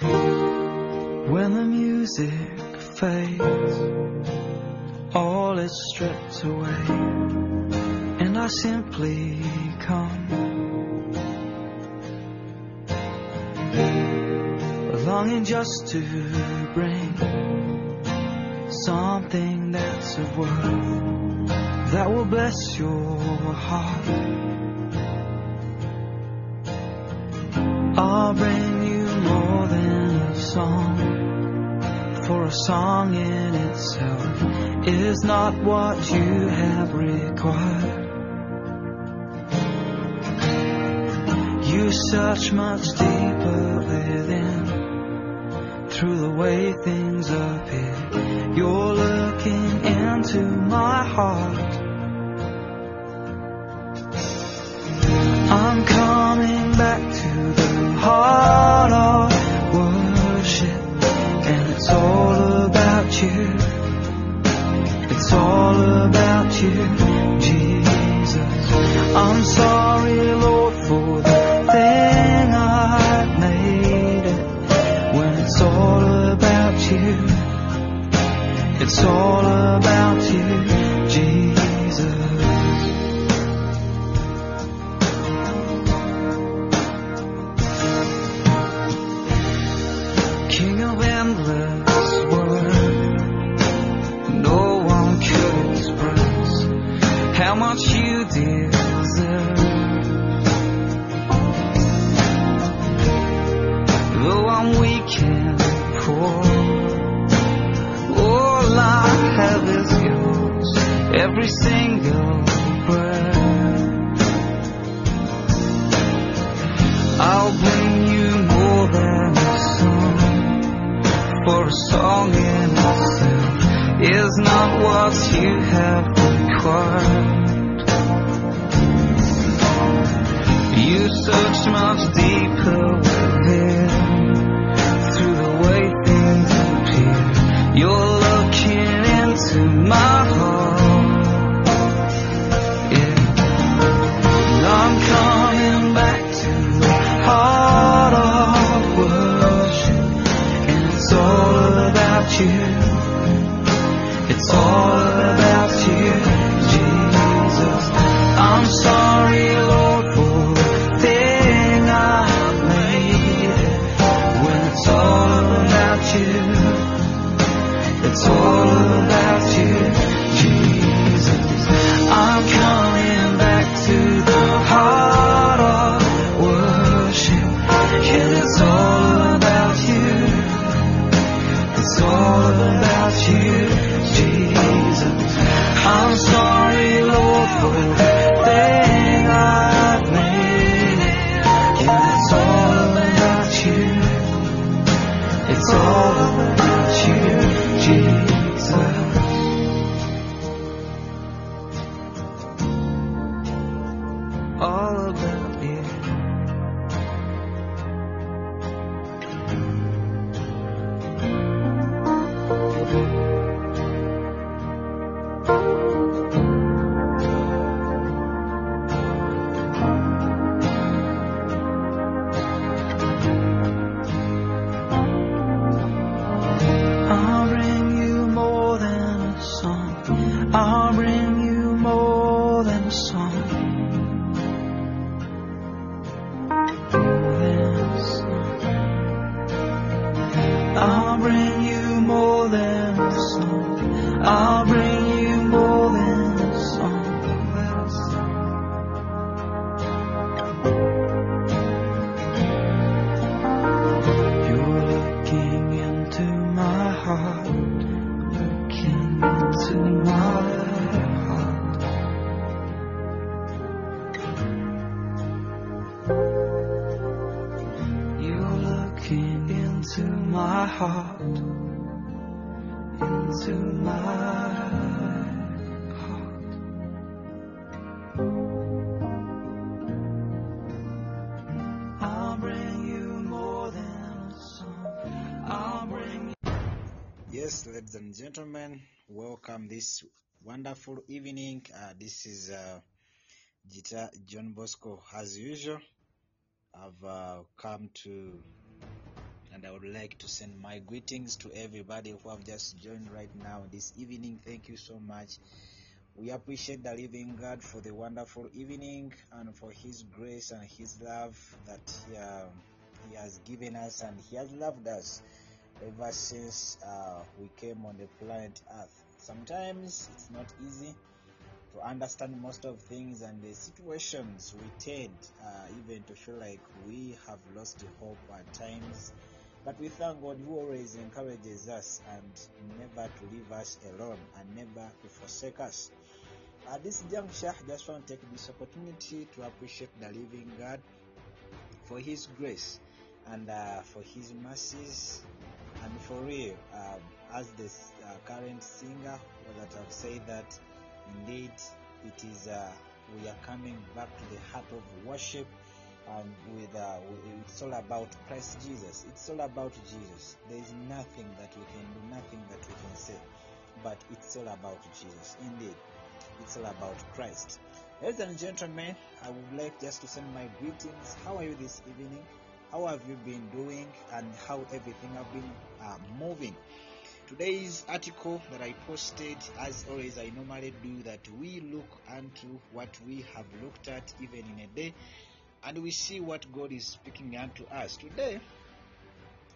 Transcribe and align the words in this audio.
When 0.00 1.52
the 1.54 1.64
music 1.64 2.30
fades, 2.98 3.78
all 5.14 5.58
is 5.58 5.72
stripped 5.92 6.42
away, 6.44 6.86
and 8.20 8.36
I 8.36 8.48
simply 8.48 9.40
come, 9.80 10.28
longing 15.06 15.44
just 15.44 15.86
to 15.88 16.00
bring 16.74 17.14
something 18.84 19.70
that's 19.70 20.18
of 20.18 20.38
worth 20.38 21.48
that 21.92 22.10
will 22.10 22.24
bless 22.24 22.76
your 22.76 23.16
heart. 23.18 24.08
I'll 27.96 28.34
bring 28.34 28.73
more 29.24 29.66
than 29.66 30.16
a 30.16 30.34
song, 30.34 30.96
for 32.26 32.44
a 32.44 32.52
song 32.52 33.14
in 33.14 33.54
itself 33.54 34.24
is 34.86 35.24
not 35.24 35.54
what 35.62 36.10
you 36.10 36.48
have 36.48 36.92
required. 36.94 38.04
You 41.64 41.90
search 41.90 42.52
much 42.52 42.84
deeper 42.90 43.78
within, 43.78 44.66
through 45.88 46.18
the 46.18 46.30
way 46.30 46.72
things 46.72 47.30
appear. 47.30 48.54
You're 48.54 48.94
looking 48.94 49.84
into 49.84 50.42
my 50.42 51.04
heart. 51.04 51.80
I'm 55.50 55.84
coming 55.84 56.72
back 56.72 57.13
heart 58.04 58.92
of 58.92 59.32
worship, 59.74 60.82
and 61.50 61.70
it's 61.74 61.88
all 61.88 62.66
about 62.66 63.22
you. 63.22 63.40
It's 65.14 65.32
all 65.32 65.80
about 66.08 66.62
you, 66.62 66.76
Jesus. 67.40 68.36
I'm 69.16 69.42
sorry, 69.44 70.34
Lord, 70.34 70.74
for 70.86 71.22
the 71.22 71.66
thing 71.72 72.54
I've 72.54 73.40
made 73.40 74.26
it. 74.34 74.42
When 75.16 75.32
it's 75.44 75.60
all 75.62 76.04
about 76.32 76.76
you, 76.90 77.16
it's 78.82 79.02
all 79.04 79.46
about 79.78 80.20
you, 80.32 80.63
every 111.24 111.48
single 111.48 112.42
breath. 112.86 113.36
I'll 117.20 117.52
bring 117.58 118.06
you 118.14 118.30
more 118.54 118.86
than 118.88 119.36
a 119.36 119.58
song, 119.78 121.02
for 121.46 121.66
a 121.66 121.72
song 121.90 122.34
in 122.34 122.70
itself 122.84 123.54
is 124.00 124.32
not 124.38 124.82
what 124.82 125.14
you 125.40 125.60
have 125.60 126.06
required. 126.08 127.13
Search 131.24 131.66
much 131.68 132.02
deeper 132.12 132.96
within, 132.96 133.88
through 135.12 135.36
the 135.44 135.52
way 135.64 135.82
things 136.04 136.50
appear. 136.68 137.18
You're 137.80 138.12
looking 138.26 138.94
into 139.20 139.60
my 139.88 140.18
heart. 140.36 141.62
Yeah. 142.92 143.16
I'm 144.76 144.94
coming 145.12 145.94
back 145.94 146.20
to 146.42 146.52
the 146.80 146.92
heart 147.24 147.63
gentlemen, 288.34 288.82
welcome 289.06 289.68
this 289.68 290.02
wonderful 290.42 290.98
evening. 291.06 291.64
Uh, 291.72 291.92
this 291.96 292.26
is 292.26 292.50
uh, 292.50 292.80
Gita 293.70 294.10
John 294.26 294.54
Bosco. 294.54 295.00
As 295.14 295.38
usual, 295.38 295.78
I've 296.74 297.04
uh, 297.08 297.42
come 297.56 297.90
to 298.02 298.40
and 299.52 299.64
I 299.64 299.70
would 299.70 299.84
like 299.86 300.18
to 300.18 300.26
send 300.26 300.58
my 300.58 300.80
greetings 300.80 301.36
to 301.38 301.52
everybody 301.54 302.10
who 302.10 302.28
have 302.28 302.42
just 302.42 302.76
joined 302.82 303.12
right 303.12 303.30
now 303.36 303.66
this 303.70 303.92
evening. 303.94 304.40
Thank 304.44 304.66
you 304.66 304.76
so 304.78 304.98
much. 304.98 305.38
We 306.16 306.30
appreciate 306.30 306.82
the 306.82 306.90
living 306.90 307.36
God 307.40 307.62
for 307.62 307.82
the 307.82 307.94
wonderful 307.94 308.48
evening 308.52 309.12
and 309.30 309.56
for 309.56 309.70
His 309.70 310.02
grace 310.10 310.50
and 310.50 310.68
His 310.76 310.98
love 311.00 311.38
that 311.68 311.88
He, 312.04 312.16
um, 312.16 312.64
he 313.00 313.14
has 313.14 313.38
given 313.46 313.76
us 313.76 314.02
and 314.02 314.18
He 314.18 314.34
has 314.34 314.50
loved 314.50 314.88
us 314.88 315.22
ever 315.82 316.12
since 316.12 316.78
uh, 316.86 317.22
we 317.38 317.48
came 317.56 317.84
on 317.86 317.96
the 317.96 318.06
planet 318.24 318.60
Earth. 318.72 319.02
Sometimes 319.18 320.08
it's 320.12 320.30
not 320.30 320.46
easy 320.66 320.94
to 321.74 321.80
understand 321.80 322.40
most 322.40 322.64
of 322.64 322.80
things 322.80 323.22
and 323.22 323.42
the 323.42 323.52
situations 323.52 324.54
we 324.60 324.70
tend 324.78 325.10
uh, 325.44 325.66
even 325.76 326.02
to 326.04 326.14
feel 326.14 326.36
like 326.36 326.60
we 326.86 327.16
have 327.26 327.38
lost 327.54 327.84
hope 327.98 328.18
at 328.32 328.52
times 328.52 329.12
but 329.64 329.78
we 329.80 329.88
thank 329.88 330.20
god 330.22 330.38
who 330.46 330.54
always 330.56 330.94
encourages 330.96 331.68
us 331.68 332.00
and 332.12 332.22
never 332.78 333.10
to 333.18 333.24
leave 333.32 333.50
us 333.50 333.78
alone 333.90 334.18
and 334.38 334.56
never 334.56 334.88
to 335.02 335.08
forsake 335.08 335.58
us 335.58 335.90
at 336.70 336.82
this 336.84 337.02
juncture 337.10 337.54
just 337.66 337.88
want 337.88 338.06
to 338.06 338.12
take 338.14 338.30
this 338.32 338.48
opportunity 338.50 339.26
to 339.34 339.42
appreciate 339.42 339.90
the 340.00 340.06
living 340.06 340.48
god 340.58 340.80
for 341.84 341.98
his 341.98 342.28
grace 342.38 342.78
and 343.32 343.50
uh, 343.50 343.80
for 343.80 344.02
his 344.02 344.32
mercies 344.44 345.22
and 345.84 346.00
for 346.00 346.16
real 346.22 346.54
um, 346.74 347.00
as 347.34 347.46
the 347.52 347.64
uh, 348.06 348.14
current 348.24 348.62
singer 348.62 349.18
that 349.58 349.72
have 349.74 349.90
said 349.90 350.20
that 350.26 350.58
indeed 351.18 351.52
it 352.06 352.24
is 352.24 352.48
uh, 352.48 352.70
we 353.20 353.28
are 353.28 353.36
coming 353.46 353.76
back 353.94 354.08
to 354.18 354.24
the 354.34 354.40
heart 354.52 354.64
of 354.72 355.06
worship 355.06 355.46
and 356.18 356.34
with 356.54 356.74
uh, 356.76 356.96
it's 357.40 357.62
all 357.62 357.72
about 357.72 358.08
christ 358.28 358.58
jesus. 358.66 359.06
It's 359.08 359.28
all 359.30 359.40
about 359.40 359.72
jesus. 359.84 360.36
There 360.48 360.58
is 360.58 360.72
nothing 360.88 361.26
that 361.38 361.50
we 361.56 361.64
can 361.72 361.86
do 361.94 362.14
nothing 362.14 362.42
that 362.50 362.60
we 362.68 362.74
can 362.74 362.94
say 362.94 363.16
but 363.82 363.98
it's 364.10 364.36
all 364.36 364.48
about 364.48 364.78
jesus. 365.00 365.36
Indeed 365.42 365.74
it's 366.40 366.56
all 366.56 366.66
about 366.66 366.96
christ. 367.14 367.58
Ladies 368.02 368.20
and 368.20 368.38
gentlemen 368.38 368.96
i 369.22 369.28
would 369.28 369.62
like 369.62 369.80
just 369.80 370.00
to 370.02 370.08
send 370.08 370.32
my 370.34 370.48
greetings. 370.60 371.16
How 371.24 371.36
are 371.38 371.44
you 371.44 371.56
this 371.60 371.82
evening 371.88 372.24
how 372.74 372.86
have 372.86 373.00
you 373.08 373.16
been 373.24 373.48
doing 373.52 373.86
and 374.14 374.26
how 374.48 374.58
everything 374.72 375.08
have 375.14 375.32
been 375.32 375.48
uh, 375.80 375.96
moving? 376.18 376.56
Today's 377.28 377.84
article 377.88 378.42
that 378.50 378.62
i 378.62 378.72
posted 378.88 379.36
as 379.60 379.84
always 379.88 380.18
i 380.18 380.32
normally 380.34 380.74
do 380.82 381.02
that 381.04 381.20
we 381.40 381.60
look 381.72 381.86
unto 382.10 382.48
what 382.72 382.88
we 383.06 383.24
have 383.32 383.46
looked 383.62 383.86
at 383.86 384.12
even 384.20 384.40
in 384.40 384.64
a 384.64 384.66
day 384.74 384.92
and 385.62 385.84
we 385.84 385.92
see 385.92 386.18
what 386.18 386.44
god 386.52 386.72
is 386.72 386.84
speaking 386.84 387.36
unto 387.36 387.64
us. 387.66 387.96
Today 387.96 388.40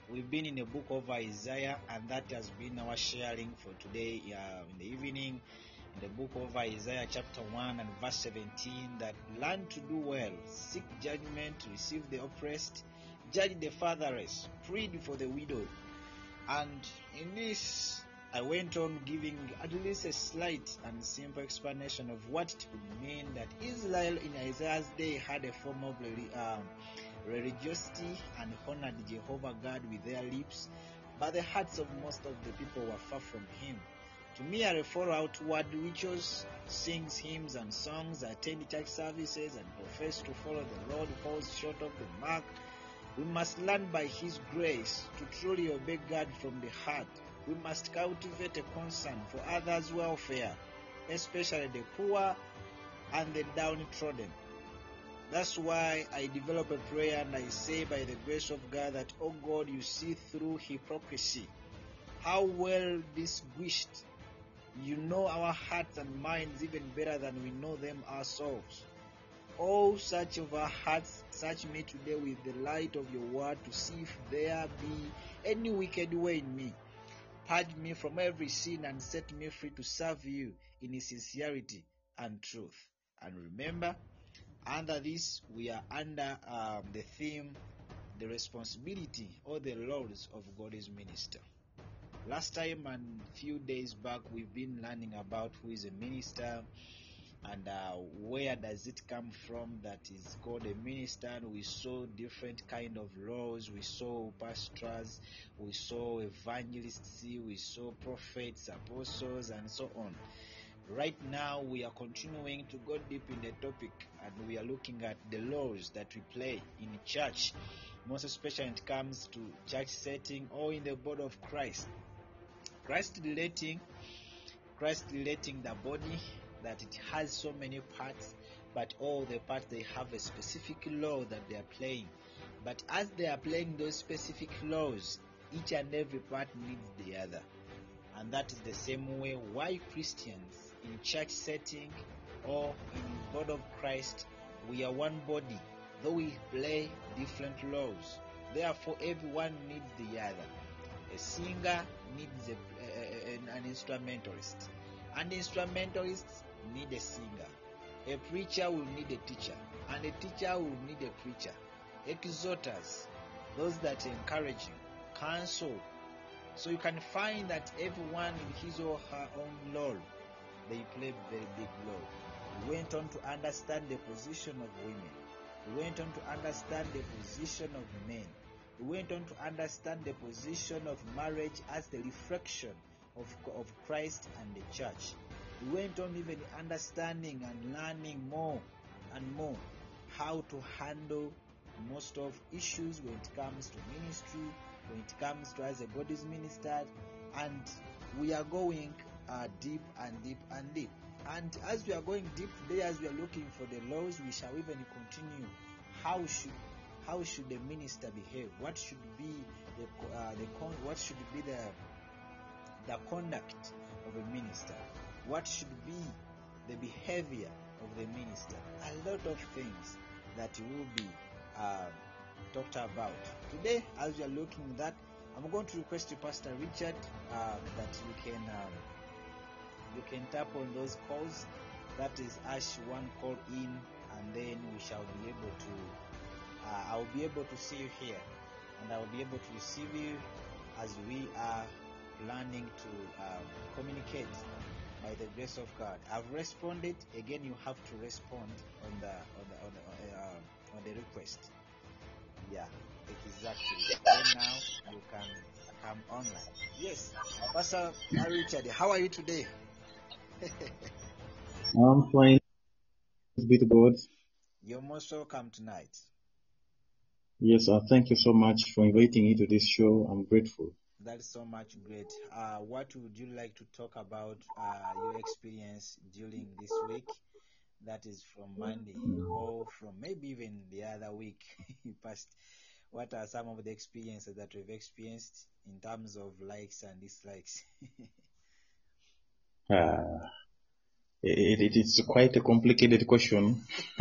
we've 0.09 0.31
been 0.31 0.47
in 0.47 0.55
the 0.55 0.63
book 0.63 0.87
of 0.89 1.11
isaiah 1.11 1.77
and 1.91 2.09
that 2.09 2.31
has 2.31 2.49
been 2.51 2.79
our 2.79 2.97
sharing 2.97 3.53
for 3.59 3.73
today 3.83 4.23
uh, 4.33 4.63
in 4.71 4.79
the 4.79 4.93
evening. 4.93 5.41
In 5.97 6.01
the 6.03 6.15
book 6.15 6.31
of 6.37 6.57
isaiah 6.57 7.07
chapter 7.11 7.41
1 7.41 7.81
and 7.81 7.89
verse 8.01 8.15
17 8.15 8.91
that 9.01 9.15
learn 9.41 9.67
to 9.71 9.81
do 9.81 9.97
well 9.97 10.31
seek 10.49 10.85
judgment 11.01 11.67
receive 11.73 12.09
the 12.11 12.23
oppressed 12.23 12.85
judge 13.33 13.59
the 13.61 13.71
fatherless 13.71 14.49
prayed 14.67 15.01
for 15.03 15.17
the 15.17 15.27
widow 15.27 15.67
and 16.49 16.87
in 17.21 17.35
this, 17.35 18.01
I 18.33 18.41
went 18.41 18.79
on 18.79 19.01
giving 19.05 19.37
at 19.63 19.71
least 19.85 20.07
a 20.07 20.13
slight 20.15 20.79
and 20.87 21.05
simple 21.05 21.43
explanation 21.43 22.09
of 22.09 22.31
what 22.31 22.51
it 22.51 22.67
would 22.73 23.07
mean 23.07 23.27
that 23.35 23.49
Israel 23.61 24.17
in 24.17 24.33
Isaiah's 24.49 24.89
day 24.97 25.19
had 25.19 25.45
a 25.45 25.53
form 25.53 25.85
of 25.85 25.95
um, 26.37 26.63
religiosity 27.27 28.19
and 28.41 28.55
honored 28.67 28.95
Jehovah 29.07 29.55
God 29.63 29.83
with 29.91 30.03
their 30.05 30.23
lips, 30.23 30.69
but 31.21 31.35
the 31.35 31.43
hearts 31.43 31.79
of 31.79 31.87
most 32.03 32.25
of 32.25 32.35
the 32.45 32.53
people 32.53 32.83
were 32.83 32.99
far 33.11 33.21
from 33.21 33.47
Him. 33.61 33.77
To 34.37 34.43
me, 34.45 34.65
are 34.65 34.83
follow 34.85 35.13
outward 35.13 35.67
rituals, 35.75 36.47
sings 36.67 37.19
hymns 37.19 37.57
and 37.57 37.75
songs, 37.75 38.23
attend 38.23 38.69
church 38.71 38.87
services, 38.87 39.57
and 39.57 39.67
profess 39.77 40.23
to 40.23 40.33
follow 40.33 40.65
the 40.65 40.97
Lord 40.97 41.09
falls 41.23 41.53
short 41.59 41.83
of 41.83 41.91
the 41.99 42.27
mark. 42.27 42.45
We 43.19 43.25
must 43.25 43.59
learn 43.59 43.89
by 43.93 44.05
His 44.05 44.39
grace 44.55 45.03
to 45.19 45.41
truly 45.41 45.73
obey 45.73 45.99
God 46.09 46.29
from 46.41 46.61
the 46.61 46.71
heart. 46.85 47.09
We 47.49 47.55
must 47.65 47.93
cultivate 47.93 48.57
a 48.57 48.63
concern 48.79 49.21
for 49.29 49.41
others' 49.51 49.93
welfare, 49.93 50.55
especially 51.11 51.67
the 51.67 51.83
poor 51.97 52.37
and 53.13 53.35
the 53.35 53.45
downtrodden. 53.57 54.31
That's 55.33 55.59
why 55.59 56.07
I 56.15 56.31
develop 56.33 56.71
a 56.71 56.79
prayer 56.95 57.21
and 57.21 57.35
I 57.35 57.49
say, 57.49 57.85
by 57.85 58.05
the 58.05 58.15
grace 58.25 58.51
of 58.51 58.71
God, 58.71 58.93
that, 58.93 59.13
oh 59.21 59.35
God, 59.45 59.69
you 59.69 59.83
see 59.83 60.15
through 60.15 60.59
hypocrisy. 60.59 61.49
How 62.21 62.45
well 62.45 63.03
disguised. 63.17 64.05
You 64.85 64.97
know 64.97 65.27
our 65.27 65.53
hearts 65.53 65.99
and 65.99 66.23
minds 66.23 66.63
even 66.63 66.83
better 66.95 67.19
than 67.19 67.43
we 67.43 67.51
know 67.51 67.75
them 67.75 68.05
ourselves. 68.09 68.85
Oh, 69.59 69.97
search 69.97 70.39
of 70.39 70.55
our 70.55 70.69
hearts, 70.69 71.25
search 71.31 71.67
me 71.67 71.83
today 71.83 72.15
with 72.15 72.45
the 72.45 72.53
light 72.53 72.97
of 72.97 73.11
your 73.11 73.23
word 73.25 73.65
to 73.65 73.73
see 73.73 74.03
if 74.03 74.19
there 74.31 74.69
be 74.69 75.17
any 75.45 75.71
wicked 75.71 76.15
way 76.15 76.39
in 76.39 76.55
me. 76.55 76.77
Purge 77.47 77.75
me 77.77 77.95
from 77.95 78.19
every 78.21 78.49
sin 78.49 78.85
and 78.85 79.03
set 79.03 79.33
me 79.33 79.49
free 79.51 79.71
to 79.71 79.83
serve 79.83 80.25
you 80.25 80.55
in 80.83 81.01
sincerity 81.01 81.85
and 82.19 82.43
truth. 82.43 82.87
And 83.21 83.37
remember, 83.37 83.97
under 84.67 85.01
this, 85.01 85.43
we 85.49 85.71
are 85.71 85.83
under 85.91 86.39
um, 86.47 86.93
the 86.93 87.03
theme, 87.03 87.57
the 88.17 88.27
responsibility 88.29 89.41
or 89.45 89.61
the 89.61 89.75
laws 89.75 90.29
of 90.35 90.45
God's 90.57 90.91
minister. 90.91 91.41
Last 92.27 92.55
time 92.55 92.87
and 92.87 93.25
few 93.35 93.59
days 93.59 93.95
back, 93.95 94.21
we've 94.31 94.53
been 94.55 94.81
learning 94.83 95.15
about 95.15 95.53
who 95.63 95.71
is 95.71 95.85
a 95.87 95.91
minister 95.91 96.65
and 97.45 97.69
uh, 97.69 97.93
where 98.21 98.57
does 98.57 98.87
it 98.87 99.03
come 99.09 99.31
from 99.47 99.79
that 99.83 100.01
is 100.11 100.37
called 100.43 100.67
a 100.67 100.75
minister? 100.85 101.31
We 101.43 101.63
saw 101.63 102.05
different 102.07 102.67
kind 102.69 102.99
of 102.99 103.09
laws. 103.17 103.71
We 103.71 103.83
saw 103.83 104.31
pastors. 104.41 105.21
We 105.59 105.73
saw 105.73 106.21
evangelists. 106.21 107.25
We 107.25 107.57
saw 107.57 107.93
prophets 108.03 108.69
apostles 108.69 109.51
and 109.51 109.71
so 109.71 109.91
on. 109.95 110.15
Right 110.97 111.17
now 111.31 111.61
we 111.61 111.85
are 111.85 111.93
continuing 111.93 112.65
to 112.71 112.77
go 112.79 112.99
deep 113.09 113.23
in 113.29 113.41
the 113.41 113.53
topic 113.61 113.93
and 114.25 114.49
we 114.49 114.59
are 114.59 114.65
looking 114.65 115.03
at 115.05 115.17
the 115.31 115.39
laws 115.39 115.91
that 115.95 116.07
we 116.15 116.23
play 116.33 116.63
in 116.81 116.99
church. 117.05 117.53
Most 118.09 118.25
especially 118.25 118.65
when 118.65 118.75
it 118.75 118.87
comes 118.87 119.29
to 119.33 119.41
church 119.67 119.89
setting 119.89 120.49
or 120.51 120.73
in 120.73 120.83
the 120.83 120.97
body 120.97 121.23
of 121.23 121.41
christ. 121.43 121.87
Christ 122.85 123.21
relating 123.23 123.81
christ 124.79 125.05
relating 125.13 125.61
the 125.63 125.75
body 125.85 126.19
that 126.63 126.83
it 126.83 126.99
has 127.13 127.33
so 127.33 127.53
many 127.59 127.81
parts, 127.97 128.35
but 128.75 128.95
all 129.01 129.25
the 129.25 129.39
parts 129.41 129.67
they 129.71 129.85
have 129.95 130.13
a 130.13 130.19
specific 130.19 130.77
law 130.91 131.25
that 131.25 131.49
they 131.49 131.57
are 131.57 131.69
playing. 131.79 132.09
But 132.65 132.83
as 132.89 133.09
they 133.11 133.27
are 133.27 133.37
playing 133.37 133.77
those 133.79 133.95
specific 133.95 134.51
laws, 134.63 135.19
each 135.53 135.73
and 135.73 135.95
every 135.95 136.19
part 136.19 136.49
needs 136.67 136.91
the 137.05 137.17
other. 137.17 137.41
And 138.19 138.33
that 138.33 138.53
is 138.53 138.59
the 138.59 138.75
same 138.75 139.21
way 139.21 139.39
why 139.53 139.81
Christians 139.93 140.75
in 140.85 140.99
church 141.03 141.31
setting 141.31 141.91
or 142.47 142.75
in 142.95 143.03
body 143.33 143.53
of 143.53 143.61
Christ, 143.81 144.27
we 144.69 144.85
are 144.85 144.93
one 144.93 145.21
body, 145.27 145.59
though 146.03 146.13
we 146.13 146.35
play 146.53 146.91
different 147.19 147.73
laws. 147.73 148.19
Therefore, 148.55 148.97
everyone 149.03 149.53
needs 149.69 150.13
the 150.13 150.21
other. 150.21 150.35
A 151.15 151.19
singer 151.19 151.81
needs 152.17 152.49
a, 152.49 153.57
an 153.57 153.65
instrumentalist. 153.67 154.69
An 155.17 155.33
instrumentalist 155.33 156.27
need 156.75 156.93
a 156.93 157.01
singer. 157.01 157.49
A 158.07 158.17
preacher 158.31 158.71
will 158.71 158.87
need 158.97 159.11
a 159.11 159.17
teacher, 159.29 159.57
and 159.91 160.05
a 160.05 160.11
teacher 160.13 160.57
will 160.57 160.77
need 160.87 161.03
a 161.03 161.11
preacher. 161.23 161.55
Exhorters, 162.07 163.07
those 163.57 163.77
that 163.79 164.07
encourage 164.07 164.67
you, 164.67 164.75
counsel. 165.21 165.75
So 166.55 166.71
you 166.71 166.79
can 166.79 166.99
find 167.13 167.49
that 167.49 167.71
everyone 167.81 168.35
in 168.35 168.67
his 168.67 168.81
or 168.81 168.99
her 169.11 169.29
own 169.37 169.75
role, 169.75 169.97
they 170.71 170.85
play 170.97 171.13
very 171.31 171.47
big 171.57 171.69
role. 171.87 172.09
We 172.67 172.77
went 172.77 172.95
on 172.95 173.09
to 173.09 173.31
understand 173.31 173.89
the 173.89 173.97
position 173.97 174.57
of 174.63 174.69
women. 174.85 175.11
We 175.69 175.83
went 175.83 176.01
on 176.01 176.13
to 176.13 176.33
understand 176.33 176.89
the 176.93 177.03
position 177.19 177.71
of 177.75 178.09
men. 178.09 178.27
We 178.81 178.97
went 178.97 179.13
on 179.13 179.25
to 179.25 179.45
understand 179.45 180.01
the 180.05 180.13
position 180.15 180.87
of 180.87 180.99
marriage 181.15 181.61
as 181.71 181.87
the 181.89 181.99
reflection 181.99 182.71
of, 183.17 183.27
of 183.57 183.73
Christ 183.87 184.29
and 184.41 184.55
the 184.55 184.63
church. 184.77 185.15
We 185.63 185.81
went 185.81 185.99
on 185.99 186.15
even 186.17 186.39
understanding 186.59 187.43
and 187.45 187.75
learning 187.75 188.29
more 188.31 188.61
and 189.15 189.35
more 189.35 189.57
how 190.17 190.45
to 190.51 190.63
handle 190.79 191.33
most 191.91 192.19
of 192.19 192.39
issues 192.53 193.01
when 193.03 193.15
it 193.15 193.29
comes 193.37 193.69
to 193.69 193.79
ministry, 194.01 194.49
when 194.89 195.01
it 195.01 195.15
comes 195.21 195.53
to 195.55 195.65
as 195.65 195.81
a 195.81 195.87
God 195.87 196.11
is 196.11 196.25
ministered, 196.25 196.87
and 197.37 197.63
we 198.19 198.33
are 198.33 198.45
going 198.45 198.95
uh, 199.29 199.49
deep 199.61 199.83
and 200.01 200.23
deep 200.23 200.39
and 200.53 200.75
deep. 200.75 200.91
And 201.31 201.57
as 201.69 201.87
we 201.87 201.93
are 201.93 202.01
going 202.01 202.31
deep 202.37 202.51
today, 202.69 202.83
as 202.83 203.01
we 203.01 203.09
are 203.09 203.19
looking 203.21 203.47
for 203.51 203.67
the 203.67 203.81
laws, 203.95 204.19
we 204.25 204.33
shall 204.33 204.53
even 204.53 204.79
continue. 204.93 205.49
How 206.03 206.25
should 206.27 206.53
how 207.07 207.23
should 207.23 207.49
the 207.49 207.59
minister 207.69 208.09
behave? 208.15 208.51
What 208.61 208.79
should 208.79 208.99
be 209.17 209.35
the 209.79 209.85
uh, 210.17 210.31
the 210.33 210.47
con- 210.59 210.77
what 210.85 210.99
should 210.99 211.17
be 211.33 211.41
the 211.41 211.59
the 212.87 212.99
conduct 213.11 213.73
of 214.07 214.17
a 214.17 214.33
minister? 214.33 214.75
What 215.29 215.47
should 215.47 215.69
be 215.85 216.01
the 216.71 216.77
behavior 216.77 217.51
of 217.83 218.01
the 218.01 218.07
minister? 218.19 218.57
A 218.81 219.11
lot 219.11 219.21
of 219.27 219.39
things 219.55 219.99
that 220.39 220.59
will 220.59 220.87
be 220.97 221.05
um, 221.59 221.93
talked 222.55 222.77
about 222.77 223.13
today. 223.51 223.85
As 224.01 224.17
we 224.17 224.25
are 224.25 224.29
looking 224.29 224.65
at 224.71 224.79
that, 224.79 224.95
I'm 225.37 225.51
going 225.51 225.67
to 225.67 225.77
request 225.77 226.11
you, 226.11 226.17
Pastor 226.17 226.49
Richard, 226.59 226.95
um, 227.35 227.61
that 227.77 227.93
you 228.09 228.15
can 228.25 228.41
um, 228.41 228.73
you 229.95 230.03
can 230.09 230.27
tap 230.33 230.49
on 230.57 230.73
those 230.75 230.97
calls. 231.07 231.45
That 231.99 232.19
is 232.19 232.39
Ash 232.49 232.77
one 232.89 233.11
call 233.21 233.37
in, 233.53 233.69
and 234.17 234.35
then 234.35 234.57
we 234.73 234.81
shall 234.81 235.05
be 235.21 235.29
able 235.29 235.53
to. 235.59 235.75
Uh, 236.67 236.85
I'll 236.91 237.07
be 237.15 237.25
able 237.25 237.45
to 237.45 237.57
see 237.59 237.77
you 237.77 237.91
here, 238.01 238.23
and 238.83 238.93
I'll 238.95 239.13
be 239.13 239.21
able 239.21 239.37
to 239.37 239.51
receive 239.55 239.95
you 239.95 240.17
as 240.81 240.95
we 241.07 241.29
are 241.37 241.65
planning 242.25 242.65
to 242.65 243.23
um, 243.23 243.45
communicate 243.77 244.27
by 245.09 245.15
the 245.15 245.31
grace 245.37 245.57
of 245.57 245.67
God. 245.79 245.99
I've 246.13 246.31
responded. 246.33 246.97
Again, 247.17 247.41
you 247.43 247.55
have 247.65 247.77
to 247.77 248.05
respond 248.05 248.51
on 248.85 249.01
the 249.01 249.09
on 249.09 249.47
the 249.49 249.57
on 249.65 249.73
the, 249.73 250.17
uh, 250.17 250.77
on 250.77 250.85
the 250.85 250.91
request. 250.91 251.51
Yeah, 252.53 252.67
exactly. 253.09 253.77
Then 254.05 254.25
now 254.35 254.55
you 254.93 255.01
can 255.11 255.29
come 255.83 256.03
online. 256.11 256.53
Yes, 256.79 257.15
Pastor 257.55 257.91
Richard, 258.29 258.67
how 258.67 258.91
are 258.91 258.99
you 258.99 259.09
today? 259.09 259.47
I'm 261.75 262.11
fine. 262.13 262.39
Be 263.49 263.59
to 263.59 263.67
God. 263.67 263.95
You're 264.65 264.83
most 264.83 265.11
welcome 265.13 265.51
tonight. 265.51 265.97
Yes, 267.41 267.69
uh, 267.69 267.81
thank 267.89 268.11
you 268.11 268.17
so 268.17 268.33
much 268.33 268.73
for 268.75 268.85
inviting 268.85 269.25
me 269.25 269.35
to 269.37 269.47
this 269.47 269.67
show. 269.67 270.07
I'm 270.11 270.25
grateful. 270.25 270.73
That's 271.01 271.31
so 271.31 271.45
much 271.45 271.77
great. 271.87 272.13
Uh, 272.35 272.57
what 272.57 272.95
would 272.97 273.17
you 273.17 273.27
like 273.27 273.55
to 273.57 273.65
talk 273.77 273.95
about 273.97 274.39
uh, 274.57 274.95
your 275.01 275.17
experience 275.17 275.97
during 276.13 276.49
this 276.59 276.73
week? 276.89 277.09
That 277.87 278.05
is 278.07 278.25
from 278.35 278.59
Monday 278.59 278.97
or 279.33 279.67
from 279.79 280.01
maybe 280.01 280.31
even 280.31 280.63
the 280.73 280.83
other 280.85 281.13
week 281.13 281.45
past. 282.05 282.35
What 282.91 283.15
are 283.15 283.27
some 283.27 283.49
of 283.49 283.63
the 283.63 283.71
experiences 283.71 284.37
that 284.37 284.53
we've 284.55 284.71
experienced 284.71 285.47
in 285.67 285.79
terms 285.81 286.17
of 286.17 286.33
likes 286.41 286.83
and 286.83 287.01
dislikes? 287.01 287.65
Uh, 289.71 290.21
it, 291.23 291.61
it 291.61 291.77
is 291.77 292.03
quite 292.07 292.35
a 292.37 292.41
complicated 292.41 293.07
question. 293.07 293.63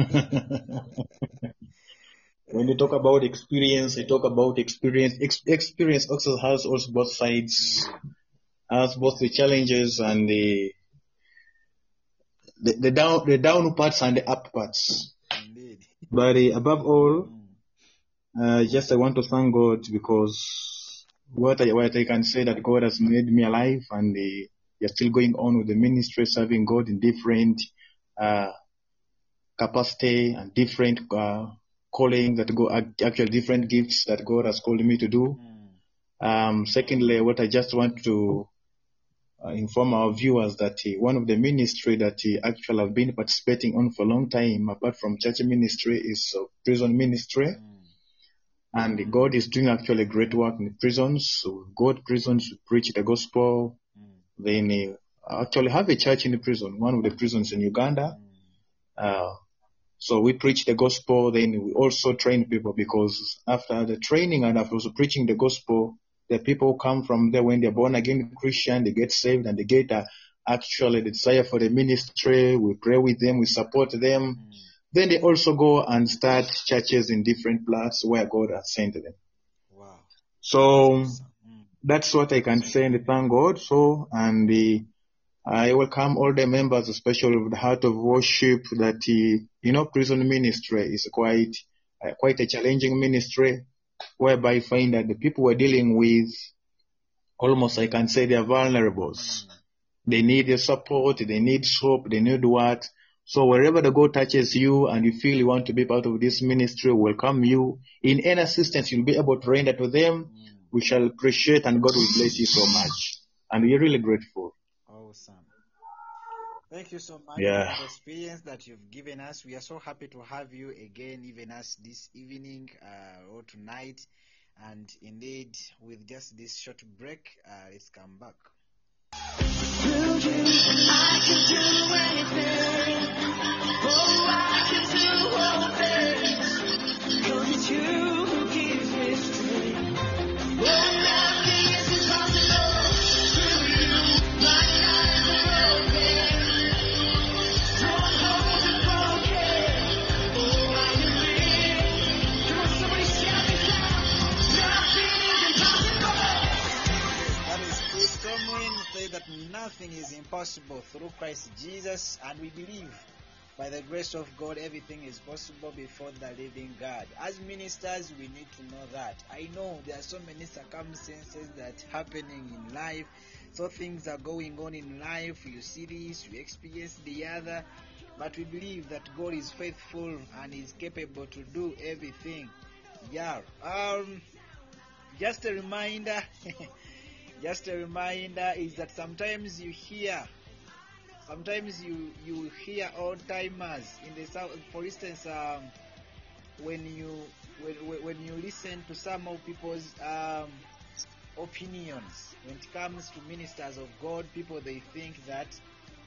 when 2.49 2.67
you 2.67 2.75
talk 2.75 2.93
about 2.93 3.23
experience, 3.23 3.97
you 3.97 4.05
talk 4.05 4.23
about 4.23 4.59
experience. 4.59 5.15
Ex- 5.21 5.43
experience 5.45 6.09
also 6.09 6.37
has 6.37 6.65
also 6.65 6.91
both 6.91 7.11
sides, 7.11 7.87
has 8.69 8.95
both 8.95 9.19
the 9.19 9.29
challenges 9.29 9.99
and 9.99 10.27
the 10.29 10.71
the, 12.61 12.73
the 12.73 12.91
down 12.91 13.25
the 13.25 13.37
down 13.37 13.73
parts 13.75 14.01
and 14.01 14.17
the 14.17 14.29
up 14.29 14.51
parts. 14.51 15.13
Indeed. 15.45 15.79
But 16.11 16.35
uh, 16.37 16.57
above 16.57 16.85
all, 16.85 17.29
Mm. 17.29 17.47
Uh, 18.39 18.63
just 18.65 18.91
I 18.91 18.95
want 18.97 19.15
to 19.15 19.23
thank 19.23 19.51
God 19.51 19.79
because 19.91 21.05
what 21.33 21.59
I, 21.59 21.73
what 21.73 21.95
I 21.95 22.03
can 22.03 22.23
say 22.23 22.43
that 22.43 22.61
God 22.61 22.83
has 22.83 22.99
made 23.01 23.25
me 23.25 23.43
alive 23.43 23.81
and 23.89 24.15
uh, 24.15 24.47
you're 24.79 24.89
still 24.89 25.09
going 25.09 25.33
on 25.35 25.57
with 25.57 25.67
the 25.67 25.75
ministry, 25.75 26.25
serving 26.27 26.65
God 26.65 26.87
in 26.87 26.99
different 26.99 27.59
uh, 28.15 28.51
capacity 29.57 30.33
and 30.33 30.53
different 30.53 30.99
uh, 31.11 31.47
calling 31.97 32.35
that 32.35 32.53
go 32.53 32.69
actually 32.69 33.31
different 33.37 33.69
gifts 33.69 34.05
that 34.05 34.23
God 34.23 34.45
has 34.45 34.59
called 34.59 34.85
me 34.85 34.97
to 34.97 35.07
do. 35.07 35.23
Um, 36.21 36.65
secondly, 36.65 37.21
what 37.21 37.39
I 37.39 37.47
just 37.47 37.73
want 37.73 38.03
to 38.03 38.47
uh, 39.43 39.49
inform 39.49 39.93
our 39.93 40.13
viewers 40.13 40.55
that 40.57 40.77
uh, 40.85 40.99
one 40.99 41.15
of 41.15 41.25
the 41.27 41.37
ministry 41.37 41.95
that 41.97 42.19
uh, 42.25 42.47
actually 42.47 42.83
I've 42.83 42.93
been 42.93 43.13
participating 43.13 43.75
on 43.75 43.91
for 43.91 44.03
a 44.03 44.09
long 44.09 44.29
time, 44.29 44.69
apart 44.69 44.97
from 44.97 45.17
church 45.19 45.41
ministry, 45.41 45.99
is 46.03 46.35
uh, 46.37 46.43
prison 46.65 46.97
ministry. 46.97 47.47
Mm. 47.47 47.73
And 48.73 49.11
God 49.11 49.33
is 49.33 49.47
doing 49.47 49.69
actually 49.69 50.05
great 50.05 50.33
work 50.35 50.55
in 50.59 50.75
prisons. 50.79 51.31
So 51.41 51.67
go 51.75 51.93
to 51.93 52.01
prisons 52.01 52.49
to 52.49 52.57
preach 52.67 52.91
the 52.93 53.03
gospel. 53.03 53.79
Mm. 53.97 54.13
Then 54.37 54.97
uh, 55.27 55.41
actually 55.41 55.71
have 55.71 55.89
a 55.89 55.95
church 55.95 56.25
in 56.25 56.31
the 56.31 56.39
prison, 56.39 56.79
one 56.79 56.95
of 56.95 57.03
the 57.03 57.11
prisons 57.11 57.51
in 57.53 57.61
Uganda. 57.61 58.17
Mm. 58.99 59.35
Uh, 60.05 60.17
so 60.17 60.19
we 60.19 60.33
preach 60.33 60.65
the 60.65 60.75
gospel. 60.75 61.31
Then 61.31 61.63
we 61.63 61.73
also 61.73 62.13
train 62.13 62.49
people 62.49 62.73
because 62.73 63.41
after 63.47 63.85
the 63.85 63.97
training 63.97 64.43
and 64.43 64.57
after 64.57 64.75
also 64.75 64.91
preaching 64.91 65.25
the 65.25 65.35
gospel, 65.35 65.97
the 66.29 66.39
people 66.39 66.77
come 66.77 67.03
from 67.03 67.31
there 67.31 67.43
when 67.43 67.61
they're 67.61 67.71
born 67.71 67.95
again 67.95 68.31
Christian, 68.37 68.83
they 68.83 68.91
get 68.91 69.11
saved 69.11 69.45
and 69.45 69.57
they 69.57 69.63
get 69.63 69.91
a, 69.91 70.05
actually 70.47 71.01
the 71.01 71.11
desire 71.11 71.43
for 71.43 71.59
the 71.59 71.69
ministry. 71.69 72.55
We 72.55 72.75
pray 72.75 72.97
with 72.97 73.19
them, 73.19 73.39
we 73.39 73.45
support 73.45 73.91
them. 73.91 74.35
Mm. 74.35 74.53
Then 74.93 75.09
they 75.09 75.21
also 75.21 75.55
go 75.55 75.83
and 75.83 76.09
start 76.09 76.45
churches 76.65 77.09
in 77.09 77.23
different 77.23 77.65
places 77.67 78.03
where 78.05 78.25
God 78.25 78.51
has 78.55 78.73
sent 78.73 78.93
them. 78.95 79.13
Wow. 79.71 79.99
So 80.41 81.05
Mm. 81.47 81.65
that's 81.83 82.13
what 82.13 82.33
I 82.33 82.41
can 82.41 82.61
say 82.61 82.85
and 82.85 83.05
thank 83.05 83.29
God. 83.31 83.59
So, 83.59 84.07
and 84.11 84.49
uh, 84.49 84.83
I 85.49 85.73
welcome 85.75 86.17
all 86.17 86.33
the 86.33 86.45
members, 86.45 86.89
especially 86.89 87.37
of 87.41 87.49
the 87.49 87.55
Heart 87.55 87.85
of 87.85 87.95
Worship, 87.95 88.65
that 88.71 88.95
uh, 88.95 89.45
you 89.61 89.71
know, 89.71 89.85
prison 89.85 90.27
ministry 90.27 90.81
is 90.93 91.07
quite 91.09 91.55
uh, 92.05 92.11
quite 92.19 92.41
a 92.41 92.45
challenging 92.45 92.99
ministry, 92.99 93.63
whereby 94.17 94.55
I 94.55 94.59
find 94.59 94.93
that 94.93 95.07
the 95.07 95.15
people 95.15 95.45
we're 95.45 95.55
dealing 95.55 95.95
with, 95.95 96.27
almost 97.39 97.79
I 97.79 97.87
can 97.87 98.09
say 98.09 98.25
they 98.25 98.35
are 98.35 98.43
vulnerables. 98.43 99.45
Mm. 99.45 99.51
They 100.07 100.21
need 100.21 100.47
the 100.47 100.57
support, 100.57 101.19
they 101.19 101.39
need 101.39 101.65
hope, 101.81 102.09
they 102.09 102.19
need 102.19 102.43
what. 102.43 102.89
So 103.23 103.45
wherever 103.45 103.81
the 103.81 103.91
God 103.91 104.15
touches 104.15 104.53
you 104.53 104.87
and 104.87 105.05
you 105.05 105.13
feel 105.13 105.37
you 105.37 105.47
want 105.47 105.67
to 105.67 105.73
be 105.73 105.85
part 105.85 106.05
of 106.07 106.19
this 106.19 106.41
ministry, 106.41 106.91
welcome 106.91 107.45
you. 107.45 107.79
In 108.03 108.19
any 108.19 108.41
assistance 108.41 108.91
you'll 108.91 109.05
be 109.05 109.15
able 109.15 109.39
to 109.39 109.49
render 109.49 109.71
to 109.71 109.87
them, 109.87 110.25
Mm. 110.25 110.57
we 110.73 110.81
shall 110.81 111.05
appreciate 111.05 111.65
and 111.65 111.81
God 111.81 111.95
will 111.95 112.07
bless 112.17 112.37
you 112.37 112.45
so 112.45 112.65
much. 112.65 113.21
And 113.49 113.63
we're 113.63 113.79
really 113.79 113.99
grateful. 113.99 114.56
Awesome. 115.17 115.45
Thank 116.69 116.91
you 116.91 116.99
so 116.99 117.19
much 117.25 117.39
Yeah. 117.39 117.73
for 117.73 117.79
the 117.79 117.85
experience 117.85 118.41
that 118.41 118.67
you've 118.67 118.91
given 118.91 119.19
us. 119.19 119.43
We 119.43 119.55
are 119.55 119.61
so 119.61 119.79
happy 119.79 120.07
to 120.09 120.21
have 120.21 120.53
you 120.53 120.69
again, 120.69 121.23
even 121.25 121.49
us 121.51 121.75
this 121.83 122.09
evening 122.13 122.69
uh, 122.83 123.31
or 123.31 123.41
tonight. 123.43 124.05
And 124.63 124.91
indeed, 125.01 125.57
with 125.81 126.05
just 126.05 126.37
this 126.37 126.55
short 126.55 126.83
break, 126.99 127.35
uh, 127.47 127.69
let's 127.71 127.89
come 127.89 128.17
back. 128.19 128.35
You, 129.13 129.19
I 130.89 131.19
can 131.25 131.41
do 131.49 131.61
anything. 131.97 133.07
Oh, 133.89 134.27
that 159.17 159.51
nothing 159.51 159.91
is 159.93 160.11
impossible 160.11 160.81
through 160.91 161.11
Christ 161.17 161.49
Jesus, 161.57 162.19
and 162.23 162.39
we 162.39 162.49
believe 162.49 162.93
by 163.57 163.67
the 163.67 163.81
grace 163.81 164.13
of 164.13 164.27
God 164.37 164.59
everything 164.59 165.03
is 165.05 165.17
possible 165.19 165.73
before 165.75 166.11
the 166.19 166.29
living 166.39 166.75
God. 166.79 167.07
As 167.19 167.39
ministers, 167.39 168.13
we 168.19 168.27
need 168.27 168.45
to 168.57 168.75
know 168.75 168.83
that. 168.93 169.23
I 169.31 169.49
know 169.55 169.79
there 169.87 169.97
are 169.97 170.03
so 170.03 170.19
many 170.27 170.45
circumstances 170.45 171.49
that 171.57 171.83
happening 171.91 172.51
in 172.53 172.75
life, 172.75 173.07
so 173.53 173.67
things 173.67 174.07
are 174.07 174.19
going 174.19 174.59
on 174.59 174.75
in 174.75 174.99
life. 174.99 175.43
You 175.47 175.61
see 175.61 175.85
this, 175.87 176.29
you 176.29 176.39
experience 176.39 176.99
the 177.03 177.25
other, 177.25 177.65
but 178.19 178.37
we 178.37 178.43
believe 178.43 178.87
that 178.89 179.09
God 179.17 179.33
is 179.33 179.49
faithful 179.49 180.19
and 180.43 180.53
is 180.53 180.73
capable 180.77 181.25
to 181.25 181.39
do 181.55 181.73
everything. 181.83 182.49
Yeah. 183.11 183.39
Um. 183.63 184.21
Just 185.19 185.45
a 185.45 185.53
reminder. 185.53 186.21
just 187.41 187.67
a 187.67 187.75
reminder 187.77 188.53
is 188.57 188.75
that 188.75 188.91
sometimes 188.91 189.61
you 189.61 189.71
hear 189.71 190.23
sometimes 191.27 191.83
you 191.83 192.11
you 192.25 192.49
hear 192.65 192.89
old 192.97 193.19
timers 193.27 193.99
in 194.05 194.15
the 194.15 194.25
south 194.25 194.57
for 194.71 194.85
instance 194.85 195.25
um, 195.25 195.71
when 196.63 196.85
you 196.95 197.11
when, 197.61 197.75
when- 197.75 198.03
you 198.23 198.33
listen 198.35 198.83
to 198.87 198.95
some 198.95 199.27
of 199.27 199.43
people's 199.45 199.93
um, 200.01 200.49
opinions 201.37 202.35
when 202.45 202.55
it 202.55 202.73
comes 202.73 203.09
to 203.11 203.19
ministers 203.27 203.77
of 203.77 203.87
god 204.01 204.25
people 204.33 204.59
they 204.61 204.79
think 204.93 205.25
that 205.27 205.47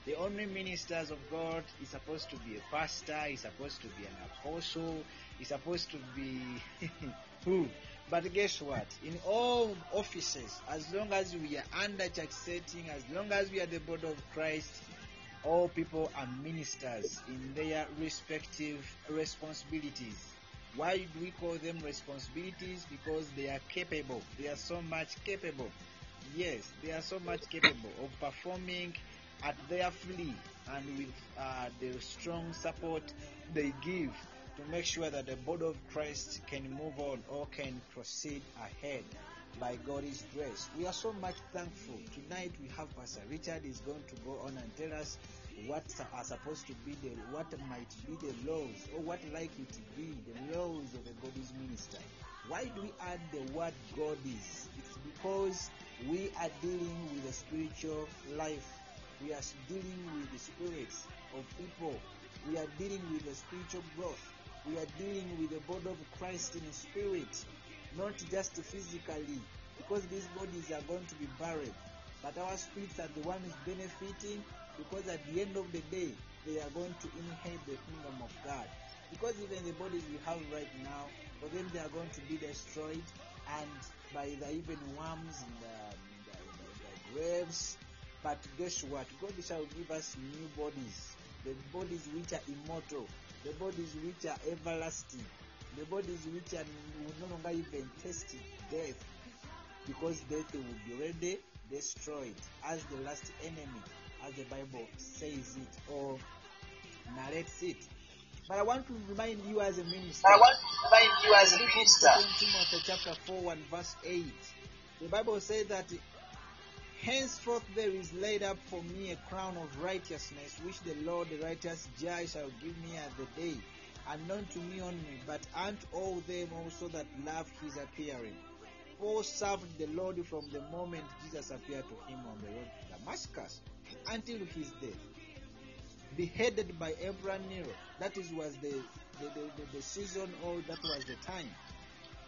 The 0.05 0.15
only 0.15 0.47
ministers 0.47 1.11
of 1.11 1.19
God 1.29 1.63
is 1.81 1.89
supposed 1.89 2.29
to 2.31 2.35
be 2.37 2.57
a 2.57 2.61
pastor, 2.71 3.19
is 3.29 3.41
supposed 3.41 3.81
to 3.83 3.87
be 3.89 4.05
an 4.05 4.17
apostle, 4.25 5.05
is 5.39 5.49
supposed 5.49 5.91
to 5.91 5.97
be 6.15 6.63
who? 7.45 7.69
But 8.11 8.33
guess 8.33 8.61
what? 8.61 8.87
In 9.05 9.17
all 9.25 9.73
offices, 9.93 10.59
as 10.69 10.93
long 10.93 11.13
as 11.13 11.33
we 11.33 11.57
are 11.57 11.63
under 11.85 12.09
church 12.09 12.31
setting, 12.31 12.89
as 12.89 13.03
long 13.15 13.31
as 13.31 13.49
we 13.49 13.61
are 13.61 13.65
the 13.65 13.79
body 13.79 14.05
of 14.07 14.17
Christ, 14.33 14.69
all 15.45 15.69
people 15.69 16.11
are 16.17 16.27
ministers 16.43 17.21
in 17.29 17.53
their 17.55 17.85
respective 18.01 18.85
responsibilities. 19.09 20.19
Why 20.75 20.97
do 20.97 21.19
we 21.21 21.31
call 21.31 21.53
them 21.53 21.79
responsibilities? 21.85 22.85
Because 22.91 23.29
they 23.37 23.47
are 23.47 23.61
capable. 23.69 24.21
They 24.37 24.49
are 24.49 24.57
so 24.57 24.81
much 24.81 25.15
capable. 25.23 25.71
Yes, 26.35 26.69
they 26.83 26.91
are 26.91 27.01
so 27.01 27.17
much 27.25 27.49
capable 27.49 27.91
of 28.03 28.09
performing 28.19 28.93
at 29.43 29.55
their 29.69 29.89
free 29.89 30.35
and 30.75 30.97
with 30.97 31.13
uh, 31.39 31.69
the 31.79 31.99
strong 32.01 32.51
support 32.53 33.03
they 33.53 33.73
give 33.81 34.11
to 34.63 34.71
make 34.71 34.85
sure 34.85 35.09
that 35.09 35.25
the 35.25 35.35
body 35.37 35.65
of 35.65 35.75
Christ 35.91 36.41
can 36.47 36.69
move 36.71 36.99
on 36.99 37.23
or 37.29 37.47
can 37.51 37.81
proceed 37.93 38.41
ahead 38.57 39.03
by 39.59 39.77
God's 39.87 40.23
grace. 40.35 40.69
We 40.77 40.85
are 40.85 40.93
so 40.93 41.13
much 41.13 41.35
thankful. 41.53 41.95
Tonight 42.13 42.51
we 42.61 42.67
have 42.77 42.95
Pastor 42.95 43.21
Richard 43.29 43.65
is 43.65 43.79
going 43.81 44.03
to 44.07 44.15
go 44.23 44.39
on 44.45 44.57
and 44.57 44.75
tell 44.77 44.99
us 44.99 45.17
what 45.67 45.83
are 46.13 46.23
supposed 46.23 46.67
to 46.67 46.73
be 46.85 46.95
the 47.03 47.09
what 47.31 47.47
might 47.69 47.87
be 48.07 48.15
the 48.25 48.51
laws 48.51 48.87
or 48.95 49.01
what 49.01 49.19
likely 49.33 49.65
to 49.65 49.79
be 49.97 50.13
the 50.27 50.57
laws 50.57 50.85
of 50.93 51.01
a 51.05 51.25
God's 51.25 51.51
minister. 51.61 51.99
Why 52.47 52.65
do 52.75 52.81
we 52.81 52.91
add 53.07 53.19
the 53.31 53.53
word 53.53 53.73
God 53.97 54.17
is? 54.25 54.67
It's 54.77 54.97
because 55.05 55.69
we 56.09 56.29
are 56.39 56.49
dealing 56.61 57.09
with 57.15 57.29
a 57.29 57.33
spiritual 57.33 58.07
life. 58.37 58.79
We 59.23 59.33
are 59.33 59.45
dealing 59.67 60.03
with 60.15 60.31
the 60.31 60.39
spirits 60.39 61.05
of 61.37 61.45
people. 61.57 61.95
We 62.49 62.57
are 62.57 62.67
dealing 62.77 63.01
with 63.13 63.25
the 63.25 63.35
spiritual 63.35 63.83
growth. 63.95 64.19
We 64.67 64.77
are 64.77 64.85
dealing 64.97 65.37
with 65.39 65.49
the 65.49 65.59
body 65.71 65.89
of 65.89 65.97
Christ 66.19 66.55
in 66.55 66.71
spirit, 66.71 67.45
not 67.97 68.13
just 68.29 68.55
physically, 68.63 69.39
because 69.77 70.05
these 70.07 70.27
bodies 70.27 70.71
are 70.71 70.81
going 70.87 71.05
to 71.05 71.15
be 71.15 71.27
buried. 71.39 71.73
But 72.21 72.37
our 72.37 72.55
spirits 72.57 72.99
are 72.99 73.09
the 73.15 73.27
ones 73.27 73.53
benefiting 73.65 74.43
because 74.77 75.07
at 75.07 75.19
the 75.33 75.41
end 75.41 75.57
of 75.57 75.71
the 75.71 75.81
day, 75.89 76.11
they 76.45 76.59
are 76.59 76.69
going 76.73 76.93
to 77.01 77.07
inherit 77.17 77.65
the 77.65 77.77
kingdom 77.89 78.21
of 78.21 78.31
God. 78.43 78.65
Because 79.11 79.35
even 79.41 79.65
the 79.65 79.73
bodies 79.73 80.03
we 80.11 80.19
have 80.25 80.39
right 80.53 80.69
now, 80.83 81.05
for 81.39 81.49
them 81.49 81.67
they 81.73 81.79
are 81.79 81.89
going 81.89 82.09
to 82.09 82.21
be 82.21 82.37
destroyed 82.37 83.03
and 83.59 83.69
by 84.13 84.25
the 84.39 84.51
even 84.51 84.79
worms 84.97 85.43
in 85.43 85.53
the, 85.59 85.75
in 85.97 86.19
the, 86.25 86.37
the, 86.57 86.69
the 86.85 87.13
graves. 87.13 87.77
But 88.23 88.37
guess 88.57 88.83
what? 88.83 89.07
God 89.19 89.33
shall 89.43 89.65
give 89.77 89.89
us 89.91 90.15
new 90.17 90.47
bodies, 90.55 91.15
the 91.43 91.53
bodies 91.73 92.07
which 92.13 92.33
are 92.33 92.43
immortal, 92.47 93.07
the 93.43 93.51
bodies 93.53 93.95
which 94.03 94.29
are 94.29 94.37
everlasting, 94.51 95.25
the 95.77 95.85
bodies 95.85 96.27
which 96.33 96.53
are 96.59 96.65
will 97.03 97.27
no 97.27 97.33
longer 97.33 97.49
even 97.49 97.89
taste 98.03 98.35
death, 98.69 99.03
because 99.87 100.19
death 100.29 100.53
will 100.53 100.63
be 100.85 100.93
already 100.93 101.39
destroyed 101.69 102.35
as 102.65 102.83
the 102.85 102.97
last 103.03 103.31
enemy, 103.43 103.81
as 104.25 104.33
the 104.33 104.43
Bible 104.43 104.85
says 104.97 105.57
it 105.57 105.91
or 105.91 106.17
narrates 107.15 107.63
it. 107.63 107.77
But 108.47 108.59
I 108.59 108.63
want 108.63 108.85
to 108.87 108.93
remind 109.07 109.43
you 109.45 109.61
as 109.61 109.77
a 109.79 109.83
minister. 109.85 110.27
I 110.27 110.37
want 110.37 110.57
to 110.59 110.67
remind 110.85 111.23
you 111.23 111.33
as 111.35 111.53
a 111.53 111.59
minister. 111.59 112.09
2 112.39 112.45
Timothy 112.45 112.81
chapter 112.85 113.13
4 113.25 113.51
and 113.53 113.61
verse 113.71 113.95
8. 114.05 114.25
The 115.01 115.07
Bible 115.07 115.39
says 115.39 115.67
that 115.67 115.85
henceforth 117.01 117.63
there 117.75 117.89
is 117.89 118.13
laid 118.13 118.43
up 118.43 118.57
for 118.69 118.81
me 118.83 119.11
a 119.11 119.15
crown 119.29 119.57
of 119.57 119.83
righteousness, 119.83 120.59
which 120.63 120.79
the 120.81 120.93
Lord 121.03 121.29
the 121.29 121.43
righteous 121.43 121.87
judge 121.99 122.31
shall 122.31 122.49
give 122.63 122.77
me 122.77 122.95
at 122.95 123.11
the 123.17 123.41
day, 123.41 123.57
not 124.27 124.49
to 124.51 124.59
me 124.59 124.81
only, 124.81 125.19
but 125.25 125.41
unto 125.55 125.85
all 125.93 126.21
them 126.27 126.49
also 126.63 126.87
that 126.89 127.07
love 127.25 127.49
his 127.63 127.77
appearing. 127.77 128.35
Paul 128.99 129.23
served 129.23 129.79
the 129.79 129.87
Lord 129.87 130.23
from 130.27 130.43
the 130.51 130.61
moment 130.71 131.03
Jesus 131.23 131.49
appeared 131.49 131.85
to 131.85 132.11
him 132.11 132.19
on 132.29 132.37
the 132.39 132.49
road 132.49 132.67
to 132.67 132.99
Damascus 132.99 133.61
until 134.11 134.37
his 134.37 134.69
death 134.79 134.99
beheaded 136.15 136.77
by 136.77 136.93
Emperor 137.01 137.39
Nero. 137.49 137.73
That 137.99 138.15
is 138.15 138.31
was 138.31 138.55
the 138.57 138.73
the, 139.19 139.27
the, 139.33 139.41
the, 139.57 139.77
the 139.77 139.81
season 139.81 140.31
or 140.45 140.57
that 140.67 140.83
was 140.83 141.03
the 141.05 141.15
time. 141.25 141.49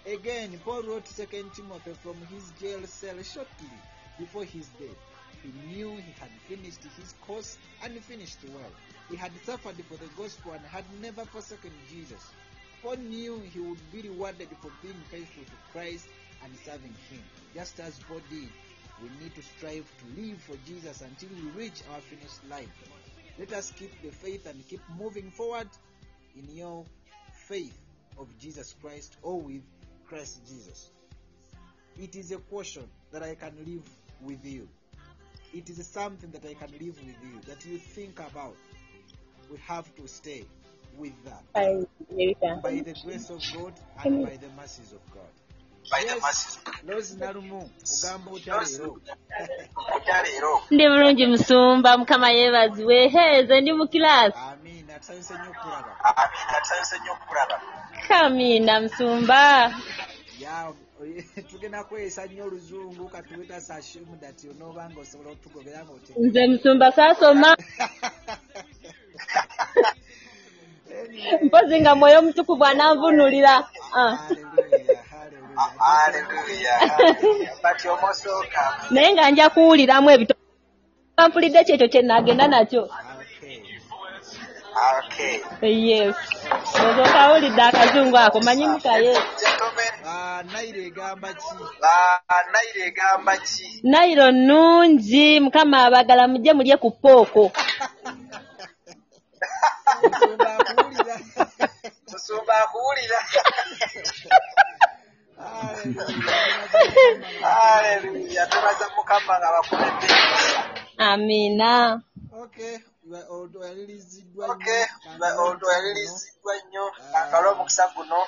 Again, 0.06 0.60
Paul 0.65 0.84
wrote 0.84 1.08
Second 1.08 1.54
Timothy 1.54 1.93
from 2.02 2.15
his 2.32 2.52
jail 2.60 2.86
cell 2.86 3.21
shortly 3.21 3.69
before 4.19 4.43
his 4.43 4.67
death. 4.80 4.97
He 5.43 5.52
knew 5.67 5.89
he 5.95 6.13
had 6.19 6.30
finished 6.47 6.84
his 6.84 7.13
course 7.26 7.58
and 7.84 7.93
finished 8.04 8.38
well. 8.54 8.71
He 9.10 9.15
had 9.15 9.32
suffered 9.45 9.76
for 9.86 9.97
the 9.97 10.10
gospel 10.17 10.54
and 10.54 10.65
had 10.65 10.86
never 11.02 11.26
forsaken 11.26 11.71
Jesus. 11.91 12.32
Paul 12.82 12.97
knew 12.97 13.39
he 13.39 13.60
would 13.60 13.91
be 13.91 14.02
rewarded 14.02 14.49
for 14.62 14.71
being 14.82 15.02
faithful 15.10 15.43
to 15.43 15.71
Christ 15.71 16.08
and 16.43 16.52
serving 16.65 16.93
him. 17.10 17.21
Just 17.54 17.80
as 17.80 17.99
Paul 18.08 18.21
did, 18.30 18.49
we 19.02 19.10
need 19.21 19.36
to 19.36 19.41
strive 19.41 19.86
to 19.99 20.21
live 20.21 20.41
for 20.41 20.56
Jesus 20.65 21.02
until 21.02 21.30
we 21.30 21.62
reach 21.62 21.82
our 21.93 21.99
finished 22.02 22.39
life. 22.49 22.69
Let 23.38 23.54
us 23.54 23.71
keep 23.71 24.02
the 24.02 24.12
faith 24.12 24.45
and 24.45 24.67
keep 24.67 24.82
moving 24.97 25.32
forward 25.32 25.67
in 26.38 26.56
your 26.56 26.86
faith 27.47 27.78
of 28.17 28.28
Jesus 28.39 28.76
Christ 28.82 29.17
or 29.21 29.41
with 29.41 29.63
Christ 30.08 30.41
Jesus. 30.47 30.89
It 31.97 32.15
is 32.15 32.32
a 32.32 32.38
question 32.38 32.84
that 33.12 33.23
I 33.23 33.36
can 33.36 33.54
live 33.65 33.88
with 34.21 34.45
you. 34.45 34.67
It 35.54 35.69
is 35.69 35.86
something 35.88 36.32
that 36.32 36.43
I 36.45 36.54
can 36.54 36.71
live 36.71 36.95
with 37.06 37.15
you, 37.23 37.39
that 37.47 37.65
you 37.65 37.78
think 37.78 38.19
about. 38.19 38.56
We 39.52 39.58
have 39.67 39.93
to 39.95 40.08
stay 40.08 40.45
with 40.97 41.13
that 41.26 41.43
by 41.54 42.71
the 42.82 42.95
grace 43.06 43.30
of 43.30 43.41
God 43.56 43.73
and 44.04 44.26
by 44.26 44.38
the 44.38 44.49
mercies 44.56 44.93
of 44.93 45.02
God. 45.13 45.30
By 45.91 45.99
the 46.02 46.06
Yes, 46.15 46.21
masses. 46.21 46.60
Lozi 46.88 47.17
Nalumu, 47.19 47.69
ugamba 47.84 48.32
otya 48.32 48.54
leero? 48.62 48.97
Kujja 49.76 50.23
leero. 50.23 50.62
ndi 50.71 50.88
bulungi 50.89 51.28
musumba 51.28 51.97
mukama 51.97 52.30
yeebazibwe 52.32 53.08
heeze 53.08 53.62
ndi 53.62 53.73
mu 53.73 53.88
kirasi 53.88 54.38
Amiina, 54.38 54.99
tusanyuse 54.99 55.34
nnyo 55.34 55.52
okulaba. 55.52 55.95
Amiina, 56.04 56.60
tusanyuse 56.62 56.99
nnyo 56.99 57.12
okukulaba. 57.13 57.62
kamiina 58.08 58.82
musumba 58.82 59.73
Ya, 60.39 60.73
tugenda 61.50 61.84
kweyisa 61.84 62.26
nnyo 62.26 62.44
oluzungu 62.48 63.10
katuweta 63.13 63.62
sashumu 63.62 64.16
dati 64.22 64.50
onooba 64.50 64.89
nga 64.89 65.00
osobola 65.02 65.30
otugobera 65.30 65.80
ngaote 65.84 66.12
nze 66.18 66.42
musumba 66.48 66.92
saasoma 66.92 67.50
mpozi 71.46 71.82
nga 71.82 71.96
mwoyo 71.96 72.20
omutukuvu 72.20 72.66
ananvunulira 72.66 73.54
ah. 73.96 74.18
naye 78.92 79.13
nga 79.13 79.32
nja 79.32 79.50
kuwuliramu 79.50 80.10
ebito. 80.10 80.36
Mpulidde 81.28 81.63
kyekyo 81.63 81.88
kyenagenda 81.94 82.48
nakyo. 82.48 82.89
Yes. 85.62 86.16
Osooka 86.74 87.20
awulidde 87.22 87.62
akazungu 87.62 88.18
ako 88.18 88.40
manyi 88.42 88.68
mukaye 88.68 89.14
Ah, 90.06 90.44
Nairo 90.52 90.82
egamba 90.84 91.30
ki? 91.34 91.46
ah, 91.84 92.20
Nairo 92.52 92.84
nayiro 93.84 94.32
nnungi. 94.32 95.40
Mukama 95.40 95.86
abagala 95.86 96.28
mujje 96.28 96.54
mulye 96.54 96.76
ku 96.78 96.92
pooko. 96.92 97.52
Musumba 102.12 102.54
akuwulira. 102.64 103.20
Hallelujah. 107.42 108.48
Tubaza 108.50 108.86
Mukama 108.98 109.34
nga 109.40 109.50
bakulembere. 109.56 110.16
amiina 110.98 112.02
Okay, 113.06 113.60
yaliriziddwa 113.62 114.48
Okay. 114.52 114.84
nnyo. 114.84 115.20
Ba- 115.20 115.36
Olwo 115.38 115.72
yaliriziddwa 115.72 116.54
nnyo 116.68 116.92
kankala 116.92 117.50
omukisa 117.52 117.88
guno. 117.96 118.26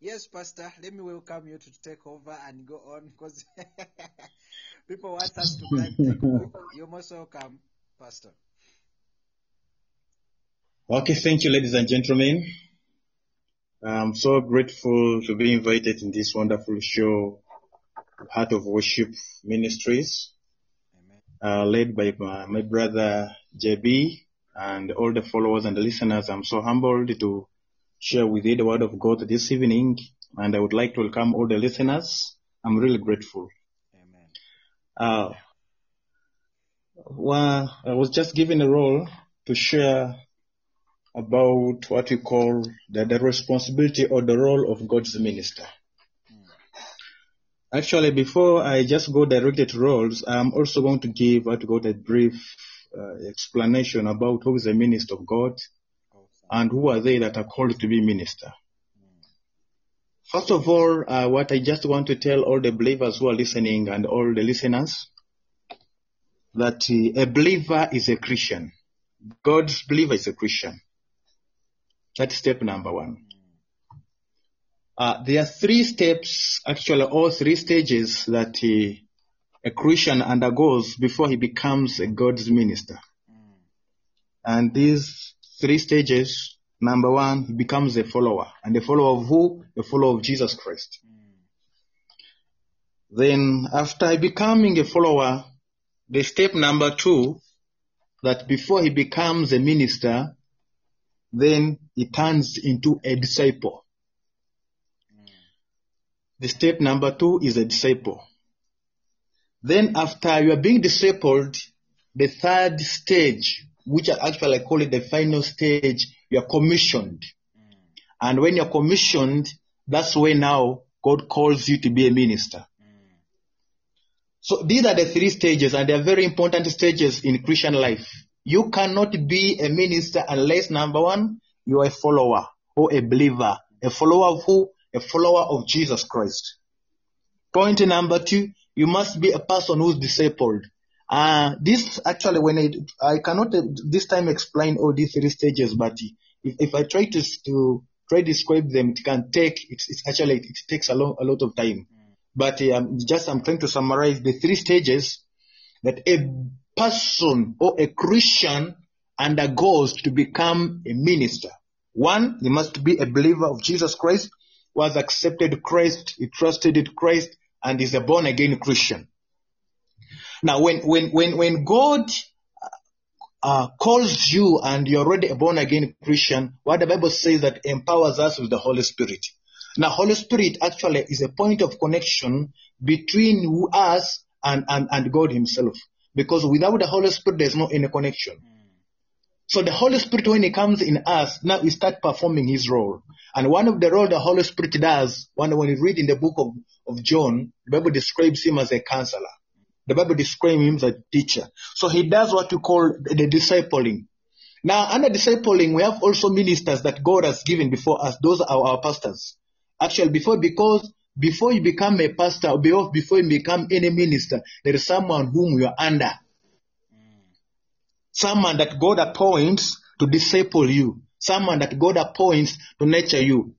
Yes, 0.00 0.28
Pastor, 0.28 0.72
let 0.82 0.92
me 0.92 1.00
welcome 1.02 1.48
you 1.48 1.58
to 1.58 1.70
take 1.82 2.04
over 2.06 2.36
and 2.48 2.66
go 2.66 2.78
on 2.96 3.08
because 3.10 3.44
people 4.88 5.12
want 5.12 5.38
us 5.38 5.56
to 5.56 5.68
can 5.76 5.94
take 5.96 6.22
over. 6.24 6.60
You're 6.74 6.88
most 6.88 7.12
welcome, 7.12 7.60
Pastor. 8.00 8.32
Okay, 10.90 11.14
thank 11.14 11.44
you, 11.44 11.50
ladies 11.50 11.74
and 11.74 11.86
gentlemen. 11.88 12.44
I'm 13.84 14.14
so 14.16 14.40
grateful 14.40 15.22
to 15.26 15.36
be 15.36 15.52
invited 15.54 16.02
in 16.02 16.10
this 16.10 16.34
wonderful 16.34 16.78
show, 16.80 17.40
Heart 18.30 18.52
of 18.52 18.64
Worship 18.66 19.10
Ministries, 19.44 20.32
uh, 21.42 21.64
led 21.64 21.94
by 21.94 22.12
my, 22.18 22.46
my 22.46 22.62
brother 22.62 23.30
JB 23.58 24.20
and 24.54 24.92
all 24.92 25.12
the 25.12 25.22
followers 25.22 25.64
and 25.64 25.76
the 25.76 25.80
listeners. 25.80 26.28
I'm 26.28 26.44
so 26.44 26.60
humbled 26.60 27.18
to 27.20 27.46
share 27.98 28.26
with 28.26 28.44
you 28.44 28.56
the 28.56 28.64
word 28.64 28.82
of 28.82 28.98
God 28.98 29.20
this 29.28 29.50
evening, 29.52 29.98
and 30.36 30.54
I 30.56 30.58
would 30.58 30.72
like 30.72 30.94
to 30.94 31.00
welcome 31.02 31.34
all 31.34 31.46
the 31.46 31.56
listeners. 31.58 32.36
I'm 32.64 32.76
really 32.78 32.98
grateful. 32.98 33.48
Amen. 33.94 34.28
Uh, 34.96 35.34
Well, 36.94 37.74
I 37.84 37.94
was 37.94 38.10
just 38.10 38.34
given 38.34 38.60
a 38.62 38.68
role 38.68 39.08
to 39.46 39.54
share 39.54 40.14
about 41.14 41.90
what 41.90 42.10
we 42.10 42.16
call 42.18 42.64
the, 42.88 43.04
the 43.04 43.18
responsibility 43.18 44.06
or 44.06 44.22
the 44.22 44.38
role 44.38 44.72
of 44.72 44.86
God's 44.88 45.18
minister. 45.18 45.64
Actually, 47.74 48.10
before 48.10 48.62
I 48.62 48.84
just 48.84 49.12
go 49.12 49.24
directly 49.24 49.66
to 49.66 49.78
roles, 49.78 50.22
I'm 50.26 50.52
also 50.52 50.82
going 50.82 51.00
to 51.00 51.08
give 51.08 51.46
what 51.46 51.60
we 51.60 51.66
call 51.66 51.86
a 51.86 51.94
brief 51.94 52.34
explanation 53.28 54.06
about 54.06 54.42
who 54.44 54.56
is 54.56 54.66
a 54.66 54.74
minister 54.74 55.14
of 55.14 55.26
God 55.26 55.58
and 56.50 56.70
who 56.70 56.88
are 56.88 57.00
they 57.00 57.18
that 57.18 57.36
are 57.36 57.44
called 57.44 57.78
to 57.80 57.88
be 57.88 58.00
minister. 58.00 58.52
First 60.24 60.50
of 60.50 60.68
all, 60.68 61.04
uh, 61.06 61.28
what 61.28 61.52
I 61.52 61.58
just 61.58 61.84
want 61.84 62.06
to 62.06 62.16
tell 62.16 62.42
all 62.42 62.60
the 62.60 62.72
believers 62.72 63.18
who 63.18 63.28
are 63.28 63.34
listening 63.34 63.88
and 63.88 64.06
all 64.06 64.32
the 64.34 64.42
listeners 64.42 65.08
that 66.54 66.84
uh, 66.90 67.20
a 67.20 67.26
believer 67.26 67.88
is 67.92 68.08
a 68.08 68.16
Christian. 68.16 68.72
God's 69.42 69.82
believer 69.82 70.14
is 70.14 70.26
a 70.26 70.32
Christian. 70.32 70.80
That's 72.16 72.36
step 72.36 72.62
number 72.62 72.92
one. 72.92 73.26
Uh, 74.96 75.22
there 75.24 75.42
are 75.42 75.46
three 75.46 75.84
steps, 75.84 76.60
actually, 76.66 77.02
all 77.02 77.30
three 77.30 77.56
stages 77.56 78.26
that 78.26 78.56
he, 78.56 79.06
a 79.64 79.70
Christian 79.70 80.22
undergoes 80.22 80.96
before 80.96 81.28
he 81.28 81.36
becomes 81.36 82.00
a 82.00 82.06
God's 82.06 82.50
minister. 82.50 82.98
And 84.44 84.74
these 84.74 85.34
three 85.60 85.78
stages, 85.78 86.56
number 86.80 87.10
one, 87.10 87.44
he 87.44 87.52
becomes 87.52 87.96
a 87.96 88.04
follower. 88.04 88.46
And 88.64 88.76
a 88.76 88.80
follower 88.80 89.20
of 89.20 89.28
who? 89.28 89.64
A 89.78 89.82
follower 89.82 90.16
of 90.16 90.22
Jesus 90.22 90.54
Christ. 90.54 90.98
Then, 93.10 93.66
after 93.72 94.18
becoming 94.18 94.78
a 94.78 94.84
follower, 94.84 95.44
the 96.08 96.22
step 96.22 96.54
number 96.54 96.94
two, 96.96 97.40
that 98.22 98.48
before 98.48 98.82
he 98.82 98.90
becomes 98.90 99.52
a 99.52 99.58
minister, 99.58 100.34
then 101.32 101.78
he 101.94 102.06
turns 102.06 102.58
into 102.62 103.00
a 103.04 103.16
disciple. 103.16 103.84
The 106.40 106.48
step 106.48 106.80
number 106.80 107.14
two 107.14 107.40
is 107.42 107.56
a 107.56 107.64
disciple. 107.64 108.24
Then 109.62 109.92
after 109.94 110.42
you 110.42 110.52
are 110.52 110.60
being 110.60 110.82
discipled, 110.82 111.56
the 112.14 112.26
third 112.26 112.80
stage, 112.80 113.66
which 113.86 114.10
I 114.10 114.28
actually 114.28 114.60
call 114.60 114.82
it 114.82 114.90
the 114.90 115.00
final 115.00 115.42
stage, 115.42 116.08
you 116.30 116.38
are 116.38 116.46
commissioned. 116.46 117.24
Mm. 117.56 117.74
And 118.20 118.40
when 118.40 118.56
you're 118.56 118.70
commissioned, 118.70 119.48
that's 119.86 120.16
when 120.16 120.40
now 120.40 120.82
God 121.02 121.28
calls 121.28 121.68
you 121.68 121.78
to 121.78 121.90
be 121.90 122.08
a 122.08 122.10
minister. 122.10 122.66
Mm. 122.80 123.14
So 124.40 124.62
these 124.64 124.84
are 124.84 124.94
the 124.94 125.06
three 125.06 125.30
stages 125.30 125.74
and 125.74 125.88
they 125.88 125.94
are 125.94 126.02
very 126.02 126.24
important 126.24 126.66
stages 126.66 127.24
in 127.24 127.42
Christian 127.42 127.74
life. 127.74 128.08
You 128.44 128.70
cannot 128.70 129.12
be 129.28 129.60
a 129.60 129.68
minister 129.68 130.24
unless 130.28 130.70
number 130.70 131.00
one, 131.00 131.40
you 131.64 131.80
are 131.80 131.86
a 131.86 131.90
follower 131.90 132.46
or 132.74 132.92
a 132.92 133.00
believer. 133.00 133.58
A 133.82 133.90
follower 133.90 134.26
of 134.26 134.44
who? 134.44 134.70
A 134.94 135.00
follower 135.00 135.42
of 135.42 135.66
Jesus 135.66 136.04
Christ. 136.04 136.56
Point 137.52 137.86
number 137.86 138.18
two, 138.18 138.48
you 138.74 138.86
must 138.86 139.20
be 139.20 139.32
a 139.32 139.38
person 139.38 139.78
who's 139.80 139.98
discipled. 139.98 140.64
Uh, 141.08 141.56
this 141.60 142.00
actually, 142.06 142.40
when 142.40 142.58
I, 142.58 142.70
I 143.06 143.18
cannot 143.18 143.54
uh, 143.54 143.62
this 143.86 144.06
time 144.06 144.28
explain 144.28 144.78
all 144.78 144.94
these 144.94 145.12
three 145.12 145.28
stages, 145.28 145.74
but 145.74 145.98
if, 146.42 146.56
if 146.58 146.74
I 146.74 146.84
try 146.84 147.04
to, 147.04 147.22
to 147.44 147.84
try 148.08 148.20
to 148.20 148.24
describe 148.24 148.70
them, 148.70 148.90
it 148.90 149.04
can 149.04 149.30
take, 149.30 149.70
it's, 149.70 149.90
it's 149.90 150.08
actually, 150.08 150.36
it 150.38 150.58
takes 150.68 150.88
a 150.88 150.94
lot, 150.94 151.16
a 151.20 151.24
lot 151.24 151.42
of 151.42 151.54
time. 151.54 151.86
But 152.34 152.62
um, 152.62 152.98
just 153.06 153.28
I'm 153.28 153.42
trying 153.42 153.58
to 153.58 153.68
summarize 153.68 154.22
the 154.22 154.32
three 154.32 154.54
stages 154.54 155.22
that 155.82 156.00
a 156.08 156.30
person 156.76 157.56
or 157.60 157.76
a 157.78 157.88
Christian 157.88 158.74
undergoes 159.18 159.92
to 160.02 160.10
become 160.10 160.82
a 160.86 160.94
minister. 160.94 161.50
One, 161.92 162.38
he 162.40 162.48
must 162.48 162.82
be 162.82 162.96
a 162.96 163.06
believer 163.06 163.46
of 163.46 163.62
Jesus 163.62 163.94
Christ, 163.94 164.30
who 164.74 164.82
has 164.82 164.96
accepted 164.96 165.62
Christ, 165.62 166.14
he 166.16 166.28
trusted 166.28 166.96
Christ, 166.96 167.36
and 167.62 167.80
is 167.80 167.94
a 167.94 168.00
born 168.00 168.26
again 168.26 168.58
Christian. 168.58 169.08
Now, 170.42 170.60
when, 170.60 170.80
when, 170.80 171.10
when, 171.10 171.36
when 171.36 171.64
God 171.64 172.10
uh, 173.42 173.68
calls 173.80 174.30
you 174.30 174.60
and 174.62 174.86
you're 174.88 175.04
already 175.04 175.28
a 175.28 175.34
born 175.34 175.58
again 175.58 175.94
Christian, 176.02 176.58
what 176.64 176.80
the 176.80 176.86
Bible 176.86 177.10
says 177.10 177.42
that 177.42 177.60
empowers 177.64 178.18
us 178.18 178.38
with 178.38 178.50
the 178.50 178.58
Holy 178.58 178.82
Spirit. 178.82 179.24
Now, 179.76 179.90
Holy 179.90 180.14
Spirit 180.14 180.58
actually 180.62 181.00
is 181.08 181.22
a 181.22 181.28
point 181.28 181.62
of 181.62 181.78
connection 181.78 182.52
between 182.82 183.68
us 183.72 184.24
and, 184.44 184.64
and, 184.68 184.88
and 184.90 185.12
God 185.12 185.32
Himself. 185.32 185.76
Because 186.14 186.44
without 186.44 186.78
the 186.78 186.86
Holy 186.86 187.10
Spirit, 187.10 187.38
there's 187.38 187.56
no 187.56 187.66
any 187.68 187.88
connection. 187.88 188.36
So 189.46 189.62
the 189.62 189.72
Holy 189.72 189.98
Spirit, 189.98 190.28
when 190.28 190.42
He 190.42 190.50
comes 190.50 190.82
in 190.82 191.02
us, 191.06 191.42
now 191.42 191.60
He 191.60 191.70
starts 191.70 191.98
performing 192.02 192.48
His 192.48 192.68
role. 192.68 193.02
And 193.34 193.48
one 193.48 193.68
of 193.68 193.80
the 193.80 193.90
role 193.90 194.08
the 194.08 194.18
Holy 194.18 194.42
Spirit 194.42 194.72
does, 194.72 195.28
when, 195.34 195.56
when 195.56 195.70
you 195.70 195.82
read 195.82 195.98
in 195.98 196.06
the 196.06 196.16
book 196.16 196.34
of, 196.36 196.48
of 196.86 197.02
John, 197.02 197.52
the 197.66 197.78
Bible 197.78 197.90
describes 197.90 198.44
Him 198.44 198.58
as 198.58 198.72
a 198.72 198.80
counselor. 198.80 199.22
The 199.86 199.94
Bible 199.94 200.14
describes 200.14 200.60
Him 200.60 200.76
as 200.76 200.82
a 200.82 200.94
teacher. 201.12 201.48
So 201.74 201.88
He 201.88 202.08
does 202.08 202.32
what 202.32 202.52
you 202.52 202.60
call 202.60 202.94
the, 203.02 203.28
discipling. 203.28 204.06
Now, 204.64 204.86
under 204.90 205.08
discipling, 205.08 205.74
we 205.74 205.82
have 205.82 206.02
also 206.02 206.28
ministers 206.28 206.82
that 206.82 207.02
God 207.02 207.24
has 207.24 207.42
given 207.42 207.70
before 207.70 208.04
us. 208.04 208.16
Those 208.22 208.40
are 208.40 208.66
our 208.66 208.80
pastors. 208.80 209.36
Actually, 209.80 210.10
before, 210.10 210.38
because 210.38 210.92
before 211.18 211.52
you 211.52 211.62
become 211.62 212.00
a 212.00 212.12
pastor, 212.14 212.48
or 212.48 212.60
before 212.60 212.92
before 212.92 213.18
you 213.18 213.28
become 213.28 213.66
any 213.70 213.90
minister, 213.90 214.40
there 214.64 214.74
is 214.74 214.86
someone 214.86 215.26
whom 215.32 215.58
you 215.58 215.66
are 215.66 215.74
under. 215.76 216.10
Someone 218.12 218.58
that 218.58 218.78
God 218.78 218.98
appoints 218.98 219.80
to 219.98 220.06
disciple 220.06 220.70
you. 220.70 221.00
Someone 221.18 221.58
that 221.60 221.78
God 221.78 221.96
appoints 221.96 222.56
to 222.78 222.86
nurture 222.86 223.22
you. 223.22 223.54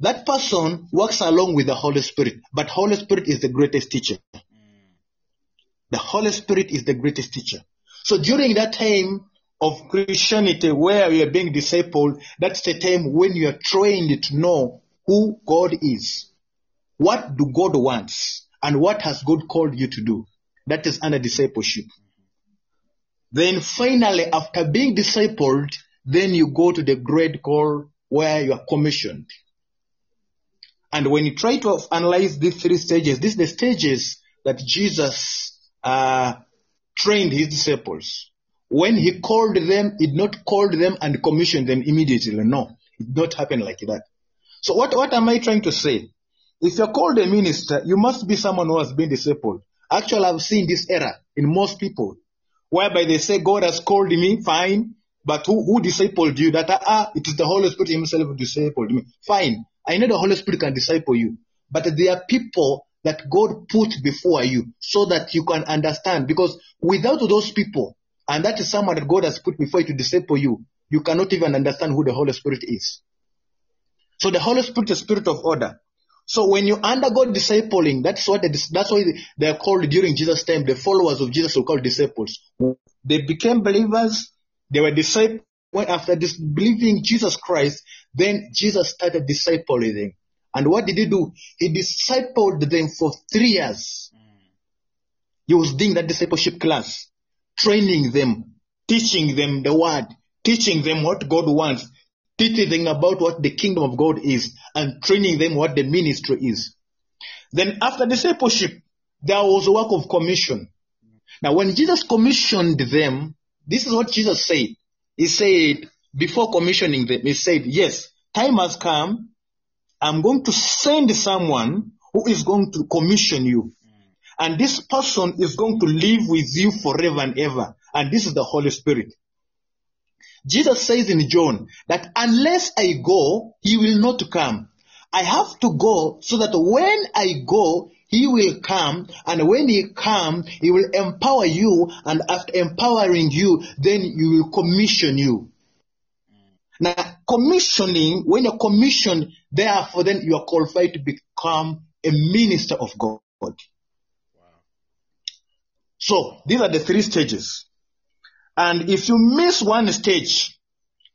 That 0.00 0.26
person 0.26 0.88
works 0.92 1.20
along 1.20 1.54
with 1.54 1.66
the 1.66 1.74
Holy 1.74 2.02
Spirit, 2.02 2.40
but 2.52 2.68
Holy 2.68 2.94
Spirit 2.96 3.26
is 3.26 3.40
the 3.40 3.48
greatest 3.48 3.90
teacher. 3.90 4.18
Mm. 4.34 4.40
The 5.90 5.98
Holy 5.98 6.30
Spirit 6.30 6.70
is 6.70 6.84
the 6.84 6.94
greatest 6.94 7.32
teacher. 7.32 7.58
So 8.04 8.18
during 8.18 8.54
that 8.54 8.74
time 8.74 9.24
of 9.60 9.88
Christianity 9.88 10.70
where 10.70 11.10
you 11.10 11.24
are 11.24 11.30
being 11.30 11.52
discipled, 11.52 12.22
that's 12.38 12.62
the 12.62 12.78
time 12.78 13.12
when 13.12 13.34
you 13.34 13.48
are 13.48 13.58
trained 13.60 14.22
to 14.24 14.36
know 14.36 14.82
who 15.06 15.40
God 15.44 15.74
is. 15.82 16.30
What 16.96 17.36
do 17.36 17.50
God 17.52 17.76
wants? 17.76 18.46
And 18.62 18.80
what 18.80 19.02
has 19.02 19.22
God 19.22 19.48
called 19.48 19.78
you 19.78 19.88
to 19.88 20.00
do? 20.02 20.26
That 20.66 20.86
is 20.86 21.00
under 21.02 21.18
discipleship. 21.18 21.86
Then 23.32 23.60
finally, 23.60 24.26
after 24.26 24.64
being 24.64 24.96
discipled, 24.96 25.74
then 26.04 26.34
you 26.34 26.48
go 26.48 26.72
to 26.72 26.82
the 26.82 26.96
grade 26.96 27.42
called 27.42 27.90
where 28.08 28.42
you 28.42 28.52
are 28.52 28.64
commissioned. 28.68 29.26
And 30.92 31.10
when 31.10 31.26
you 31.26 31.34
try 31.34 31.58
to 31.58 31.78
analyze 31.92 32.38
these 32.38 32.62
three 32.62 32.78
stages, 32.78 33.18
these 33.20 33.34
are 33.34 33.38
the 33.38 33.46
stages 33.46 34.18
that 34.44 34.58
Jesus 34.58 35.58
uh, 35.84 36.34
trained 36.96 37.32
his 37.32 37.48
disciples. 37.48 38.30
When 38.68 38.96
he 38.96 39.20
called 39.20 39.56
them, 39.56 39.96
he 39.98 40.06
did 40.06 40.16
not 40.16 40.44
call 40.44 40.70
them 40.70 40.96
and 41.00 41.22
commissioned 41.22 41.68
them 41.68 41.82
immediately. 41.82 42.42
No, 42.44 42.76
it 42.98 43.06
did 43.06 43.16
not 43.16 43.34
happen 43.34 43.60
like 43.60 43.78
that. 43.80 44.02
So 44.62 44.74
what, 44.74 44.94
what 44.94 45.12
am 45.12 45.28
I 45.28 45.38
trying 45.38 45.62
to 45.62 45.72
say? 45.72 46.10
If 46.60 46.78
you're 46.78 46.92
called 46.92 47.18
a 47.18 47.26
minister, 47.26 47.82
you 47.84 47.96
must 47.96 48.26
be 48.26 48.36
someone 48.36 48.66
who 48.66 48.78
has 48.78 48.92
been 48.92 49.10
discipled. 49.10 49.62
Actually, 49.90 50.24
I've 50.24 50.42
seen 50.42 50.66
this 50.66 50.88
error 50.90 51.14
in 51.36 51.52
most 51.52 51.78
people, 51.78 52.16
whereby 52.68 53.04
they 53.04 53.18
say, 53.18 53.38
God 53.38 53.62
has 53.62 53.80
called 53.80 54.08
me, 54.08 54.42
fine, 54.42 54.94
but 55.24 55.46
who, 55.46 55.64
who 55.64 55.80
discipled 55.80 56.36
you? 56.38 56.50
That, 56.50 56.66
ah, 56.68 57.10
it 57.14 57.26
is 57.26 57.36
the 57.36 57.46
Holy 57.46 57.70
Spirit 57.70 57.90
himself 57.90 58.24
who 58.24 58.36
discipled 58.36 58.90
me. 58.90 59.04
Fine. 59.26 59.64
I 59.88 59.96
know 59.96 60.06
the 60.06 60.18
Holy 60.18 60.36
Spirit 60.36 60.60
can 60.60 60.74
disciple 60.74 61.16
you, 61.16 61.38
but 61.70 61.84
there 61.96 62.12
are 62.14 62.22
people 62.28 62.86
that 63.04 63.22
God 63.30 63.68
put 63.68 63.94
before 64.02 64.44
you 64.44 64.66
so 64.78 65.06
that 65.06 65.34
you 65.34 65.44
can 65.44 65.64
understand. 65.64 66.26
Because 66.26 66.60
without 66.80 67.20
those 67.20 67.50
people, 67.52 67.96
and 68.28 68.44
that 68.44 68.60
is 68.60 68.70
someone 68.70 68.96
that 68.96 69.08
God 69.08 69.24
has 69.24 69.38
put 69.38 69.56
before 69.56 69.80
you 69.80 69.86
to 69.86 69.94
disciple 69.94 70.36
you, 70.36 70.64
you 70.90 71.00
cannot 71.00 71.32
even 71.32 71.54
understand 71.54 71.92
who 71.92 72.04
the 72.04 72.12
Holy 72.12 72.32
Spirit 72.34 72.60
is. 72.62 73.00
So 74.18 74.30
the 74.30 74.40
Holy 74.40 74.62
Spirit 74.62 74.90
is 74.90 74.98
spirit 74.98 75.26
of 75.26 75.44
order. 75.44 75.80
So 76.26 76.48
when 76.48 76.66
you 76.66 76.76
undergo 76.76 77.24
discipling, 77.24 78.02
that's 78.02 78.28
what 78.28 78.42
that's 78.42 78.92
why 78.92 79.04
they 79.38 79.48
are 79.48 79.56
called 79.56 79.88
during 79.88 80.14
Jesus' 80.14 80.44
time. 80.44 80.64
The 80.64 80.76
followers 80.76 81.22
of 81.22 81.30
Jesus 81.30 81.56
were 81.56 81.62
called 81.62 81.82
disciples. 81.82 82.38
They 83.02 83.22
became 83.22 83.62
believers. 83.62 84.30
They 84.70 84.80
were 84.80 84.90
disciples. 84.90 85.40
After 85.74 86.16
this 86.16 86.38
believing 86.38 87.02
Jesus 87.04 87.36
Christ, 87.36 87.82
then 88.14 88.50
Jesus 88.52 88.90
started 88.90 89.26
discipling 89.26 89.94
them. 89.94 90.12
And 90.54 90.68
what 90.68 90.86
did 90.86 90.98
he 90.98 91.06
do? 91.06 91.32
He 91.58 91.72
discipled 91.72 92.68
them 92.68 92.88
for 92.88 93.12
three 93.32 93.50
years. 93.50 94.10
He 95.46 95.54
was 95.54 95.74
doing 95.74 95.94
that 95.94 96.06
discipleship 96.06 96.60
class, 96.60 97.06
training 97.56 98.12
them, 98.12 98.54
teaching 98.86 99.34
them 99.34 99.62
the 99.62 99.74
word, 99.74 100.06
teaching 100.44 100.82
them 100.82 101.02
what 101.02 101.28
God 101.28 101.46
wants, 101.46 101.88
teaching 102.36 102.68
them 102.68 102.86
about 102.86 103.20
what 103.20 103.42
the 103.42 103.50
kingdom 103.50 103.84
of 103.84 103.96
God 103.96 104.18
is, 104.24 104.54
and 104.74 105.02
training 105.02 105.38
them 105.38 105.54
what 105.54 105.74
the 105.74 105.82
ministry 105.84 106.38
is. 106.40 106.74
Then 107.52 107.78
after 107.80 108.06
discipleship, 108.06 108.72
there 109.22 109.42
was 109.42 109.66
a 109.66 109.72
work 109.72 109.88
of 109.90 110.08
commission. 110.08 110.68
Now, 111.42 111.54
when 111.54 111.74
Jesus 111.74 112.02
commissioned 112.02 112.78
them, 112.78 113.34
this 113.66 113.86
is 113.86 113.92
what 113.92 114.10
Jesus 114.10 114.46
said. 114.46 114.68
He 115.16 115.26
said, 115.26 115.88
before 116.16 116.50
commissioning 116.50 117.06
them, 117.06 117.22
he 117.22 117.34
said, 117.34 117.66
yes, 117.66 118.08
time 118.34 118.56
has 118.56 118.76
come. 118.76 119.30
I'm 120.00 120.22
going 120.22 120.44
to 120.44 120.52
send 120.52 121.14
someone 121.14 121.92
who 122.12 122.26
is 122.28 122.42
going 122.44 122.72
to 122.72 122.84
commission 122.84 123.44
you. 123.44 123.72
And 124.38 124.58
this 124.58 124.80
person 124.80 125.34
is 125.38 125.56
going 125.56 125.80
to 125.80 125.86
live 125.86 126.28
with 126.28 126.46
you 126.54 126.70
forever 126.70 127.20
and 127.20 127.38
ever. 127.38 127.74
And 127.92 128.12
this 128.12 128.26
is 128.26 128.34
the 128.34 128.44
Holy 128.44 128.70
Spirit. 128.70 129.12
Jesus 130.46 130.82
says 130.82 131.10
in 131.10 131.28
John 131.28 131.66
that 131.88 132.12
unless 132.14 132.70
I 132.78 132.94
go, 133.04 133.56
he 133.60 133.76
will 133.76 133.98
not 133.98 134.30
come. 134.30 134.68
I 135.12 135.22
have 135.22 135.58
to 135.60 135.76
go 135.76 136.18
so 136.20 136.38
that 136.38 136.50
when 136.54 137.04
I 137.14 137.42
go, 137.46 137.90
he 138.08 138.26
will 138.26 138.60
come. 138.60 139.08
And 139.26 139.48
when 139.48 139.68
he 139.68 139.88
comes, 139.94 140.48
he 140.48 140.70
will 140.70 140.88
empower 140.92 141.44
you. 141.44 141.90
And 142.04 142.22
after 142.28 142.54
empowering 142.54 143.30
you, 143.30 143.62
then 143.78 144.00
he 144.00 144.24
will 144.24 144.50
commission 144.50 145.18
you. 145.18 145.50
Now, 146.80 146.94
commissioning, 147.28 148.22
when 148.26 148.44
you're 148.44 148.58
commissioned, 148.58 149.32
therefore 149.50 150.04
then 150.04 150.20
you 150.22 150.36
are 150.36 150.44
qualified 150.44 150.92
to 150.94 151.00
become 151.00 151.86
a 152.04 152.10
minister 152.10 152.76
of 152.76 152.96
God. 152.96 153.20
Wow. 153.40 153.54
So, 155.98 156.42
these 156.46 156.60
are 156.60 156.68
the 156.68 156.78
three 156.78 157.02
stages. 157.02 157.66
And 158.56 158.90
if 158.90 159.08
you 159.08 159.16
miss 159.18 159.62
one 159.62 159.88
stage, 159.92 160.58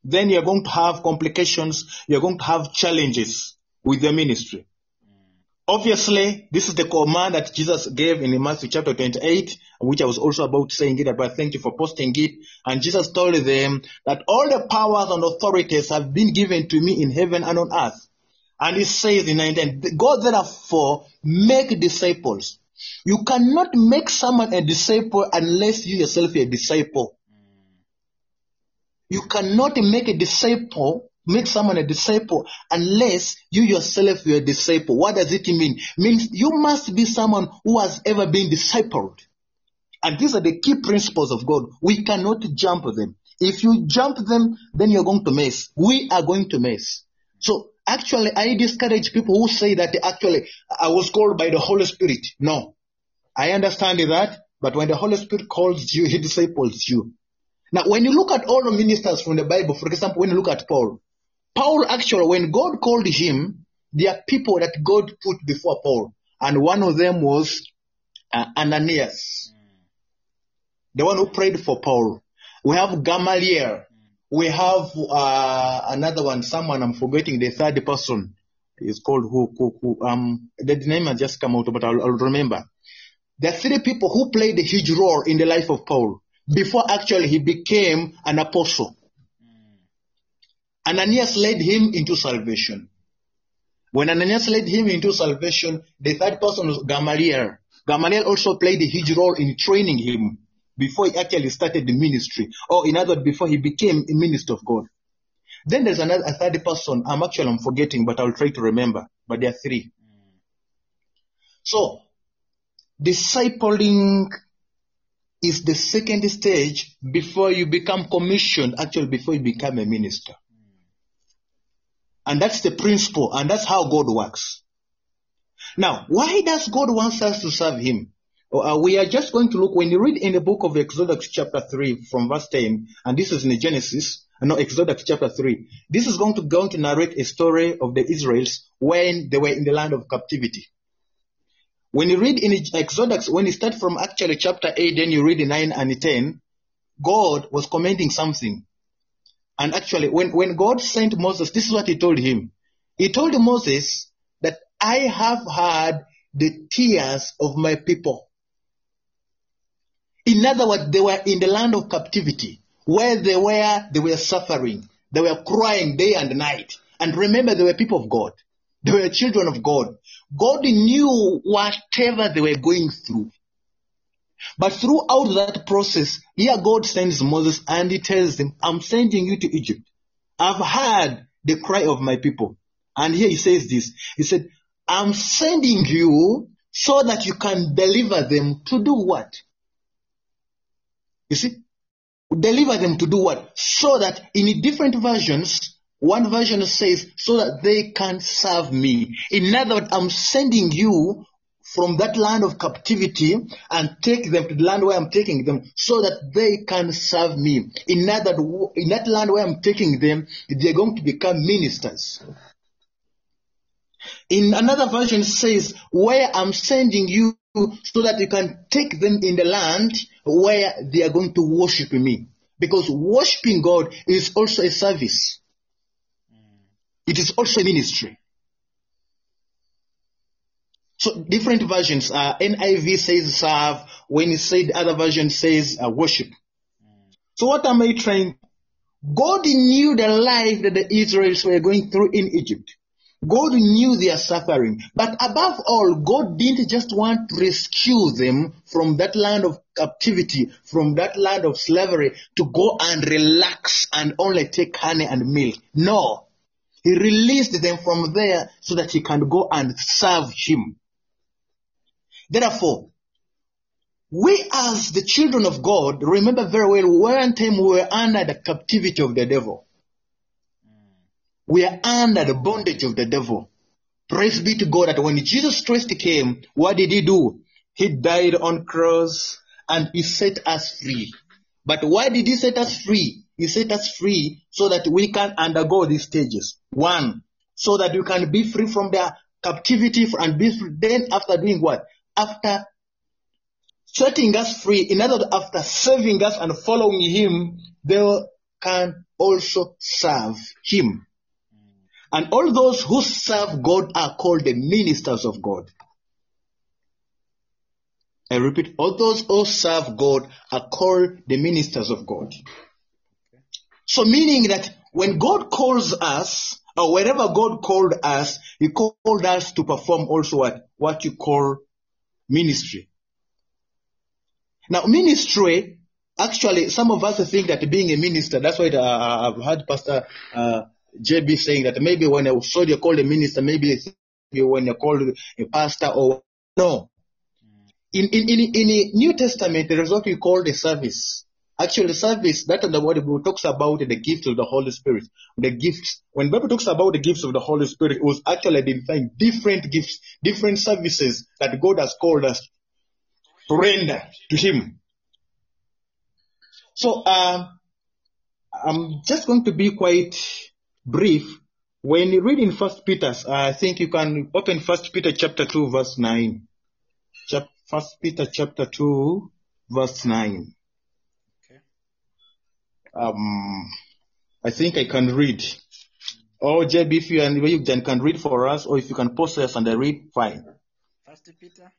then 0.03 0.29
you're 0.29 0.43
going 0.43 0.63
to 0.63 0.69
have 0.69 1.03
complications, 1.03 2.03
you're 2.07 2.21
going 2.21 2.37
to 2.37 2.43
have 2.43 2.73
challenges 2.73 3.55
with 3.83 4.01
the 4.01 4.11
ministry. 4.11 4.65
Hmm. 5.05 5.39
Obviously, 5.67 6.47
this 6.51 6.67
is 6.67 6.75
the 6.75 6.85
command 6.85 7.35
that 7.35 7.53
Jesus 7.53 7.87
gave 7.87 8.21
in 8.21 8.41
Matthew 8.41 8.69
chapter 8.69 8.93
28, 8.93 9.57
which 9.85 10.01
I 10.01 10.05
was 10.05 10.17
also 10.17 10.45
about 10.45 10.71
saying 10.71 10.99
it, 10.99 11.17
but 11.17 11.35
thank 11.35 11.53
you 11.53 11.59
for 11.59 11.75
posting 11.75 12.13
it. 12.15 12.31
And 12.65 12.81
Jesus 12.81 13.11
told 13.11 13.35
them 13.35 13.81
that 14.05 14.23
all 14.27 14.49
the 14.49 14.67
powers 14.69 15.09
and 15.11 15.23
authorities 15.23 15.89
have 15.89 16.13
been 16.13 16.33
given 16.33 16.67
to 16.69 16.81
me 16.81 17.01
in 17.01 17.11
heaven 17.11 17.43
and 17.43 17.59
on 17.59 17.73
earth. 17.73 18.07
And 18.59 18.77
he 18.77 18.83
says 18.83 19.27
in 19.27 19.37
19, 19.37 19.97
go 19.97 20.21
therefore 20.21 21.05
make 21.23 21.79
disciples. 21.79 22.59
You 23.05 23.23
cannot 23.23 23.69
make 23.73 24.09
someone 24.09 24.53
a 24.53 24.61
disciple 24.61 25.27
unless 25.31 25.85
you 25.85 25.97
yourself 25.97 26.35
are 26.35 26.39
a 26.39 26.45
disciple. 26.45 27.17
You 29.09 29.21
cannot 29.29 29.77
make 29.77 30.07
a 30.07 30.17
disciple, 30.17 31.11
make 31.25 31.47
someone 31.47 31.77
a 31.77 31.85
disciple 31.85 32.47
unless 32.71 33.35
you 33.51 33.63
yourself 33.63 34.25
are 34.25 34.35
a 34.35 34.41
disciple. 34.41 34.97
What 34.97 35.15
does 35.15 35.31
it 35.33 35.47
mean? 35.47 35.79
Means 35.97 36.29
you 36.31 36.49
must 36.53 36.95
be 36.95 37.05
someone 37.05 37.49
who 37.63 37.79
has 37.79 38.01
ever 38.05 38.25
been 38.27 38.49
discipled. 38.49 39.19
And 40.03 40.19
these 40.19 40.35
are 40.35 40.41
the 40.41 40.59
key 40.59 40.75
principles 40.81 41.31
of 41.31 41.45
God. 41.45 41.63
We 41.81 42.03
cannot 42.03 42.43
jump 42.53 42.83
them. 42.93 43.15
If 43.39 43.63
you 43.63 43.85
jump 43.87 44.17
them, 44.17 44.55
then 44.73 44.91
you're 44.91 45.03
going 45.03 45.23
to 45.25 45.31
mess. 45.31 45.69
We 45.75 46.09
are 46.11 46.21
going 46.21 46.49
to 46.49 46.59
mess. 46.59 47.03
So 47.39 47.69
actually, 47.87 48.31
I 48.35 48.55
discourage 48.55 49.13
people 49.13 49.39
who 49.39 49.47
say 49.47 49.75
that 49.75 49.95
actually 50.03 50.47
I 50.79 50.89
was 50.89 51.09
called 51.09 51.37
by 51.37 51.49
the 51.49 51.59
Holy 51.59 51.85
Spirit. 51.85 52.25
No. 52.39 52.75
I 53.35 53.51
understand 53.51 53.99
that, 53.99 54.39
but 54.61 54.75
when 54.75 54.89
the 54.89 54.95
Holy 54.95 55.17
Spirit 55.17 55.47
calls 55.49 55.91
you, 55.93 56.05
He 56.05 56.19
disciples 56.19 56.85
you. 56.87 57.13
Now, 57.71 57.83
when 57.87 58.03
you 58.03 58.11
look 58.11 58.31
at 58.31 58.45
all 58.45 58.63
the 58.63 58.71
ministers 58.71 59.21
from 59.21 59.37
the 59.37 59.45
Bible, 59.45 59.73
for 59.73 59.87
example, 59.87 60.19
when 60.19 60.29
you 60.29 60.35
look 60.35 60.47
at 60.47 60.67
Paul, 60.67 61.01
Paul 61.55 61.85
actually, 61.89 62.27
when 62.27 62.51
God 62.51 62.79
called 62.81 63.07
him, 63.07 63.65
there 63.91 64.13
are 64.13 64.21
people 64.27 64.59
that 64.59 64.75
God 64.83 65.11
put 65.23 65.37
before 65.45 65.81
Paul. 65.83 66.13
And 66.39 66.61
one 66.61 66.83
of 66.83 66.97
them 66.97 67.21
was 67.21 67.67
uh, 68.31 68.45
Ananias, 68.57 69.52
the 70.95 71.05
one 71.05 71.17
who 71.17 71.27
prayed 71.27 71.59
for 71.59 71.79
Paul. 71.81 72.21
We 72.63 72.75
have 72.75 73.03
Gamaliel. 73.03 73.83
We 74.29 74.47
have 74.47 74.91
uh, 74.95 75.81
another 75.89 76.23
one, 76.23 76.41
someone 76.43 76.81
I'm 76.81 76.93
forgetting, 76.93 77.39
the 77.39 77.51
third 77.51 77.85
person 77.85 78.33
is 78.79 78.99
called 78.99 79.23
who, 79.29 79.53
who, 79.57 79.77
who 79.79 80.05
um, 80.05 80.49
the 80.57 80.75
name 80.75 81.05
has 81.05 81.19
just 81.19 81.39
come 81.39 81.55
out, 81.55 81.67
but 81.71 81.83
I'll, 81.83 82.01
I'll 82.01 82.09
remember. 82.09 82.63
Are 83.43 83.51
three 83.51 83.79
people 83.79 84.09
who 84.09 84.31
played 84.31 84.57
a 84.57 84.63
huge 84.63 84.89
role 84.91 85.21
in 85.23 85.37
the 85.37 85.45
life 85.45 85.69
of 85.69 85.85
Paul 85.85 86.21
before 86.51 86.83
actually 86.89 87.27
he 87.27 87.39
became 87.39 88.13
an 88.25 88.39
apostle. 88.39 88.95
Ananias 90.87 91.37
led 91.37 91.61
him 91.61 91.91
into 91.93 92.15
salvation. 92.15 92.89
When 93.91 94.09
Ananias 94.09 94.49
led 94.49 94.67
him 94.67 94.87
into 94.87 95.13
salvation, 95.13 95.83
the 95.99 96.15
third 96.15 96.41
person 96.41 96.67
was 96.67 96.83
Gamaliel. 96.87 97.57
Gamaliel 97.87 98.23
also 98.23 98.55
played 98.55 98.81
a 98.81 98.85
huge 98.85 99.15
role 99.15 99.35
in 99.35 99.55
training 99.57 99.99
him 99.99 100.39
before 100.77 101.05
he 101.05 101.17
actually 101.17 101.49
started 101.49 101.87
the 101.87 101.93
ministry, 101.93 102.49
or 102.69 102.87
in 102.87 102.97
other 102.97 103.15
words, 103.15 103.23
before 103.23 103.47
he 103.47 103.57
became 103.57 104.05
a 104.09 104.13
minister 104.13 104.53
of 104.53 104.65
God. 104.65 104.85
Then 105.65 105.83
there's 105.83 105.99
another 105.99 106.23
a 106.25 106.33
third 106.33 106.63
person. 106.63 107.03
I'm 107.05 107.23
actually 107.23 107.49
I'm 107.49 107.59
forgetting, 107.59 108.05
but 108.05 108.19
I'll 108.19 108.33
try 108.33 108.49
to 108.49 108.61
remember. 108.61 109.07
But 109.27 109.41
there 109.41 109.51
are 109.51 109.55
three. 109.63 109.91
So, 111.63 111.99
discipling 113.01 114.27
is 115.41 115.63
the 115.63 115.75
second 115.75 116.27
stage 116.29 116.95
before 117.11 117.51
you 117.51 117.67
become 117.67 118.07
commissioned, 118.09 118.75
actually 118.79 119.07
before 119.07 119.33
you 119.33 119.41
become 119.41 119.77
a 119.77 119.85
minister. 119.85 120.33
And 122.25 122.41
that's 122.41 122.61
the 122.61 122.71
principle, 122.71 123.33
and 123.33 123.49
that's 123.49 123.65
how 123.65 123.89
God 123.89 124.05
works. 124.07 124.63
Now, 125.77 126.05
why 126.07 126.41
does 126.41 126.67
God 126.69 126.89
want 126.89 127.21
us 127.21 127.41
to 127.41 127.51
serve 127.51 127.79
Him? 127.79 128.12
Uh, 128.53 128.77
we 128.79 128.99
are 128.99 129.05
just 129.05 129.33
going 129.33 129.49
to 129.49 129.57
look, 129.57 129.75
when 129.75 129.89
you 129.89 129.99
read 129.99 130.15
in 130.15 130.33
the 130.33 130.41
book 130.41 130.59
of 130.63 130.77
Exodus 130.77 131.27
chapter 131.27 131.59
3 131.59 132.05
from 132.11 132.29
verse 132.29 132.47
10, 132.49 132.87
and 133.03 133.17
this 133.17 133.31
is 133.31 133.43
in 133.43 133.49
the 133.49 133.57
Genesis, 133.57 134.27
no, 134.43 134.55
Exodus 134.55 135.03
chapter 135.03 135.27
3, 135.27 135.67
this 135.89 136.05
is 136.05 136.17
going 136.17 136.35
to, 136.35 136.43
going 136.43 136.69
to 136.69 136.77
narrate 136.77 137.17
a 137.17 137.23
story 137.23 137.79
of 137.79 137.95
the 137.95 138.05
Israelites 138.07 138.69
when 138.77 139.29
they 139.31 139.39
were 139.39 139.49
in 139.49 139.63
the 139.63 139.71
land 139.71 139.93
of 139.93 140.07
captivity. 140.07 140.67
When 141.89 142.11
you 142.11 142.19
read 142.19 142.39
in 142.39 142.53
Exodus, 142.75 143.27
when 143.27 143.47
you 143.47 143.51
start 143.51 143.73
from 143.73 143.97
actually 143.97 144.35
chapter 144.35 144.71
8, 144.75 144.97
then 144.97 145.11
you 145.11 145.25
read 145.25 145.39
in 145.39 145.47
9 145.47 145.71
and 145.71 145.99
10, 145.99 146.39
God 147.03 147.47
was 147.51 147.65
commenting 147.65 148.11
something. 148.11 148.65
And 149.57 149.73
actually, 149.73 150.09
when, 150.09 150.31
when 150.31 150.57
God 150.57 150.79
sent 150.79 151.17
Moses, 151.17 151.49
this 151.49 151.65
is 151.65 151.71
what 151.71 151.87
he 151.87 151.97
told 151.97 152.19
him. 152.19 152.51
He 152.97 153.11
told 153.11 153.33
Moses 153.41 154.11
that 154.41 154.59
I 154.79 154.97
have 154.99 155.39
heard 155.39 156.05
the 156.35 156.67
tears 156.69 157.33
of 157.39 157.55
my 157.55 157.75
people. 157.75 158.29
In 160.25 160.45
other 160.45 160.67
words, 160.67 160.89
they 160.89 161.01
were 161.01 161.19
in 161.25 161.39
the 161.39 161.47
land 161.47 161.75
of 161.75 161.89
captivity 161.89 162.61
where 162.85 163.21
they 163.21 163.35
were, 163.35 163.89
they 163.91 163.99
were 163.99 164.17
suffering. 164.17 164.87
They 165.11 165.21
were 165.21 165.43
crying 165.45 165.97
day 165.97 166.15
and 166.15 166.35
night. 166.37 166.77
And 166.99 167.15
remember, 167.15 167.55
they 167.55 167.63
were 167.63 167.73
people 167.73 168.03
of 168.03 168.09
God. 168.09 168.31
They 168.83 168.91
were 168.91 169.09
children 169.09 169.47
of 169.47 169.61
God. 169.63 169.97
God 170.37 170.63
knew 170.63 171.41
whatever 171.43 172.29
they 172.33 172.41
were 172.41 172.57
going 172.57 172.89
through. 172.89 173.31
But 174.57 174.73
throughout 174.73 175.33
that 175.35 175.63
process, 175.65 176.19
here 176.35 176.57
God 176.61 176.85
sends 176.85 177.23
Moses 177.23 177.61
and 177.67 177.89
he 177.89 177.99
tells 177.99 178.39
him, 178.39 178.55
I'm 178.61 178.81
sending 178.81 179.25
you 179.25 179.37
to 179.39 179.55
Egypt. 179.55 179.81
I've 180.37 180.63
heard 180.63 181.27
the 181.45 181.59
cry 181.59 181.85
of 181.85 182.01
my 182.01 182.17
people. 182.17 182.57
And 182.95 183.15
here 183.15 183.29
he 183.29 183.37
says 183.37 183.69
this. 183.69 183.91
He 184.17 184.23
said, 184.23 184.49
I'm 184.87 185.13
sending 185.13 185.85
you 185.85 186.49
so 186.71 187.03
that 187.03 187.25
you 187.25 187.35
can 187.35 187.73
deliver 187.75 188.27
them 188.27 188.61
to 188.65 188.83
do 188.83 188.93
what? 188.93 189.33
You 191.33 191.37
see? 191.37 191.55
Deliver 192.39 192.77
them 192.77 192.97
to 192.99 193.07
do 193.07 193.17
what? 193.17 193.57
So 193.57 193.97
that 193.97 194.29
in 194.35 194.61
different 194.61 194.95
versions, 195.01 195.79
one 195.97 196.29
version 196.29 196.63
says, 196.63 197.09
so 197.17 197.37
that 197.37 197.63
they 197.63 197.89
can 197.89 198.19
serve 198.19 198.71
me. 198.71 199.17
In 199.31 199.53
other 199.55 199.75
words, 199.75 199.87
I'm 199.91 200.11
sending 200.11 200.71
you 200.71 201.25
from 201.63 201.97
that 201.97 202.17
land 202.17 202.43
of 202.43 202.59
captivity 202.59 203.35
and 203.71 203.97
take 204.03 204.29
them 204.29 204.47
to 204.47 204.53
the 204.53 204.63
land 204.63 204.83
where 204.83 204.95
I'm 204.95 205.09
taking 205.09 205.43
them 205.43 205.63
so 205.75 206.01
that 206.03 206.31
they 206.35 206.65
can 206.67 206.91
serve 206.91 207.35
me. 207.35 207.71
In 207.87 207.99
in 208.01 208.05
that 208.05 209.07
land 209.07 209.31
where 209.31 209.43
I'm 209.43 209.61
taking 209.61 209.99
them, 209.99 210.27
they're 210.49 210.73
going 210.75 210.97
to 210.97 211.01
become 211.01 211.43
ministers. 211.47 212.23
In 214.29 214.53
another 214.53 214.87
version 214.87 215.23
says, 215.23 215.73
where 215.91 216.29
I'm 216.31 216.53
sending 216.53 217.07
you 217.07 217.35
so 217.55 218.01
that 218.03 218.19
you 218.19 218.27
can 218.27 218.65
take 218.69 218.99
them 218.99 219.19
in 219.23 219.35
the 219.35 219.45
land 219.45 219.93
where 220.25 220.73
they 220.91 221.03
are 221.03 221.09
going 221.09 221.33
to 221.33 221.41
worship 221.41 221.91
me. 221.93 222.27
Because 222.59 222.89
worshiping 222.89 223.61
God 223.61 223.93
is 224.07 224.31
also 224.35 224.63
a 224.63 224.71
service. 224.71 225.39
It 227.05 227.19
is 227.19 227.31
also 227.31 227.61
a 227.61 227.63
ministry. 227.63 228.17
So 230.97 231.21
different 231.21 231.63
versions. 231.63 232.11
Uh, 232.11 232.37
NIV 232.39 232.97
says 232.99 233.35
serve. 233.35 233.81
When 234.07 234.31
it 234.31 234.39
said 234.39 234.71
other 234.71 234.95
version 234.95 235.29
says 235.29 235.77
uh, 235.83 235.89
worship. 235.89 236.27
So 237.35 237.47
what 237.47 237.65
am 237.65 237.81
I 237.81 237.93
trying? 237.93 238.37
God 239.13 239.45
knew 239.45 239.95
the 239.95 240.07
life 240.07 240.61
that 240.61 240.73
the 240.75 240.95
Israelites 240.95 241.43
were 241.43 241.59
going 241.59 241.89
through 241.89 242.11
in 242.13 242.29
Egypt. 242.29 242.75
God 243.27 243.53
knew 243.53 243.95
their 243.97 244.17
suffering. 244.17 244.81
But 244.95 245.15
above 245.19 245.59
all, 245.65 245.95
God 245.95 246.37
didn't 246.37 246.69
just 246.69 246.95
want 246.95 247.29
to 247.29 247.35
rescue 247.39 248.11
them 248.11 248.53
from 248.65 248.97
that 248.97 249.15
land 249.15 249.45
of 249.45 249.59
captivity, 249.75 250.51
from 250.63 250.95
that 250.95 251.17
land 251.17 251.45
of 251.45 251.57
slavery, 251.57 252.15
to 252.37 252.45
go 252.45 252.77
and 252.81 253.07
relax 253.07 253.87
and 253.93 254.13
only 254.19 254.47
take 254.47 254.75
honey 254.77 255.05
and 255.05 255.31
milk. 255.31 255.55
No. 255.73 256.27
He 256.83 256.91
released 256.97 257.61
them 257.61 257.77
from 257.83 258.13
there 258.13 258.49
so 258.61 258.75
that 258.75 258.91
he 258.91 259.01
can 259.01 259.29
go 259.29 259.47
and 259.51 259.73
serve 259.77 260.31
him. 260.35 260.75
Therefore, 262.29 262.89
we 264.11 264.45
as 264.51 264.91
the 264.91 265.01
children 265.01 265.45
of 265.45 265.63
God, 265.63 266.03
remember 266.03 266.47
very 266.47 266.67
well, 266.67 266.99
one 266.99 267.33
time 267.33 267.57
we 267.57 267.63
were 267.63 267.87
under 267.89 268.23
the 268.25 268.35
captivity 268.35 269.01
of 269.01 269.15
the 269.15 269.25
devil. 269.25 269.65
We 271.53 271.63
are 271.65 271.79
under 271.83 272.25
the 272.25 272.33
bondage 272.33 272.81
of 272.81 272.95
the 272.95 273.05
devil. 273.05 273.51
Praise 274.09 274.41
be 274.41 274.55
to 274.55 274.65
God 274.65 274.87
that 274.87 274.97
when 274.97 275.23
Jesus 275.23 275.63
Christ 275.63 275.87
came, 275.99 276.41
what 276.55 276.77
did 276.77 276.91
he 276.91 277.01
do? 277.01 277.41
He 277.75 277.89
died 277.89 278.33
on 278.33 278.65
cross 278.65 279.37
and 279.69 279.87
he 279.93 280.01
set 280.01 280.39
us 280.47 280.79
free. 280.79 281.13
But 281.63 281.83
why 281.83 282.09
did 282.09 282.25
he 282.25 282.37
set 282.37 282.57
us 282.57 282.81
free? 282.81 283.25
He 283.37 283.45
set 283.45 283.71
us 283.71 283.95
free 283.95 284.43
so 284.49 284.69
that 284.69 284.87
we 284.87 285.11
can 285.11 285.35
undergo 285.37 285.85
these 285.85 286.05
stages. 286.05 286.57
One, 286.71 287.21
so 287.53 287.77
that 287.77 287.93
you 287.93 288.03
can 288.03 288.31
be 288.31 288.51
free 288.51 288.65
from 288.65 288.89
the 288.89 289.15
captivity 289.43 290.07
and 290.17 290.39
be 290.39 290.57
free. 290.57 290.71
Then 290.75 291.09
after 291.11 291.37
doing 291.37 291.61
what? 291.61 291.85
After 292.17 292.65
setting 293.85 294.35
us 294.35 294.63
free, 294.63 294.81
in 294.81 295.01
other 295.01 295.19
words, 295.19 295.29
after 295.31 295.59
serving 295.59 296.23
us 296.23 296.35
and 296.35 296.57
following 296.57 297.01
him, 297.01 297.59
they 297.83 298.21
can 298.59 299.05
also 299.19 299.75
serve 299.77 300.37
him. 300.65 301.05
And 302.13 302.27
all 302.31 302.53
those 302.53 302.83
who 302.83 303.01
serve 303.01 303.63
God 303.63 303.91
are 303.95 304.15
called 304.15 304.43
the 304.43 304.53
ministers 304.53 305.25
of 305.25 305.41
God. 305.41 305.71
I 308.29 308.35
repeat, 308.35 308.75
all 308.77 308.95
those 308.97 309.21
who 309.21 309.45
serve 309.45 309.97
God 309.97 310.29
are 310.51 310.69
called 310.69 311.23
the 311.25 311.37
ministers 311.37 311.89
of 311.89 312.05
God. 312.05 312.31
So 313.85 314.05
meaning 314.05 314.43
that 314.49 314.69
when 314.91 315.17
God 315.17 315.49
calls 315.49 315.93
us, 315.99 316.59
or 316.77 316.93
wherever 316.93 317.27
God 317.33 317.61
called 317.63 317.95
us, 318.03 318.37
He 318.59 318.69
called 318.69 319.25
us 319.25 319.51
to 319.53 319.63
perform 319.63 320.07
also 320.07 320.37
what, 320.37 320.69
what 320.77 321.03
you 321.03 321.15
call 321.15 321.57
ministry. 322.29 322.89
Now 324.69 324.83
ministry, 324.85 325.79
actually 326.17 326.69
some 326.69 326.91
of 326.91 327.03
us 327.03 327.29
think 327.29 327.47
that 327.47 327.69
being 327.71 327.91
a 327.91 327.97
minister, 327.97 328.39
that's 328.39 328.59
why 328.59 328.69
uh, 328.69 329.31
I've 329.31 329.43
heard 329.43 329.65
Pastor 329.67 330.05
uh, 330.33 330.61
JB 331.01 331.37
saying 331.37 331.63
that 331.63 331.81
maybe 331.81 332.07
when 332.07 332.27
a 332.27 332.41
soldier 332.41 332.77
called 332.77 332.99
a 332.99 333.03
minister, 333.03 333.41
maybe 333.41 333.79
when 334.31 334.65
you're 334.65 334.75
called 334.75 335.01
a 335.39 335.45
pastor 335.45 335.87
or 335.87 336.21
no. 336.57 336.89
In, 337.91 338.09
in, 338.09 338.29
in, 338.29 338.39
in 338.39 338.67
the 338.67 338.91
New 338.93 339.13
Testament, 339.13 339.69
there 339.69 339.81
is 339.81 339.91
what 339.91 340.05
we 340.05 340.15
call 340.17 340.43
the 340.43 340.53
service. 340.53 341.25
Actually, 341.59 341.93
service, 341.93 342.45
that 342.47 342.63
the 342.63 342.81
Bible 342.81 343.21
talks 343.21 343.45
about 343.45 343.79
the 343.79 343.95
gift 343.95 344.25
of 344.25 344.35
the 344.35 344.43
Holy 344.43 344.71
Spirit. 344.71 345.03
The 345.37 345.51
gifts. 345.51 346.01
When 346.11 346.31
Bible 346.31 346.49
talks 346.49 346.65
about 346.65 346.93
the 346.93 346.99
gifts 346.99 347.23
of 347.23 347.33
the 347.33 347.39
Holy 347.39 347.67
Spirit, 347.67 347.97
it 347.97 348.03
was 348.03 348.21
actually 348.25 348.57
identifying 348.57 349.11
different 349.17 349.71
gifts, 349.71 349.99
different 350.23 350.57
services 350.57 351.27
that 351.39 351.61
God 351.61 351.79
has 351.79 351.95
called 352.01 352.25
us 352.25 352.47
to 353.49 353.57
render 353.57 354.01
to 354.31 354.35
Him. 354.35 354.79
So, 356.73 357.03
uh, 357.03 357.47
I'm 358.65 359.01
just 359.05 359.27
going 359.27 359.43
to 359.45 359.51
be 359.51 359.75
quite 359.75 360.15
brief. 360.85 361.39
When 361.81 362.09
you 362.09 362.21
read 362.21 362.39
in 362.39 362.53
First 362.53 362.85
Peter, 362.85 363.13
I 363.27 363.51
think 363.53 363.79
you 363.79 363.89
can 363.89 364.29
open 364.33 364.59
First 364.61 364.93
Peter 364.93 365.11
chapter 365.11 365.45
2 365.45 365.69
verse 365.69 365.97
9. 365.97 366.47
Chap- 367.27 367.49
First 367.67 367.97
Peter 368.01 368.25
chapter 368.25 368.65
2 368.65 369.31
verse 369.69 370.05
9. 370.05 370.53
Okay. 371.45 371.59
Um, 372.93 373.69
I 374.43 374.51
think 374.51 374.77
I 374.77 374.85
can 374.85 375.13
read. 375.15 375.43
Or 376.39 376.65
JB, 376.65 376.93
if 376.97 377.09
you, 377.09 377.21
and 377.21 377.47
you 377.47 377.63
can, 377.63 377.81
can 377.81 378.01
read 378.01 378.19
for 378.19 378.47
us, 378.47 378.65
or 378.65 378.77
if 378.77 378.89
you 378.89 378.95
can 378.95 379.15
post 379.15 379.37
us 379.37 379.55
and 379.55 379.67
I 379.67 379.73
read, 379.73 380.09
fine. 380.13 380.45
First 381.05 381.29
Peter. 381.39 381.71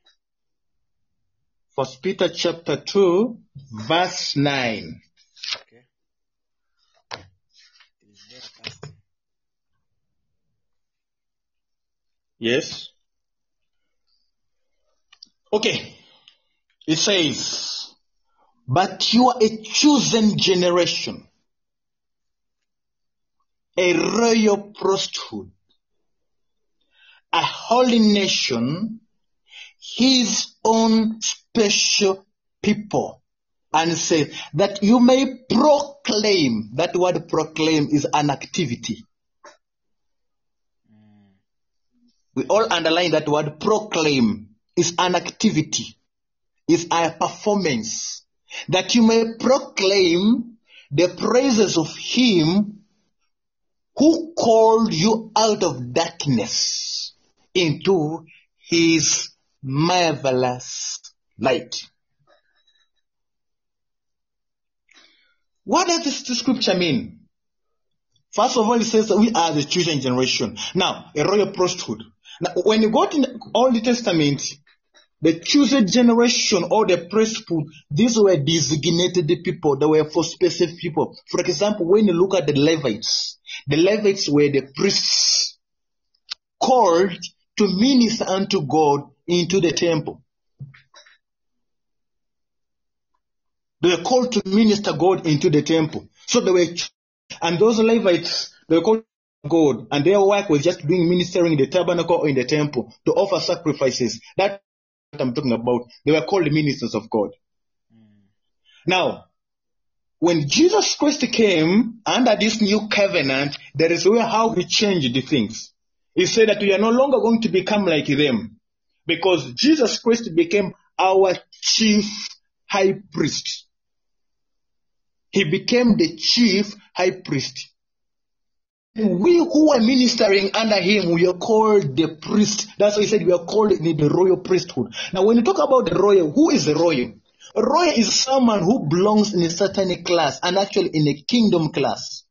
First 1.75 2.01
Peter 2.01 2.29
chapter 2.29 2.77
2 2.77 3.37
verse 3.87 4.35
9. 4.37 5.01
Okay. 5.55 5.83
It 7.13 7.25
is 8.13 8.25
there 8.31 8.39
first. 8.63 8.85
Yes. 12.39 12.89
Okay. 15.51 15.95
It 16.87 16.97
says, 16.97 17.93
but 18.67 19.13
you 19.13 19.29
are 19.29 19.37
a 19.41 19.61
chosen 19.63 20.37
generation, 20.37 21.27
a 23.77 23.93
royal 23.93 24.73
priesthood, 24.73 25.51
a 27.33 27.41
holy 27.41 27.99
nation, 27.99 29.01
his 29.79 30.55
own 30.63 31.21
special 31.21 32.25
people. 32.61 33.21
And 33.73 33.91
says 33.97 34.33
that 34.53 34.83
you 34.83 35.01
may 35.01 35.39
proclaim, 35.49 36.69
that 36.75 36.95
word 36.95 37.27
proclaim 37.27 37.89
is 37.91 38.07
an 38.13 38.29
activity. 38.29 39.03
We 42.35 42.43
all 42.45 42.71
underline 42.71 43.11
that 43.11 43.29
word 43.29 43.59
proclaim 43.59 44.49
is 44.75 44.93
an 44.99 45.15
activity, 45.15 45.97
is 46.67 46.87
a 46.91 47.11
performance. 47.11 48.23
That 48.69 48.93
you 48.93 49.03
may 49.03 49.23
proclaim 49.39 50.57
the 50.91 51.07
praises 51.07 51.77
of 51.77 51.95
him 51.97 52.83
who 53.97 54.33
called 54.37 54.93
you 54.93 55.31
out 55.35 55.63
of 55.63 55.93
darkness 55.93 57.13
into 57.53 58.25
his 58.57 59.29
marvelous 59.63 60.99
light. 61.39 61.89
What 65.63 65.87
does 65.87 66.03
this 66.03 66.39
scripture 66.39 66.75
mean? 66.75 67.21
First 68.31 68.57
of 68.57 68.67
all, 68.67 68.73
it 68.73 68.83
says 68.83 69.07
that 69.07 69.17
we 69.17 69.31
are 69.33 69.53
the 69.53 69.63
chosen 69.63 70.01
generation. 70.01 70.57
Now, 70.75 71.11
a 71.15 71.23
royal 71.23 71.51
priesthood. 71.51 72.03
Now, 72.41 72.51
when 72.63 72.81
you 72.81 72.89
go 72.89 73.07
to 73.07 73.21
the 73.21 73.39
Old 73.53 73.83
Testament, 73.83 74.41
the 75.21 75.39
chosen 75.39 75.87
generation 75.87 76.65
or 76.69 76.85
the 76.85 77.07
priesthood, 77.09 77.63
these 77.89 78.19
were 78.19 78.35
designated 78.35 79.27
people. 79.43 79.77
They 79.77 79.85
were 79.85 80.09
for 80.09 80.23
specific 80.23 80.77
people. 80.77 81.17
For 81.29 81.41
example, 81.41 81.87
when 81.87 82.07
you 82.07 82.13
look 82.13 82.35
at 82.35 82.47
the 82.47 82.53
Levites, 82.59 83.39
the 83.67 83.77
Levites 83.77 84.29
were 84.29 84.49
the 84.49 84.67
priests 84.75 85.57
called 86.59 87.17
to 87.57 87.67
minister 87.67 88.25
unto 88.25 88.65
God 88.65 89.09
into 89.27 89.61
the 89.61 89.71
temple. 89.71 90.21
They 93.81 93.89
were 93.89 94.03
called 94.03 94.31
to 94.33 94.41
minister 94.45 94.93
God 94.93 95.25
into 95.25 95.49
the 95.49 95.61
temple. 95.61 96.07
So 96.27 96.41
they 96.41 96.51
were, 96.51 96.65
and 97.41 97.59
those 97.59 97.79
Levites, 97.79 98.53
they 98.67 98.77
were 98.77 98.81
called 98.83 99.03
God, 99.47 99.87
and 99.91 100.05
their 100.05 100.21
work 100.21 100.49
was 100.49 100.63
just 100.63 100.85
doing 100.85 101.09
ministering 101.09 101.53
in 101.53 101.57
the 101.57 101.67
tabernacle 101.67 102.17
or 102.17 102.29
in 102.29 102.35
the 102.35 102.45
temple 102.45 102.93
to 103.05 103.11
offer 103.13 103.39
sacrifices. 103.43 104.21
That's 104.37 104.61
what 105.11 105.21
I'm 105.21 105.33
talking 105.33 105.51
about. 105.51 105.87
They 106.05 106.11
were 106.11 106.25
called 106.25 106.51
ministers 106.51 106.95
of 106.95 107.09
God. 107.09 107.31
Mm. 107.93 108.25
Now, 108.87 109.25
when 110.19 110.47
Jesus 110.47 110.95
Christ 110.95 111.21
came 111.31 111.99
under 112.05 112.35
this 112.35 112.61
new 112.61 112.87
covenant, 112.89 113.57
there 113.73 113.91
is 113.91 114.07
where 114.07 114.25
how 114.25 114.51
he 114.51 114.65
changed 114.65 115.13
the 115.13 115.21
things. 115.21 115.71
He 116.13 116.25
said 116.25 116.49
that 116.49 116.61
we 116.61 116.73
are 116.73 116.79
no 116.79 116.91
longer 116.91 117.19
going 117.19 117.41
to 117.41 117.49
become 117.49 117.85
like 117.85 118.07
them 118.07 118.59
because 119.05 119.53
Jesus 119.53 119.99
Christ 119.99 120.29
became 120.33 120.73
our 120.97 121.33
chief 121.61 122.05
high 122.67 123.01
priest. 123.11 123.65
He 125.31 125.43
became 125.43 125.97
the 125.97 126.15
chief 126.15 126.73
high 126.93 127.11
priest. 127.11 127.69
We 128.95 129.37
who 129.37 129.73
are 129.73 129.81
ministering 129.81 130.51
under 130.55 130.79
him, 130.79 131.11
we 131.11 131.27
are 131.27 131.33
called 131.33 131.97
the 131.97 132.15
priest. 132.15 132.69
That's 132.77 132.95
why 132.95 133.03
he 133.03 133.09
said 133.09 133.25
we 133.25 133.33
are 133.33 133.43
called 133.43 133.71
the 133.71 134.09
royal 134.09 134.37
priesthood. 134.37 134.93
Now, 135.11 135.25
when 135.25 135.35
you 135.35 135.43
talk 135.43 135.57
about 135.57 135.89
the 135.89 135.99
royal, 135.99 136.31
who 136.31 136.51
is 136.51 136.63
the 136.63 136.75
royal? 136.75 137.13
A 137.57 137.61
royal 137.61 137.91
is 137.91 138.15
someone 138.15 138.61
who 138.63 138.87
belongs 138.87 139.33
in 139.33 139.41
a 139.41 139.49
certain 139.49 140.01
class 140.05 140.39
and 140.41 140.57
actually 140.57 140.91
in 140.93 141.09
a 141.09 141.13
kingdom 141.13 141.73
class. 141.73 142.23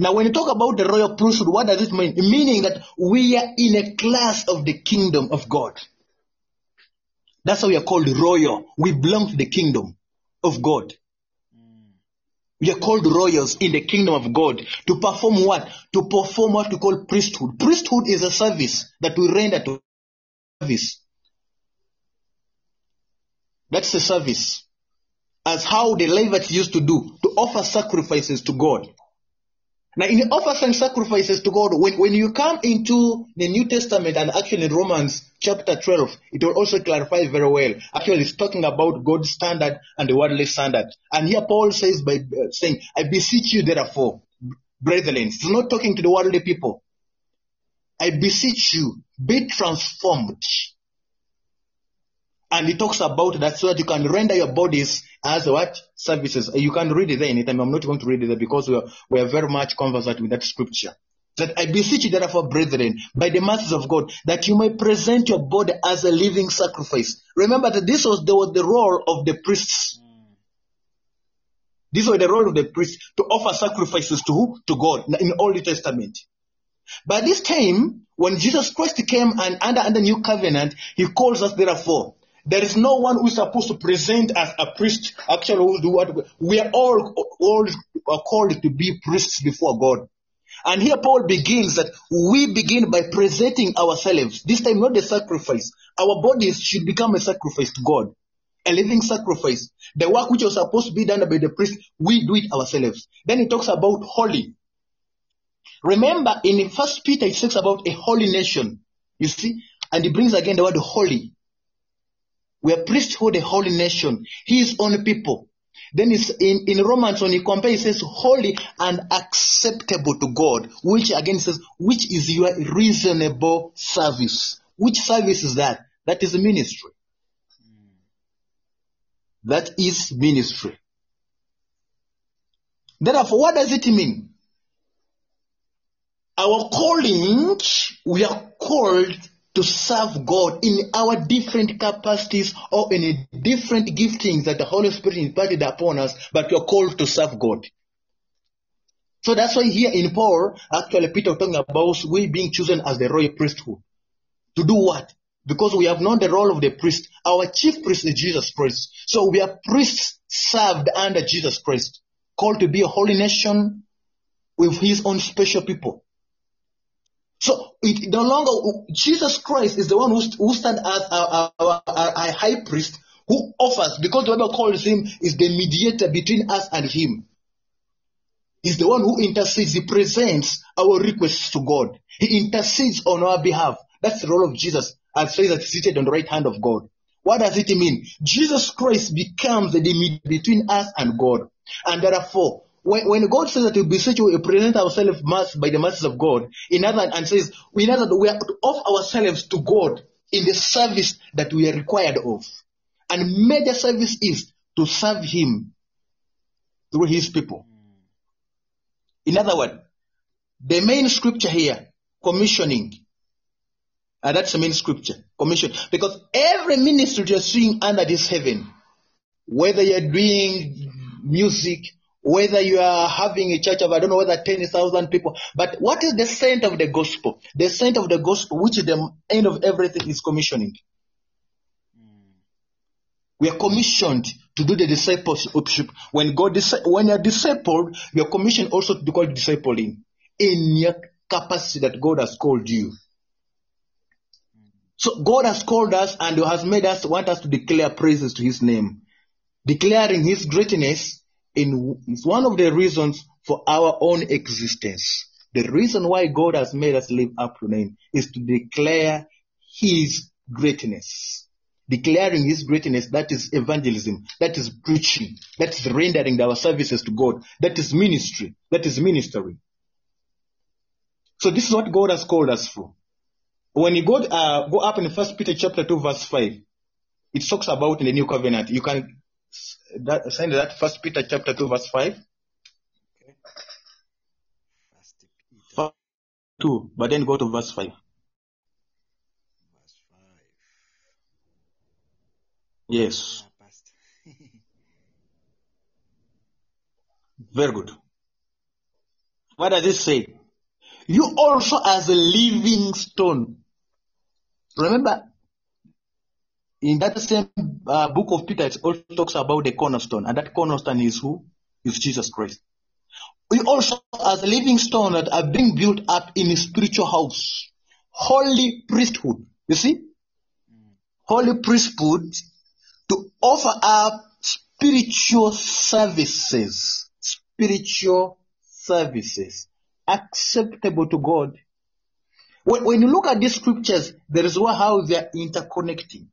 Now, 0.00 0.14
when 0.14 0.26
you 0.26 0.32
talk 0.32 0.50
about 0.50 0.76
the 0.78 0.84
royal 0.84 1.14
priesthood, 1.14 1.48
what 1.48 1.68
does 1.68 1.80
it 1.80 1.92
mean? 1.92 2.14
Meaning 2.16 2.62
that 2.62 2.82
we 2.98 3.36
are 3.36 3.54
in 3.56 3.76
a 3.76 3.94
class 3.94 4.48
of 4.48 4.64
the 4.64 4.80
kingdom 4.80 5.28
of 5.30 5.48
God. 5.48 5.80
That's 7.44 7.62
why 7.62 7.68
we 7.68 7.76
are 7.76 7.82
called 7.82 8.08
royal. 8.08 8.66
We 8.76 8.92
belong 8.92 9.28
to 9.30 9.36
the 9.36 9.46
kingdom 9.46 9.96
of 10.42 10.60
God. 10.60 10.92
We 12.60 12.70
are 12.70 12.78
called 12.78 13.06
royals 13.06 13.56
in 13.56 13.72
the 13.72 13.82
kingdom 13.82 14.14
of 14.14 14.32
God 14.32 14.62
to 14.86 15.00
perform 15.00 15.44
what? 15.44 15.68
To 15.92 16.08
perform 16.08 16.52
what 16.52 16.70
we 16.70 16.78
call 16.78 17.04
priesthood. 17.04 17.58
Priesthood 17.58 18.04
is 18.06 18.22
a 18.22 18.30
service 18.30 18.92
that 19.00 19.18
we 19.18 19.30
render 19.32 19.60
to 19.60 19.80
service. 20.62 21.00
That's 23.70 23.92
a 23.94 24.00
service. 24.00 24.64
As 25.44 25.64
how 25.64 25.94
the 25.94 26.06
Levites 26.06 26.50
used 26.50 26.72
to 26.72 26.80
do, 26.80 27.18
to 27.22 27.28
offer 27.36 27.62
sacrifices 27.62 28.42
to 28.42 28.52
God. 28.52 28.88
Now, 29.96 30.06
in 30.06 30.22
offering 30.30 30.72
sacrifices 30.72 31.42
to 31.42 31.50
God, 31.50 31.70
when, 31.74 31.98
when 31.98 32.14
you 32.14 32.32
come 32.32 32.58
into 32.62 33.26
the 33.36 33.48
New 33.48 33.68
Testament 33.68 34.16
and 34.16 34.30
actually 34.30 34.64
in 34.64 34.74
Romans 34.74 35.30
chapter 35.40 35.76
12, 35.76 36.16
it 36.32 36.42
will 36.42 36.54
also 36.54 36.80
clarify 36.80 37.28
very 37.28 37.48
well. 37.48 37.74
Actually, 37.94 38.22
it's 38.22 38.34
talking 38.34 38.64
about 38.64 39.04
God's 39.04 39.30
standard 39.30 39.78
and 39.96 40.08
the 40.08 40.16
worldly 40.16 40.46
standard. 40.46 40.86
And 41.12 41.28
here 41.28 41.42
Paul 41.46 41.70
says 41.70 42.02
by 42.02 42.16
uh, 42.16 42.50
saying, 42.50 42.80
I 42.96 43.04
beseech 43.04 43.52
you 43.52 43.62
therefore, 43.62 44.22
brethren, 44.80 45.16
it's 45.16 45.44
not 45.46 45.70
talking 45.70 45.94
to 45.96 46.02
the 46.02 46.10
worldly 46.10 46.40
people. 46.40 46.82
I 48.00 48.10
beseech 48.10 48.74
you, 48.74 49.02
be 49.24 49.46
transformed. 49.46 50.42
And 52.54 52.68
he 52.68 52.76
talks 52.76 53.00
about 53.00 53.40
that 53.40 53.58
so 53.58 53.66
that 53.66 53.80
you 53.80 53.84
can 53.84 54.06
render 54.06 54.36
your 54.36 54.52
bodies 54.52 55.02
as 55.24 55.44
what? 55.48 55.76
Services. 55.96 56.50
You 56.54 56.70
can 56.70 56.92
read 56.92 57.10
it 57.10 57.18
there 57.18 57.28
anytime. 57.28 57.58
I'm 57.58 57.72
not 57.72 57.84
going 57.84 57.98
to 57.98 58.06
read 58.06 58.22
it 58.22 58.28
there 58.28 58.36
because 58.36 58.68
we 58.68 58.76
are, 58.76 58.84
we 59.10 59.18
are 59.18 59.26
very 59.26 59.48
much 59.48 59.76
conversant 59.76 60.20
with 60.20 60.30
that 60.30 60.44
scripture. 60.44 60.94
That 61.36 61.58
I 61.58 61.66
beseech 61.66 62.04
you 62.04 62.10
therefore, 62.12 62.48
brethren, 62.48 62.98
by 63.12 63.30
the 63.30 63.40
mercies 63.40 63.72
of 63.72 63.88
God, 63.88 64.12
that 64.26 64.46
you 64.46 64.56
may 64.56 64.70
present 64.70 65.28
your 65.30 65.40
body 65.40 65.72
as 65.84 66.04
a 66.04 66.12
living 66.12 66.48
sacrifice. 66.48 67.20
Remember 67.34 67.70
that 67.70 67.88
this 67.88 68.04
was 68.04 68.24
the, 68.24 68.36
was 68.36 68.52
the 68.52 68.64
role 68.64 69.02
of 69.04 69.26
the 69.26 69.36
priests. 69.42 70.00
This 71.90 72.06
was 72.06 72.18
the 72.18 72.28
role 72.28 72.46
of 72.46 72.54
the 72.54 72.66
priests 72.66 73.10
to 73.16 73.24
offer 73.24 73.52
sacrifices 73.52 74.22
to 74.22 74.32
who? 74.32 74.60
To 74.68 74.76
God 74.76 75.06
in 75.08 75.30
the 75.30 75.36
Old 75.40 75.64
Testament. 75.64 76.16
By 77.04 77.20
this 77.20 77.40
time, 77.40 78.06
when 78.14 78.38
Jesus 78.38 78.70
Christ 78.70 79.04
came 79.08 79.32
and 79.40 79.58
under, 79.60 79.80
under 79.80 80.00
new 80.00 80.22
covenant, 80.22 80.76
he 80.94 81.08
calls 81.08 81.42
us 81.42 81.54
therefore. 81.54 82.14
There 82.46 82.62
is 82.62 82.76
no 82.76 82.96
one 82.96 83.16
who 83.16 83.26
is 83.26 83.36
supposed 83.36 83.68
to 83.68 83.74
present 83.74 84.32
as 84.36 84.52
a 84.58 84.72
priest. 84.76 85.14
Actually, 85.28 85.64
who 85.64 85.80
do 85.80 85.90
what 85.90 86.26
we 86.38 86.60
are 86.60 86.70
all, 86.72 87.14
all 87.40 87.66
called 88.20 88.62
to 88.62 88.70
be 88.70 89.00
priests 89.02 89.42
before 89.42 89.78
God. 89.78 90.08
And 90.64 90.82
here 90.82 90.96
Paul 90.96 91.26
begins 91.26 91.76
that 91.76 91.90
we 92.10 92.52
begin 92.52 92.90
by 92.90 93.02
presenting 93.10 93.76
ourselves. 93.76 94.42
This 94.42 94.60
time 94.60 94.80
not 94.80 94.96
a 94.96 95.02
sacrifice. 95.02 95.72
Our 95.98 96.22
bodies 96.22 96.60
should 96.60 96.84
become 96.86 97.14
a 97.14 97.20
sacrifice 97.20 97.72
to 97.72 97.82
God. 97.84 98.14
A 98.66 98.72
living 98.72 99.02
sacrifice. 99.02 99.70
The 99.96 100.08
work 100.08 100.30
which 100.30 100.42
was 100.42 100.54
supposed 100.54 100.88
to 100.88 100.94
be 100.94 101.04
done 101.04 101.20
by 101.20 101.38
the 101.38 101.50
priest, 101.50 101.78
we 101.98 102.26
do 102.26 102.34
it 102.34 102.50
ourselves. 102.52 103.08
Then 103.26 103.40
he 103.40 103.48
talks 103.48 103.68
about 103.68 104.02
holy. 104.04 104.54
Remember, 105.82 106.40
in 106.44 106.70
First 106.70 107.04
Peter, 107.04 107.26
it 107.26 107.36
talks 107.36 107.56
about 107.56 107.86
a 107.86 107.90
holy 107.92 108.30
nation. 108.30 108.80
You 109.18 109.28
see, 109.28 109.62
and 109.92 110.02
he 110.02 110.10
brings 110.10 110.32
again 110.32 110.56
the 110.56 110.64
word 110.64 110.76
holy. 110.76 111.33
We 112.64 112.72
are 112.72 112.82
priesthood, 112.82 113.36
a 113.36 113.40
holy 113.42 113.76
nation, 113.76 114.24
his 114.46 114.76
own 114.78 115.04
people. 115.04 115.50
Then 115.92 116.10
it's 116.12 116.30
in, 116.30 116.64
in 116.66 116.82
Romans, 116.82 117.20
when 117.20 117.32
he 117.32 117.40
compares, 117.44 117.80
it 117.84 117.92
says 117.92 118.02
holy 118.02 118.56
and 118.78 119.00
acceptable 119.10 120.18
to 120.18 120.32
God, 120.32 120.70
which 120.82 121.10
again 121.10 121.38
says, 121.38 121.60
which 121.78 122.10
is 122.10 122.34
your 122.34 122.56
reasonable 122.74 123.72
service. 123.74 124.60
Which 124.76 124.98
service 124.98 125.44
is 125.44 125.56
that? 125.56 125.80
That 126.06 126.22
is 126.22 126.38
ministry. 126.38 126.90
That 129.44 129.70
is 129.78 130.10
ministry. 130.12 130.78
Therefore, 132.98 133.40
what 133.40 133.56
does 133.56 133.70
it 133.72 133.86
mean? 133.88 134.30
Our 136.38 136.70
calling, 136.70 137.60
we 138.06 138.24
are 138.24 138.52
called 138.58 139.18
to 139.54 139.62
serve 139.62 140.26
God 140.26 140.64
in 140.64 140.90
our 140.94 141.24
different 141.26 141.78
capacities 141.78 142.54
or 142.72 142.92
in 142.92 143.26
different 143.40 143.88
giftings 143.96 144.44
that 144.44 144.58
the 144.58 144.64
Holy 144.64 144.90
Spirit 144.90 145.18
imparted 145.18 145.62
upon 145.62 145.98
us, 145.98 146.28
but 146.32 146.50
we 146.50 146.56
are 146.56 146.64
called 146.64 146.98
to 146.98 147.06
serve 147.06 147.38
God. 147.38 147.66
So 149.22 149.34
that's 149.34 149.56
why 149.56 149.64
here 149.64 149.90
in 149.92 150.10
Paul, 150.10 150.58
actually 150.72 151.08
Peter 151.08 151.34
talking 151.34 151.54
about 151.56 151.96
we 152.10 152.26
being 152.26 152.52
chosen 152.52 152.82
as 152.84 152.98
the 152.98 153.08
royal 153.08 153.30
priesthood. 153.30 153.78
To 154.56 154.64
do 154.64 154.74
what? 154.74 155.12
Because 155.46 155.74
we 155.74 155.86
have 155.86 156.00
known 156.00 156.18
the 156.18 156.30
role 156.30 156.50
of 156.50 156.60
the 156.60 156.70
priest. 156.70 157.08
Our 157.24 157.46
chief 157.46 157.82
priest 157.82 158.04
is 158.04 158.14
Jesus 158.14 158.50
Christ. 158.50 158.90
So 159.06 159.30
we 159.30 159.40
are 159.40 159.58
priests 159.64 160.18
served 160.28 160.88
under 160.94 161.24
Jesus 161.24 161.58
Christ, 161.58 162.02
called 162.38 162.60
to 162.60 162.68
be 162.68 162.82
a 162.82 162.86
holy 162.86 163.14
nation 163.14 163.84
with 164.58 164.78
his 164.78 165.04
own 165.04 165.18
special 165.20 165.62
people. 165.62 166.03
So 167.44 167.72
it 167.82 168.08
no 168.08 168.22
longer 168.22 168.86
Jesus 168.90 169.36
Christ 169.36 169.76
is 169.76 169.88
the 169.88 169.98
one 169.98 170.12
who, 170.12 170.22
who 170.38 170.54
stands 170.54 170.80
as 170.80 171.02
our, 171.10 171.52
our, 171.58 171.82
our, 171.86 172.32
high 172.32 172.62
priest 172.64 172.98
who 173.28 173.52
offers 173.58 173.98
because 174.00 174.24
the 174.24 174.30
Bible 174.30 174.48
calls 174.48 174.82
him 174.82 175.04
is 175.20 175.36
the 175.36 175.50
mediator 175.50 176.08
between 176.08 176.50
us 176.50 176.70
and 176.72 176.90
him. 176.90 177.26
He's 178.62 178.78
the 178.78 178.88
one 178.88 179.02
who 179.02 179.20
intercedes. 179.20 179.74
He 179.74 179.82
presents 179.82 180.64
our 180.78 180.98
requests 180.98 181.50
to 181.50 181.62
God. 181.62 182.00
He 182.18 182.38
intercedes 182.38 183.04
on 183.04 183.22
our 183.22 183.42
behalf. 183.42 183.76
That's 184.00 184.22
the 184.22 184.28
role 184.28 184.48
of 184.48 184.56
Jesus 184.56 184.96
as 185.14 185.34
says 185.34 185.50
that 185.50 185.58
he's 185.58 185.68
seated 185.68 185.98
on 185.98 186.06
the 186.06 186.12
right 186.12 186.26
hand 186.26 186.46
of 186.46 186.62
God. 186.62 186.88
What 187.24 187.40
does 187.40 187.58
it 187.58 187.68
mean? 187.76 188.06
Jesus 188.22 188.70
Christ 188.70 189.14
becomes 189.14 189.74
the 189.74 189.80
mediator 189.80 190.26
between 190.26 190.70
us 190.70 190.90
and 190.96 191.18
God. 191.18 191.48
And 191.84 192.02
therefore, 192.02 192.63
when, 192.84 193.08
when 193.08 193.28
God 193.28 193.48
says 193.48 193.64
that 193.64 193.74
we 193.74 193.82
beseech 193.82 194.18
you, 194.18 194.38
present 194.40 194.76
ourselves 194.76 195.22
mass 195.24 195.54
by 195.54 195.70
the 195.70 195.78
masses 195.78 196.04
of 196.04 196.18
God, 196.18 196.52
in 196.70 196.84
other 196.84 197.10
and 197.12 197.26
says, 197.26 197.50
in 197.74 197.88
other 197.88 198.14
we 198.14 198.28
are 198.28 198.38
to 198.38 198.54
offer 198.62 198.88
ourselves 198.90 199.48
to 199.48 199.62
God 199.62 200.02
in 200.30 200.44
the 200.44 200.52
service 200.52 201.18
that 201.32 201.52
we 201.52 201.68
are 201.68 201.74
required 201.74 202.18
of. 202.18 202.44
And 203.08 203.48
major 203.48 203.72
service 203.72 204.18
is 204.20 204.52
to 204.76 204.84
serve 204.84 205.24
Him 205.24 205.72
through 206.92 207.06
His 207.06 207.30
people. 207.30 207.66
In 209.24 209.38
other 209.38 209.56
words, 209.56 209.74
the 210.62 210.82
main 210.82 211.08
scripture 211.08 211.48
here, 211.48 211.88
commissioning, 212.22 212.92
and 214.22 214.36
that's 214.36 214.52
the 214.52 214.58
main 214.58 214.74
scripture, 214.74 215.14
commission. 215.38 215.72
Because 215.90 216.20
every 216.34 216.76
ministry 216.76 217.24
you're 217.28 217.40
seeing 217.40 217.78
under 217.80 218.04
this 218.04 218.26
heaven, 218.28 218.66
whether 219.46 219.82
you're 219.82 220.12
doing 220.12 220.92
music, 221.22 221.86
whether 222.24 222.60
you 222.60 222.80
are 222.80 223.06
having 223.06 223.52
a 223.52 223.58
church 223.58 223.82
of, 223.82 223.92
I 223.92 223.98
don't 223.98 224.08
know 224.08 224.16
whether 224.16 224.42
10,000 224.42 225.08
people, 225.08 225.36
but 225.54 225.76
what 225.78 226.02
is 226.02 226.14
the 226.14 226.24
center 226.24 226.68
of 226.68 226.78
the 226.78 226.88
gospel? 226.88 227.38
The 227.54 227.68
center 227.68 228.00
of 228.00 228.08
the 228.08 228.18
gospel, 228.18 228.62
which 228.62 228.78
is 228.78 228.86
the 228.86 229.10
end 229.28 229.46
of 229.46 229.62
everything, 229.62 230.08
is 230.08 230.20
commissioning. 230.20 230.72
We 233.38 233.50
are 233.50 233.58
commissioned 233.58 234.26
to 234.56 234.64
do 234.64 234.74
the 234.74 234.86
discipleship. 234.86 235.90
When 236.12 236.34
God, 236.34 236.58
when 236.86 237.08
you're 237.08 237.18
discipled, 237.18 237.98
you're 238.14 238.30
commissioned 238.30 238.72
also 238.72 238.94
to 238.94 239.04
do 239.04 239.12
called 239.12 239.30
discipling 239.30 239.98
in 240.38 240.76
your 240.76 240.94
capacity 241.28 241.80
that 241.80 242.00
God 242.00 242.20
has 242.20 242.36
called 242.40 242.70
you. 242.70 242.92
So 244.96 245.22
God 245.22 245.44
has 245.44 245.62
called 245.62 245.92
us 245.92 246.16
and 246.18 246.38
has 246.38 246.64
made 246.64 246.86
us 246.86 247.04
want 247.04 247.28
us 247.28 247.40
to 247.40 247.48
declare 247.48 247.90
praises 247.90 248.32
to 248.34 248.42
His 248.42 248.62
name, 248.62 249.02
declaring 249.66 250.24
His 250.24 250.46
greatness 250.46 251.20
in 251.54 252.02
is 252.08 252.26
one 252.26 252.44
of 252.44 252.56
the 252.56 252.72
reasons 252.72 253.24
for 253.46 253.62
our 253.66 253.96
own 254.00 254.22
existence. 254.22 255.28
The 255.52 255.70
reason 255.70 256.08
why 256.08 256.26
God 256.26 256.56
has 256.56 256.74
made 256.74 256.96
us 256.96 257.10
live 257.10 257.30
up 257.38 257.60
to 257.60 257.68
name 257.68 257.96
is 258.12 258.30
to 258.32 258.40
declare 258.40 259.26
His 259.78 260.30
greatness. 260.52 261.46
Declaring 261.88 262.48
His 262.48 262.64
greatness, 262.64 263.08
that 263.10 263.30
is 263.30 263.50
evangelism, 263.52 264.24
that 264.40 264.56
is 264.58 264.70
preaching, 264.70 265.36
that 265.58 265.78
is 265.78 265.92
rendering 265.92 266.40
our 266.40 266.56
services 266.56 267.02
to 267.02 267.12
God, 267.12 267.42
that 267.60 267.78
is 267.78 267.94
ministry, 267.94 268.54
that 268.70 268.84
is 268.86 268.98
ministry. 268.98 269.56
So 271.38 271.50
this 271.50 271.68
is 271.68 271.74
what 271.74 271.92
God 271.92 272.10
has 272.10 272.24
called 272.24 272.50
us 272.50 272.66
for. 272.66 272.94
When 273.74 273.94
you 273.96 274.04
go, 274.04 274.16
uh, 274.16 274.68
go 274.68 274.78
up 274.78 274.98
in 274.98 275.10
First 275.10 275.36
Peter 275.36 275.54
chapter 275.54 275.84
2 275.84 276.00
verse 276.00 276.24
5, 276.24 276.52
it 277.34 277.48
talks 277.48 277.68
about 277.68 278.00
in 278.00 278.06
the 278.06 278.12
new 278.12 278.26
covenant. 278.26 278.70
You 278.70 278.80
can 278.80 279.20
that, 280.00 280.32
send 280.32 280.52
that 280.54 280.78
First 280.78 281.02
Peter 281.02 281.22
chapter 281.28 281.54
2 281.54 281.68
verse 281.68 281.86
5. 281.88 282.16
First 284.96 285.16
Peter 285.20 285.90
2, 286.60 286.90
but 286.96 287.10
then 287.10 287.24
go 287.24 287.36
to 287.36 287.50
verse 287.50 287.70
5. 287.72 287.88
verse 289.74 289.94
5. 290.10 290.18
Yes, 292.88 293.44
Ah, 293.60 293.68
very 297.54 297.72
good. 297.72 297.90
What 299.56 299.70
does 299.70 299.86
it 299.86 299.94
say? 299.94 300.26
You 301.06 301.34
also 301.36 301.78
as 301.84 302.08
a 302.08 302.14
living 302.14 302.94
stone. 302.94 303.58
Remember, 304.76 305.22
in 306.84 306.98
that 306.98 307.18
same 307.18 307.48
uh, 307.86 308.12
book 308.12 308.26
of 308.30 308.46
Peter, 308.46 308.64
it 308.64 308.76
also 308.82 309.02
talks 309.16 309.34
about 309.34 309.64
the 309.64 309.72
cornerstone, 309.72 310.26
and 310.26 310.36
that 310.36 310.52
cornerstone 310.52 311.00
is 311.00 311.18
who? 311.18 311.44
is 311.84 311.98
Jesus 311.98 312.30
Christ. 312.30 312.60
We 313.50 313.60
also, 313.60 313.96
as 314.24 314.42
a 314.42 314.46
living 314.46 314.78
stone, 314.78 315.12
that 315.12 315.30
are 315.32 315.46
being 315.46 315.74
built 315.76 316.00
up 316.08 316.30
in 316.34 316.50
a 316.50 316.56
spiritual 316.56 317.06
house, 317.06 317.70
holy 318.10 318.84
priesthood. 318.88 319.46
You 319.68 319.74
see, 319.74 320.00
holy 321.22 321.60
priesthood 321.62 322.34
to 323.10 323.30
offer 323.40 323.72
up 323.82 324.24
spiritual 324.40 325.52
services, 325.52 327.10
spiritual 327.20 328.38
services 328.62 329.68
acceptable 330.06 331.06
to 331.08 331.18
God. 331.18 331.56
When, 332.64 332.84
when 332.84 333.02
you 333.02 333.08
look 333.08 333.26
at 333.26 333.40
these 333.40 333.56
scriptures, 333.56 334.14
there 334.28 334.44
is 334.44 334.56
how 334.56 335.02
they 335.02 335.16
are 335.16 335.30
interconnecting. 335.34 336.28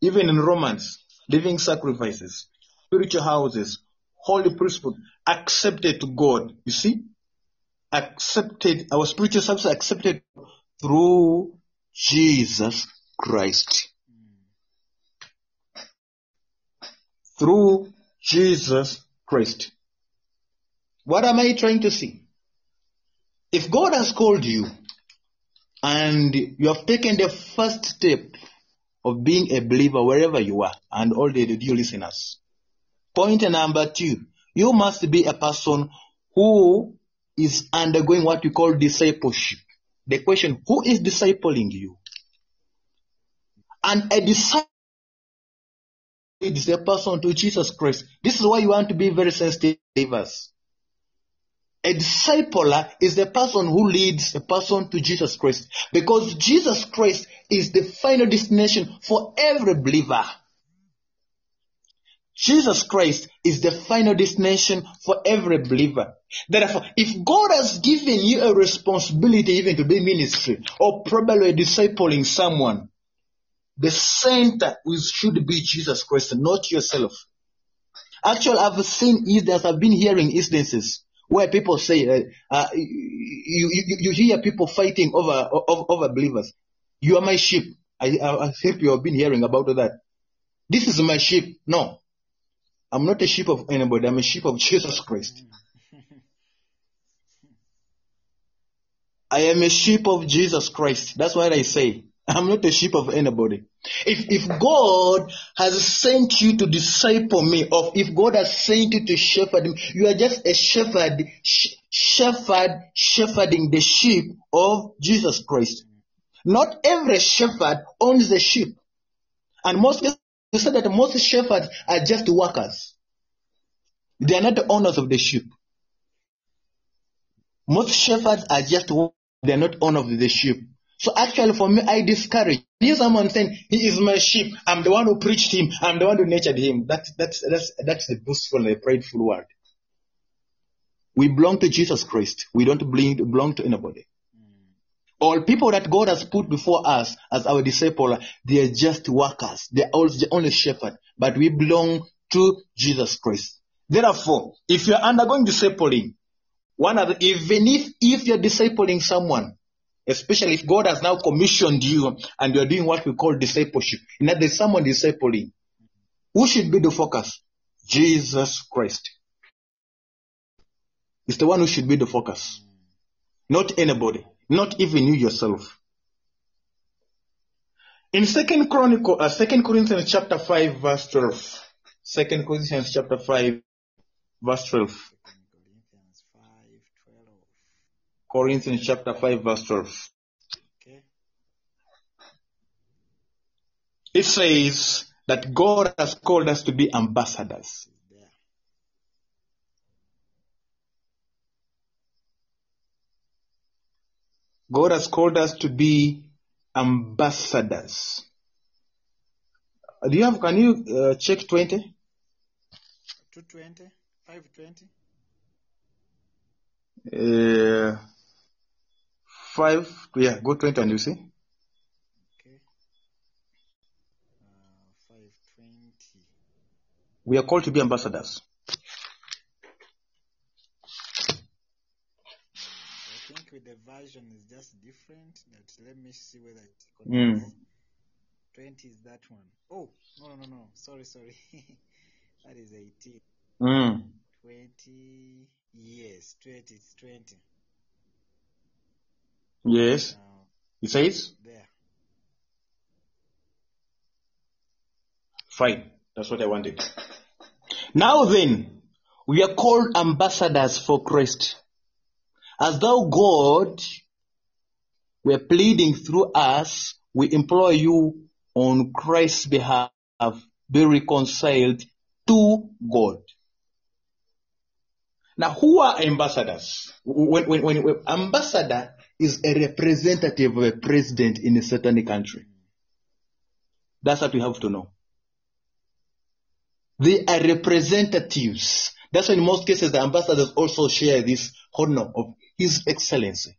Even 0.00 0.28
in 0.28 0.38
Romans, 0.38 0.98
living 1.28 1.58
sacrifices, 1.58 2.46
spiritual 2.86 3.22
houses, 3.22 3.78
holy 4.16 4.54
priesthood, 4.54 4.94
accepted 5.26 6.00
to 6.00 6.06
God. 6.06 6.52
You 6.64 6.72
see? 6.72 7.04
Accepted, 7.92 8.88
our 8.92 9.06
spiritual 9.06 9.42
service 9.42 9.64
accepted 9.64 10.22
through 10.80 11.54
Jesus 11.94 12.86
Christ. 13.18 13.88
Through 17.38 17.92
Jesus 18.22 19.02
Christ. 19.26 19.72
What 21.04 21.24
am 21.24 21.38
I 21.38 21.54
trying 21.54 21.80
to 21.80 21.90
see? 21.90 22.22
If 23.50 23.70
God 23.70 23.94
has 23.94 24.12
called 24.12 24.44
you 24.44 24.66
and 25.82 26.34
you 26.34 26.68
have 26.68 26.84
taken 26.86 27.16
the 27.16 27.30
first 27.30 27.84
step 27.84 28.20
of 29.08 29.24
being 29.24 29.52
a 29.52 29.60
believer 29.60 30.02
wherever 30.02 30.40
you 30.40 30.62
are 30.62 30.74
and 30.92 31.12
all 31.12 31.30
the 31.32 31.56
dear 31.56 31.74
listeners, 31.74 32.38
point 33.14 33.42
number 33.50 33.86
two, 33.86 34.20
you 34.54 34.72
must 34.72 35.10
be 35.10 35.24
a 35.24 35.34
person 35.34 35.88
who 36.34 36.94
is 37.36 37.68
undergoing 37.72 38.24
what 38.24 38.42
we 38.42 38.50
call 38.50 38.74
discipleship. 38.74 39.58
The 40.06 40.18
question, 40.20 40.62
who 40.66 40.82
is 40.84 41.00
discipling 41.00 41.70
you? 41.70 41.96
And 43.84 44.12
a 44.12 44.20
disciple 44.20 44.66
is 46.40 46.68
a 46.68 46.78
person 46.78 47.20
to 47.20 47.32
Jesus 47.34 47.70
Christ. 47.70 48.04
This 48.22 48.40
is 48.40 48.46
why 48.46 48.58
you 48.58 48.68
want 48.70 48.88
to 48.88 48.94
be 48.94 49.10
very 49.10 49.30
sensitive. 49.30 49.78
A 51.84 51.94
discipler 51.94 52.90
is 53.00 53.14
the 53.14 53.26
person 53.26 53.68
who 53.68 53.88
leads 53.88 54.34
a 54.34 54.40
person 54.40 54.88
to 54.90 55.00
Jesus 55.00 55.36
Christ 55.36 55.68
because 55.92 56.34
Jesus 56.34 56.84
Christ 56.84 57.28
is 57.50 57.72
the 57.72 57.82
final 57.82 58.26
destination 58.26 58.98
for 59.02 59.34
every 59.38 59.74
believer. 59.74 60.24
Jesus 62.34 62.82
Christ 62.84 63.28
is 63.44 63.60
the 63.60 63.70
final 63.72 64.14
destination 64.14 64.84
for 65.04 65.22
every 65.24 65.58
believer. 65.58 66.14
Therefore, 66.48 66.82
if 66.96 67.24
God 67.24 67.50
has 67.52 67.78
given 67.78 68.20
you 68.24 68.42
a 68.42 68.54
responsibility 68.54 69.54
even 69.54 69.76
to 69.76 69.84
be 69.84 70.00
ministry 70.00 70.60
or 70.78 71.02
probably 71.04 71.52
discipling 71.52 72.24
someone, 72.24 72.90
the 73.76 73.90
center 73.90 74.76
should 75.12 75.46
be 75.46 75.60
Jesus 75.62 76.02
Christ, 76.04 76.34
not 76.36 76.70
yourself. 76.70 77.12
Actually, 78.24 78.58
I've 78.58 78.84
seen 78.84 79.24
I've 79.48 79.80
been 79.80 79.92
hearing 79.92 80.32
instances 80.32 81.04
where 81.28 81.48
people 81.48 81.78
say, 81.78 82.26
uh, 82.50 82.66
you, 82.74 83.70
you, 83.70 83.96
you 84.00 84.12
hear 84.12 84.40
people 84.40 84.66
fighting 84.66 85.12
over, 85.14 85.48
over, 85.52 85.84
over 85.88 86.08
believers. 86.08 86.52
You 87.00 87.16
are 87.16 87.22
my 87.22 87.36
sheep. 87.36 87.76
I, 88.00 88.18
I, 88.20 88.52
think 88.52 88.80
you 88.80 88.90
have 88.90 89.02
been 89.02 89.14
hearing 89.14 89.42
about 89.42 89.66
that. 89.66 90.00
This 90.68 90.88
is 90.88 91.00
my 91.00 91.18
sheep. 91.18 91.60
No. 91.66 92.00
I'm 92.90 93.04
not 93.04 93.20
a 93.20 93.26
sheep 93.26 93.48
of 93.48 93.66
anybody. 93.70 94.08
I'm 94.08 94.18
a 94.18 94.22
sheep 94.22 94.44
of 94.46 94.58
Jesus 94.58 95.00
Christ. 95.00 95.42
I 99.30 99.40
am 99.40 99.62
a 99.62 99.68
sheep 99.68 100.08
of 100.08 100.26
Jesus 100.26 100.70
Christ. 100.70 101.18
That's 101.18 101.34
what 101.34 101.52
I 101.52 101.62
say. 101.62 102.04
I'm 102.28 102.48
not 102.48 102.64
a 102.64 102.70
sheep 102.70 102.94
of 102.94 103.08
anybody. 103.08 103.64
If, 104.04 104.26
if 104.28 104.60
God 104.60 105.32
has 105.56 105.82
sent 105.82 106.40
you 106.42 106.58
to 106.58 106.66
disciple 106.66 107.42
me, 107.42 107.66
or 107.72 107.92
if 107.94 108.14
God 108.14 108.34
has 108.34 108.54
sent 108.54 108.92
you 108.92 109.06
to 109.06 109.16
shepherd 109.16 109.64
me, 109.64 109.74
you 109.94 110.08
are 110.08 110.14
just 110.14 110.46
a 110.46 110.52
shepherd, 110.52 111.24
sh- 111.42 111.74
shepherd, 111.88 112.82
shepherding 112.94 113.70
the 113.70 113.80
sheep 113.80 114.36
of 114.52 114.92
Jesus 115.00 115.42
Christ. 115.42 115.84
Not 116.44 116.76
every 116.84 117.18
shepherd 117.18 117.84
owns 118.00 118.28
the 118.28 118.38
sheep. 118.38 118.76
And 119.64 119.80
most, 119.80 120.02
you 120.02 120.58
said 120.58 120.74
that 120.74 120.90
most 120.90 121.18
shepherds 121.18 121.68
are 121.88 122.00
just 122.04 122.28
workers. 122.28 122.94
They 124.20 124.36
are 124.36 124.42
not 124.42 124.56
the 124.56 124.66
owners 124.68 124.98
of 124.98 125.08
the 125.08 125.18
sheep. 125.18 125.44
Most 127.66 127.94
shepherds 127.94 128.44
are 128.50 128.62
just. 128.62 128.92
They 129.42 129.52
are 129.52 129.58
not 129.58 129.76
owners 129.80 130.02
of 130.02 130.18
the 130.18 130.28
sheep. 130.28 130.68
So 130.98 131.12
actually 131.16 131.52
for 131.52 131.68
me, 131.68 131.82
I 131.82 132.02
discourage. 132.02 132.60
Hear 132.80 132.96
someone 132.96 133.30
saying, 133.30 133.56
he 133.70 133.86
is 133.86 134.00
my 134.00 134.18
sheep. 134.18 134.54
I'm 134.66 134.82
the 134.82 134.90
one 134.90 135.06
who 135.06 135.18
preached 135.18 135.52
him. 135.52 135.70
I'm 135.80 135.98
the 135.98 136.06
one 136.06 136.16
who 136.16 136.26
nurtured 136.26 136.58
him. 136.58 136.86
That, 136.88 137.06
that's, 137.16 137.44
that's, 137.48 137.72
that's 137.84 138.06
the 138.08 138.16
boastful 138.24 138.60
and 138.60 138.68
the 138.68 138.76
prideful 138.76 139.24
word. 139.24 139.46
We 141.14 141.28
belong 141.28 141.58
to 141.60 141.68
Jesus 141.68 142.04
Christ. 142.04 142.46
We 142.52 142.64
don't 142.64 142.78
belong, 142.78 143.54
to 143.54 143.64
anybody. 143.64 144.06
All 145.20 145.42
people 145.42 145.70
that 145.72 145.90
God 145.90 146.08
has 146.08 146.24
put 146.24 146.48
before 146.48 146.82
us 146.84 147.16
as 147.32 147.46
our 147.46 147.62
disciple, 147.62 148.18
they 148.44 148.62
are 148.62 148.72
just 148.72 149.08
workers. 149.08 149.68
They 149.72 149.84
are 149.84 149.90
also 149.92 150.26
only 150.30 150.50
shepherd, 150.50 150.96
but 151.16 151.36
we 151.36 151.48
belong 151.48 152.06
to 152.32 152.62
Jesus 152.76 153.16
Christ. 153.16 153.60
Therefore, 153.88 154.54
if 154.68 154.86
you 154.86 154.94
are 154.94 155.02
undergoing 155.02 155.44
discipling, 155.44 156.14
one 156.76 156.98
of 156.98 157.08
the, 157.08 157.16
even 157.24 157.66
if, 157.66 157.92
if 158.00 158.24
you're 158.24 158.38
discipling 158.38 159.02
someone, 159.02 159.56
especially 160.08 160.54
if 160.54 160.66
God 160.66 160.86
has 160.86 161.02
now 161.02 161.16
commissioned 161.18 161.84
you 161.84 162.16
and 162.40 162.54
you're 162.54 162.66
doing 162.66 162.86
what 162.86 163.04
we 163.06 163.12
call 163.14 163.36
discipleship, 163.36 164.00
in 164.18 164.26
that 164.26 164.40
there's 164.40 164.56
someone 164.56 164.84
discipling, 164.84 165.52
who 166.34 166.46
should 166.46 166.70
be 166.70 166.80
the 166.80 166.90
focus? 166.90 167.40
Jesus 167.86 168.62
Christ. 168.62 169.10
It's 171.26 171.38
the 171.38 171.46
one 171.46 171.60
who 171.60 171.66
should 171.66 171.88
be 171.88 171.96
the 171.96 172.06
focus. 172.06 172.62
Not 173.48 173.78
anybody. 173.78 174.26
Not 174.48 174.80
even 174.80 175.04
you 175.04 175.14
yourself. 175.14 175.78
In 178.12 178.24
Second 178.24 178.68
Chronicle, 178.70 179.20
uh, 179.20 179.28
Second 179.28 179.64
Corinthians 179.64 180.10
chapter 180.10 180.38
five, 180.38 180.80
verse 180.80 181.08
twelve. 181.08 181.42
Second 182.02 182.46
Corinthians 182.46 182.90
chapter 182.90 183.18
five, 183.18 183.60
verse 184.42 184.64
twelve. 184.64 184.96
Corinthians 188.30 188.84
chapter 188.84 189.14
5 189.14 189.42
verse 189.42 189.64
12. 189.64 190.10
Okay. 190.82 191.00
It 194.14 194.24
says 194.24 195.06
that 195.26 195.54
God 195.54 195.94
has 195.98 196.14
called 196.14 196.48
us 196.48 196.62
to 196.64 196.72
be 196.72 196.92
ambassadors. 196.94 197.88
God 204.70 204.92
has 204.92 205.06
called 205.06 205.38
us 205.38 205.54
to 205.58 205.68
be 205.68 206.24
ambassadors. 206.76 208.24
Do 210.08 210.16
you 210.16 210.24
have, 210.24 210.40
can 210.40 210.58
you 210.58 210.84
uh, 210.96 211.14
check 211.14 211.48
20? 211.48 211.94
220, 213.32 213.90
520? 214.26 214.88
Yeah. 217.10 217.96
5, 219.58 220.08
yeah, 220.14 220.38
go 220.38 220.54
20 220.54 220.80
and 220.80 220.90
you 220.92 220.98
see. 220.98 221.10
Okay. 221.10 222.60
Uh, 224.40 224.46
520. 225.08 226.24
We 227.24 227.38
are 227.38 227.42
called 227.42 227.64
to 227.64 227.72
be 227.72 227.80
ambassadors. 227.80 228.40
I 232.54 233.18
think 233.26 233.50
with 233.52 233.64
the 233.64 233.74
version 233.84 234.30
is 234.36 234.44
just 234.44 234.80
different, 234.80 235.42
but 235.50 235.84
let 235.84 235.98
me 235.98 236.12
see 236.12 236.38
whether 236.38 236.60
it 236.60 236.84
hmm. 237.04 237.10
connects. 237.10 237.50
Mm. 237.50 237.52
20 238.54 238.88
is 238.88 238.98
that 239.06 239.20
one. 239.28 239.40
Oh, 239.72 239.88
no, 240.20 240.36
no, 240.36 240.44
no. 240.48 240.68
Sorry, 240.74 241.02
sorry. 241.02 241.34
that 242.46 242.56
is 242.56 242.72
18. 242.72 243.20
Mm. 243.60 244.02
20. 244.40 245.48
Yes, 245.74 246.36
20. 246.44 246.58
It's 246.60 246.94
20. 246.94 247.36
Yes, 249.64 250.14
Now, 250.14 250.46
it 250.82 250.90
says. 250.90 251.32
there. 251.44 251.68
Fine. 255.50 255.90
That's 256.16 256.30
what 256.30 256.42
I 256.42 256.46
wanted. 256.46 256.80
Now 257.94 258.24
then, 258.24 258.82
we 259.26 259.42
are 259.42 259.54
called 259.54 259.96
ambassadors 259.96 260.78
for 260.78 261.02
Christ. 261.02 261.56
As 262.60 262.78
though 262.78 263.08
God 263.08 263.80
were 265.24 265.38
pleading 265.38 265.94
through 265.94 266.32
us, 266.32 266.94
we 267.14 267.32
implore 267.32 267.72
you 267.72 268.28
on 268.54 268.92
Christ's 268.92 269.46
behalf, 269.46 269.90
be 270.70 270.84
reconciled 270.84 271.82
to 272.26 272.68
God. 272.92 273.18
Now, 275.36 275.52
who 275.52 275.78
are 275.80 276.00
ambassadors? 276.00 276.92
When, 277.04 277.46
when, 277.46 277.62
when, 277.62 277.82
when 277.84 277.96
ambassador 278.08 278.94
is 279.18 279.40
a 279.44 279.54
representative 279.54 280.56
of 280.56 280.62
a 280.62 280.72
president 280.72 281.38
in 281.38 281.56
a 281.56 281.62
certain 281.62 282.04
country. 282.04 282.46
That's 284.02 284.20
what 284.20 284.32
we 284.32 284.40
have 284.40 284.58
to 284.60 284.70
know. 284.70 284.90
They 287.00 287.24
are 287.26 287.40
representatives. 287.40 288.92
That's 289.12 289.28
why 289.28 289.34
in 289.34 289.44
most 289.44 289.66
cases 289.66 289.92
the 289.92 290.00
ambassadors 290.00 290.52
also 290.52 290.88
share 290.88 291.22
this 291.22 291.52
honor 291.74 292.10
of 292.14 292.34
His 292.56 292.82
Excellency. 292.86 293.56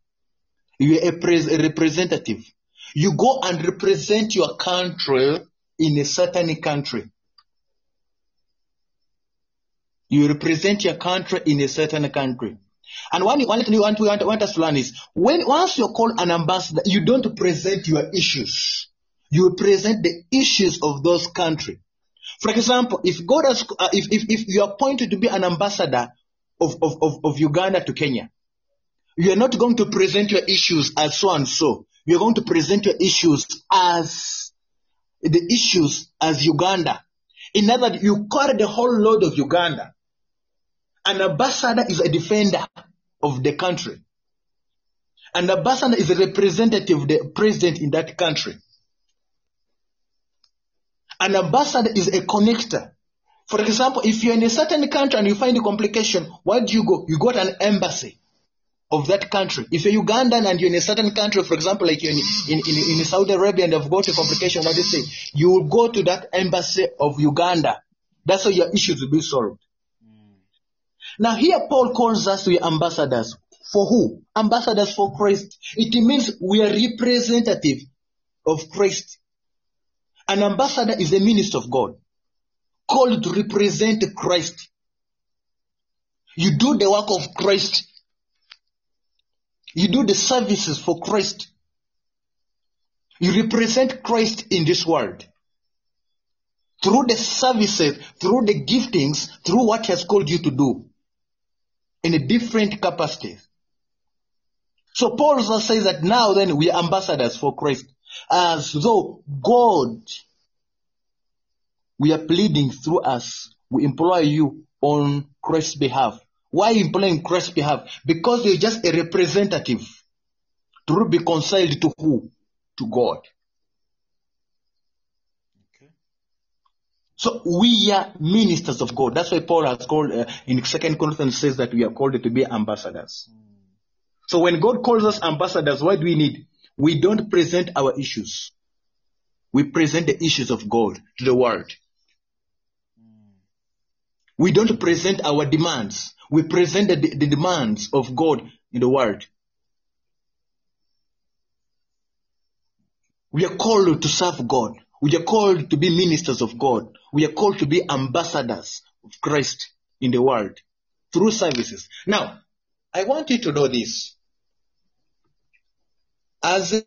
You 0.78 1.00
are 1.00 1.10
a, 1.10 1.20
pres- 1.20 1.52
a 1.52 1.58
representative. 1.58 2.44
You 2.96 3.16
go 3.16 3.40
and 3.44 3.64
represent 3.66 4.36
your 4.36 4.56
country 4.56 5.40
in 5.78 5.98
a 5.98 6.06
certain 6.06 6.56
country. 6.62 7.10
You 10.10 10.28
represent 10.28 10.84
your 10.86 10.96
country 10.96 11.42
in 11.46 11.62
a 11.62 11.68
certain 11.68 12.10
country. 12.10 12.58
And 13.12 13.24
one, 13.24 13.42
one 13.42 13.64
thing 13.64 13.74
you 13.74 13.82
want, 13.82 14.00
want, 14.00 14.26
want 14.26 14.42
us 14.42 14.54
to 14.54 14.62
learn 14.62 14.78
is 14.78 15.00
when 15.14 15.46
once 15.46 15.78
you're 15.78 15.94
called 15.94 16.20
an 16.20 16.32
ambassador, 16.32 16.82
you 16.86 17.06
don't 17.06 17.36
present 17.36 17.88
your 17.88 18.10
issues. 18.14 18.88
You 19.30 19.56
present 19.56 20.04
the 20.04 20.24
issues 20.32 20.80
of 20.82 21.04
those 21.04 21.28
countries. 21.28 21.78
For 22.42 22.52
example, 22.52 23.02
if 23.04 23.26
God 23.26 23.46
has, 23.46 23.64
uh, 23.78 23.90
if, 23.92 24.12
if, 24.12 24.30
if 24.30 24.48
you 24.48 24.64
are 24.64 24.72
appointed 24.72 25.12
to 25.12 25.18
be 25.18 25.28
an 25.28 25.44
ambassador 25.44 26.10
of, 26.62 26.76
of, 26.82 26.98
of, 27.02 27.20
of 27.24 27.40
Uganda 27.40 27.84
to 27.84 27.94
Kenya, 27.94 28.30
you 29.18 29.34
are 29.34 29.36
not 29.36 29.58
going 29.58 29.76
to 29.78 29.88
present 29.88 30.32
your 30.32 30.44
issues 30.48 30.94
as 30.98 31.18
so 31.18 31.32
and 31.32 31.48
so. 31.48 31.86
You 32.06 32.16
are 32.16 32.20
going 32.20 32.36
to 32.36 32.44
present 32.44 32.86
your 32.86 32.96
issues 33.00 33.46
as 33.72 34.52
the 35.22 35.46
issues 35.52 36.10
as 36.22 36.46
Uganda. 36.46 37.04
In 37.54 37.70
other 37.70 37.90
words, 37.90 38.04
you 38.04 38.28
carry 38.32 38.58
the 38.58 38.68
whole 38.68 38.98
load 38.98 39.24
of 39.24 39.38
Uganda. 39.38 39.94
An 41.10 41.22
ambassador 41.22 41.86
is 41.90 42.02
a 42.02 42.08
defender 42.08 42.64
of 43.24 43.42
the 43.42 43.56
country. 43.56 44.00
An 45.34 45.50
ambassador 45.50 45.98
is 45.98 46.12
a 46.12 46.16
representative 46.16 47.00
of 47.00 47.08
the 47.08 47.32
president 47.34 47.82
in 47.82 47.90
that 47.92 48.16
country. 48.16 48.54
An 51.20 51.36
ambassador 51.36 51.90
is 51.96 52.10
a 52.10 52.22
connector. 52.22 52.92
For 53.48 53.60
example, 53.60 54.04
if 54.06 54.24
you're 54.24 54.36
in 54.36 54.44
a 54.44 54.52
certain 54.52 54.88
country 54.88 55.18
and 55.18 55.28
you 55.28 55.34
find 55.34 55.58
a 55.58 55.62
complication, 55.62 56.32
where 56.44 56.64
do 56.64 56.74
you 56.74 56.86
go? 56.86 57.06
You 57.08 57.18
go 57.18 57.32
to 57.32 57.42
an 57.42 57.56
embassy 57.60 58.20
of 58.92 59.08
that 59.08 59.32
country. 59.32 59.66
If 59.72 59.86
you're 59.86 60.04
Ugandan 60.04 60.46
and 60.46 60.62
you're 60.62 60.70
in 60.70 60.76
a 60.76 60.82
certain 60.82 61.10
country, 61.16 61.42
for 61.42 61.56
example, 61.56 61.88
like 61.88 62.04
you're 62.04 62.12
in, 62.12 62.20
in, 62.50 62.60
in, 62.60 63.00
in 63.00 63.04
Saudi 63.04 63.34
Arabia 63.34 63.64
and 63.64 63.74
you've 63.74 63.90
got 63.90 64.08
a 64.08 64.14
complication, 64.14 64.64
what 64.64 64.76
do 64.76 64.82
you 64.82 64.84
say? 64.84 65.32
You 65.34 65.50
will 65.50 65.70
go 65.70 65.92
to 65.92 66.04
that 66.04 66.30
embassy 66.34 66.86
of 67.00 67.20
Uganda. 67.20 67.82
That's 68.24 68.44
how 68.44 68.52
your 68.52 68.70
issues 68.72 69.02
will 69.02 69.10
be 69.10 69.22
solved. 69.22 69.60
Now 71.20 71.36
here 71.36 71.68
Paul 71.70 71.94
calls 71.94 72.28
us 72.28 72.46
to 72.46 72.52
be 72.52 72.62
ambassadors. 72.62 73.36
For 73.74 73.86
who? 73.86 74.24
Ambassadors 74.36 74.96
for 74.96 75.16
Christ. 75.16 75.58
It 75.76 75.94
means 76.02 76.32
we 76.42 76.64
are 76.64 76.72
representative 76.72 77.80
of 78.48 78.70
Christ. 78.72 79.20
An 80.28 80.42
ambassador 80.44 80.96
is 80.98 81.14
a 81.14 81.20
minister 81.20 81.58
of 81.58 81.70
God, 81.70 81.96
called 82.88 83.22
to 83.24 83.34
represent 83.34 84.04
Christ. 84.16 84.70
You 86.36 86.58
do 86.58 86.78
the 86.78 86.90
work 86.90 87.10
of 87.10 87.36
Christ. 87.36 87.86
You 89.76 89.90
do 89.90 90.06
the 90.06 90.16
services 90.16 90.80
for 90.80 91.00
Christ. 91.00 91.50
You 93.20 93.44
represent 93.44 94.02
Christ 94.02 94.46
in 94.52 94.66
this 94.66 94.86
world. 94.86 95.26
Through 96.82 97.08
the 97.08 97.18
services, 97.18 97.98
through 98.22 98.46
the 98.46 98.64
giftings, 98.64 99.30
through 99.46 99.68
what 99.68 99.86
He 99.86 99.92
has 99.92 100.06
called 100.06 100.30
you 100.30 100.38
to 100.40 100.52
do. 100.52 100.89
In 102.04 102.14
a 102.14 102.20
different 102.20 102.82
capacity. 102.82 103.38
So 104.94 105.16
Paul 105.16 105.42
says 105.60 105.84
that 105.84 106.04
now 106.04 106.34
then 106.34 106.58
we 106.58 106.72
are 106.72 106.84
ambassadors 106.84 107.38
for 107.38 107.56
Christ. 107.56 107.86
As 108.32 108.72
though 108.74 109.24
God, 109.42 110.02
we 111.98 112.12
are 112.14 112.20
pleading 112.20 112.72
through 112.72 113.02
us. 113.02 113.54
We 113.70 113.86
employ 113.86 114.20
you 114.20 114.66
on 114.82 115.28
Christ's 115.42 115.76
behalf. 115.76 116.20
Why 116.52 116.72
employing 116.72 117.22
Christ's 117.22 117.52
behalf? 117.52 118.02
Because 118.06 118.46
you're 118.46 118.58
just 118.58 118.84
a 118.86 118.92
representative 118.92 119.88
to 120.88 121.06
be 121.06 121.20
reconciled 121.20 121.80
to 121.82 121.94
who? 121.98 122.32
To 122.78 122.88
God. 122.90 123.20
So 127.20 127.42
we 127.44 127.92
are 127.92 128.14
ministers 128.18 128.80
of 128.80 128.96
God. 128.96 129.14
That's 129.14 129.30
why 129.30 129.42
Paul 129.42 129.66
has 129.66 129.86
called 129.86 130.14
uh, 130.14 130.26
in 130.48 130.64
Second 130.64 130.98
Corinthians 130.98 131.38
says 131.38 131.58
that 131.58 131.74
we 131.74 131.84
are 131.84 131.92
called 131.92 132.14
to 132.24 132.30
be 132.30 132.46
ambassadors. 132.46 133.28
So 134.30 134.40
when 134.40 134.62
God 134.62 134.84
calls 134.84 135.04
us 135.04 135.22
ambassadors, 135.22 135.84
what 135.84 136.00
do 136.00 136.06
we 136.06 136.16
need? 136.16 136.48
We 136.78 137.02
don't 137.02 137.30
present 137.30 137.72
our 137.76 138.00
issues. 138.00 138.54
We 139.52 139.66
present 139.66 140.08
the 140.08 140.16
issues 140.24 140.50
of 140.50 140.70
God 140.70 140.98
to 141.18 141.26
the 141.26 141.36
world. 141.36 141.70
We 144.38 144.54
don't 144.54 144.80
present 144.80 145.20
our 145.26 145.46
demands. 145.46 146.14
We 146.32 146.44
present 146.44 146.88
the, 146.88 146.96
the 146.96 147.28
demands 147.28 147.90
of 147.92 148.16
God 148.16 148.50
in 148.72 148.80
the 148.80 148.88
world. 148.88 149.26
We 153.34 153.46
are 153.46 153.58
called 153.58 154.04
to 154.04 154.08
serve 154.08 154.48
God. 154.48 154.78
We 155.02 155.14
are 155.18 155.24
called 155.24 155.70
to 155.70 155.76
be 155.76 155.90
ministers 155.90 156.42
of 156.42 156.58
God. 156.58 156.96
We 157.12 157.26
are 157.26 157.32
called 157.32 157.60
to 157.60 157.66
be 157.66 157.84
ambassadors 157.90 158.82
of 159.04 159.12
Christ 159.22 159.72
in 160.00 160.12
the 160.12 160.22
world 160.22 160.60
through 161.12 161.32
services. 161.32 161.90
Now, 162.06 162.40
I 162.94 163.04
want 163.04 163.30
you 163.30 163.40
to 163.40 163.52
know 163.52 163.68
this. 163.68 164.16
As 166.42 166.86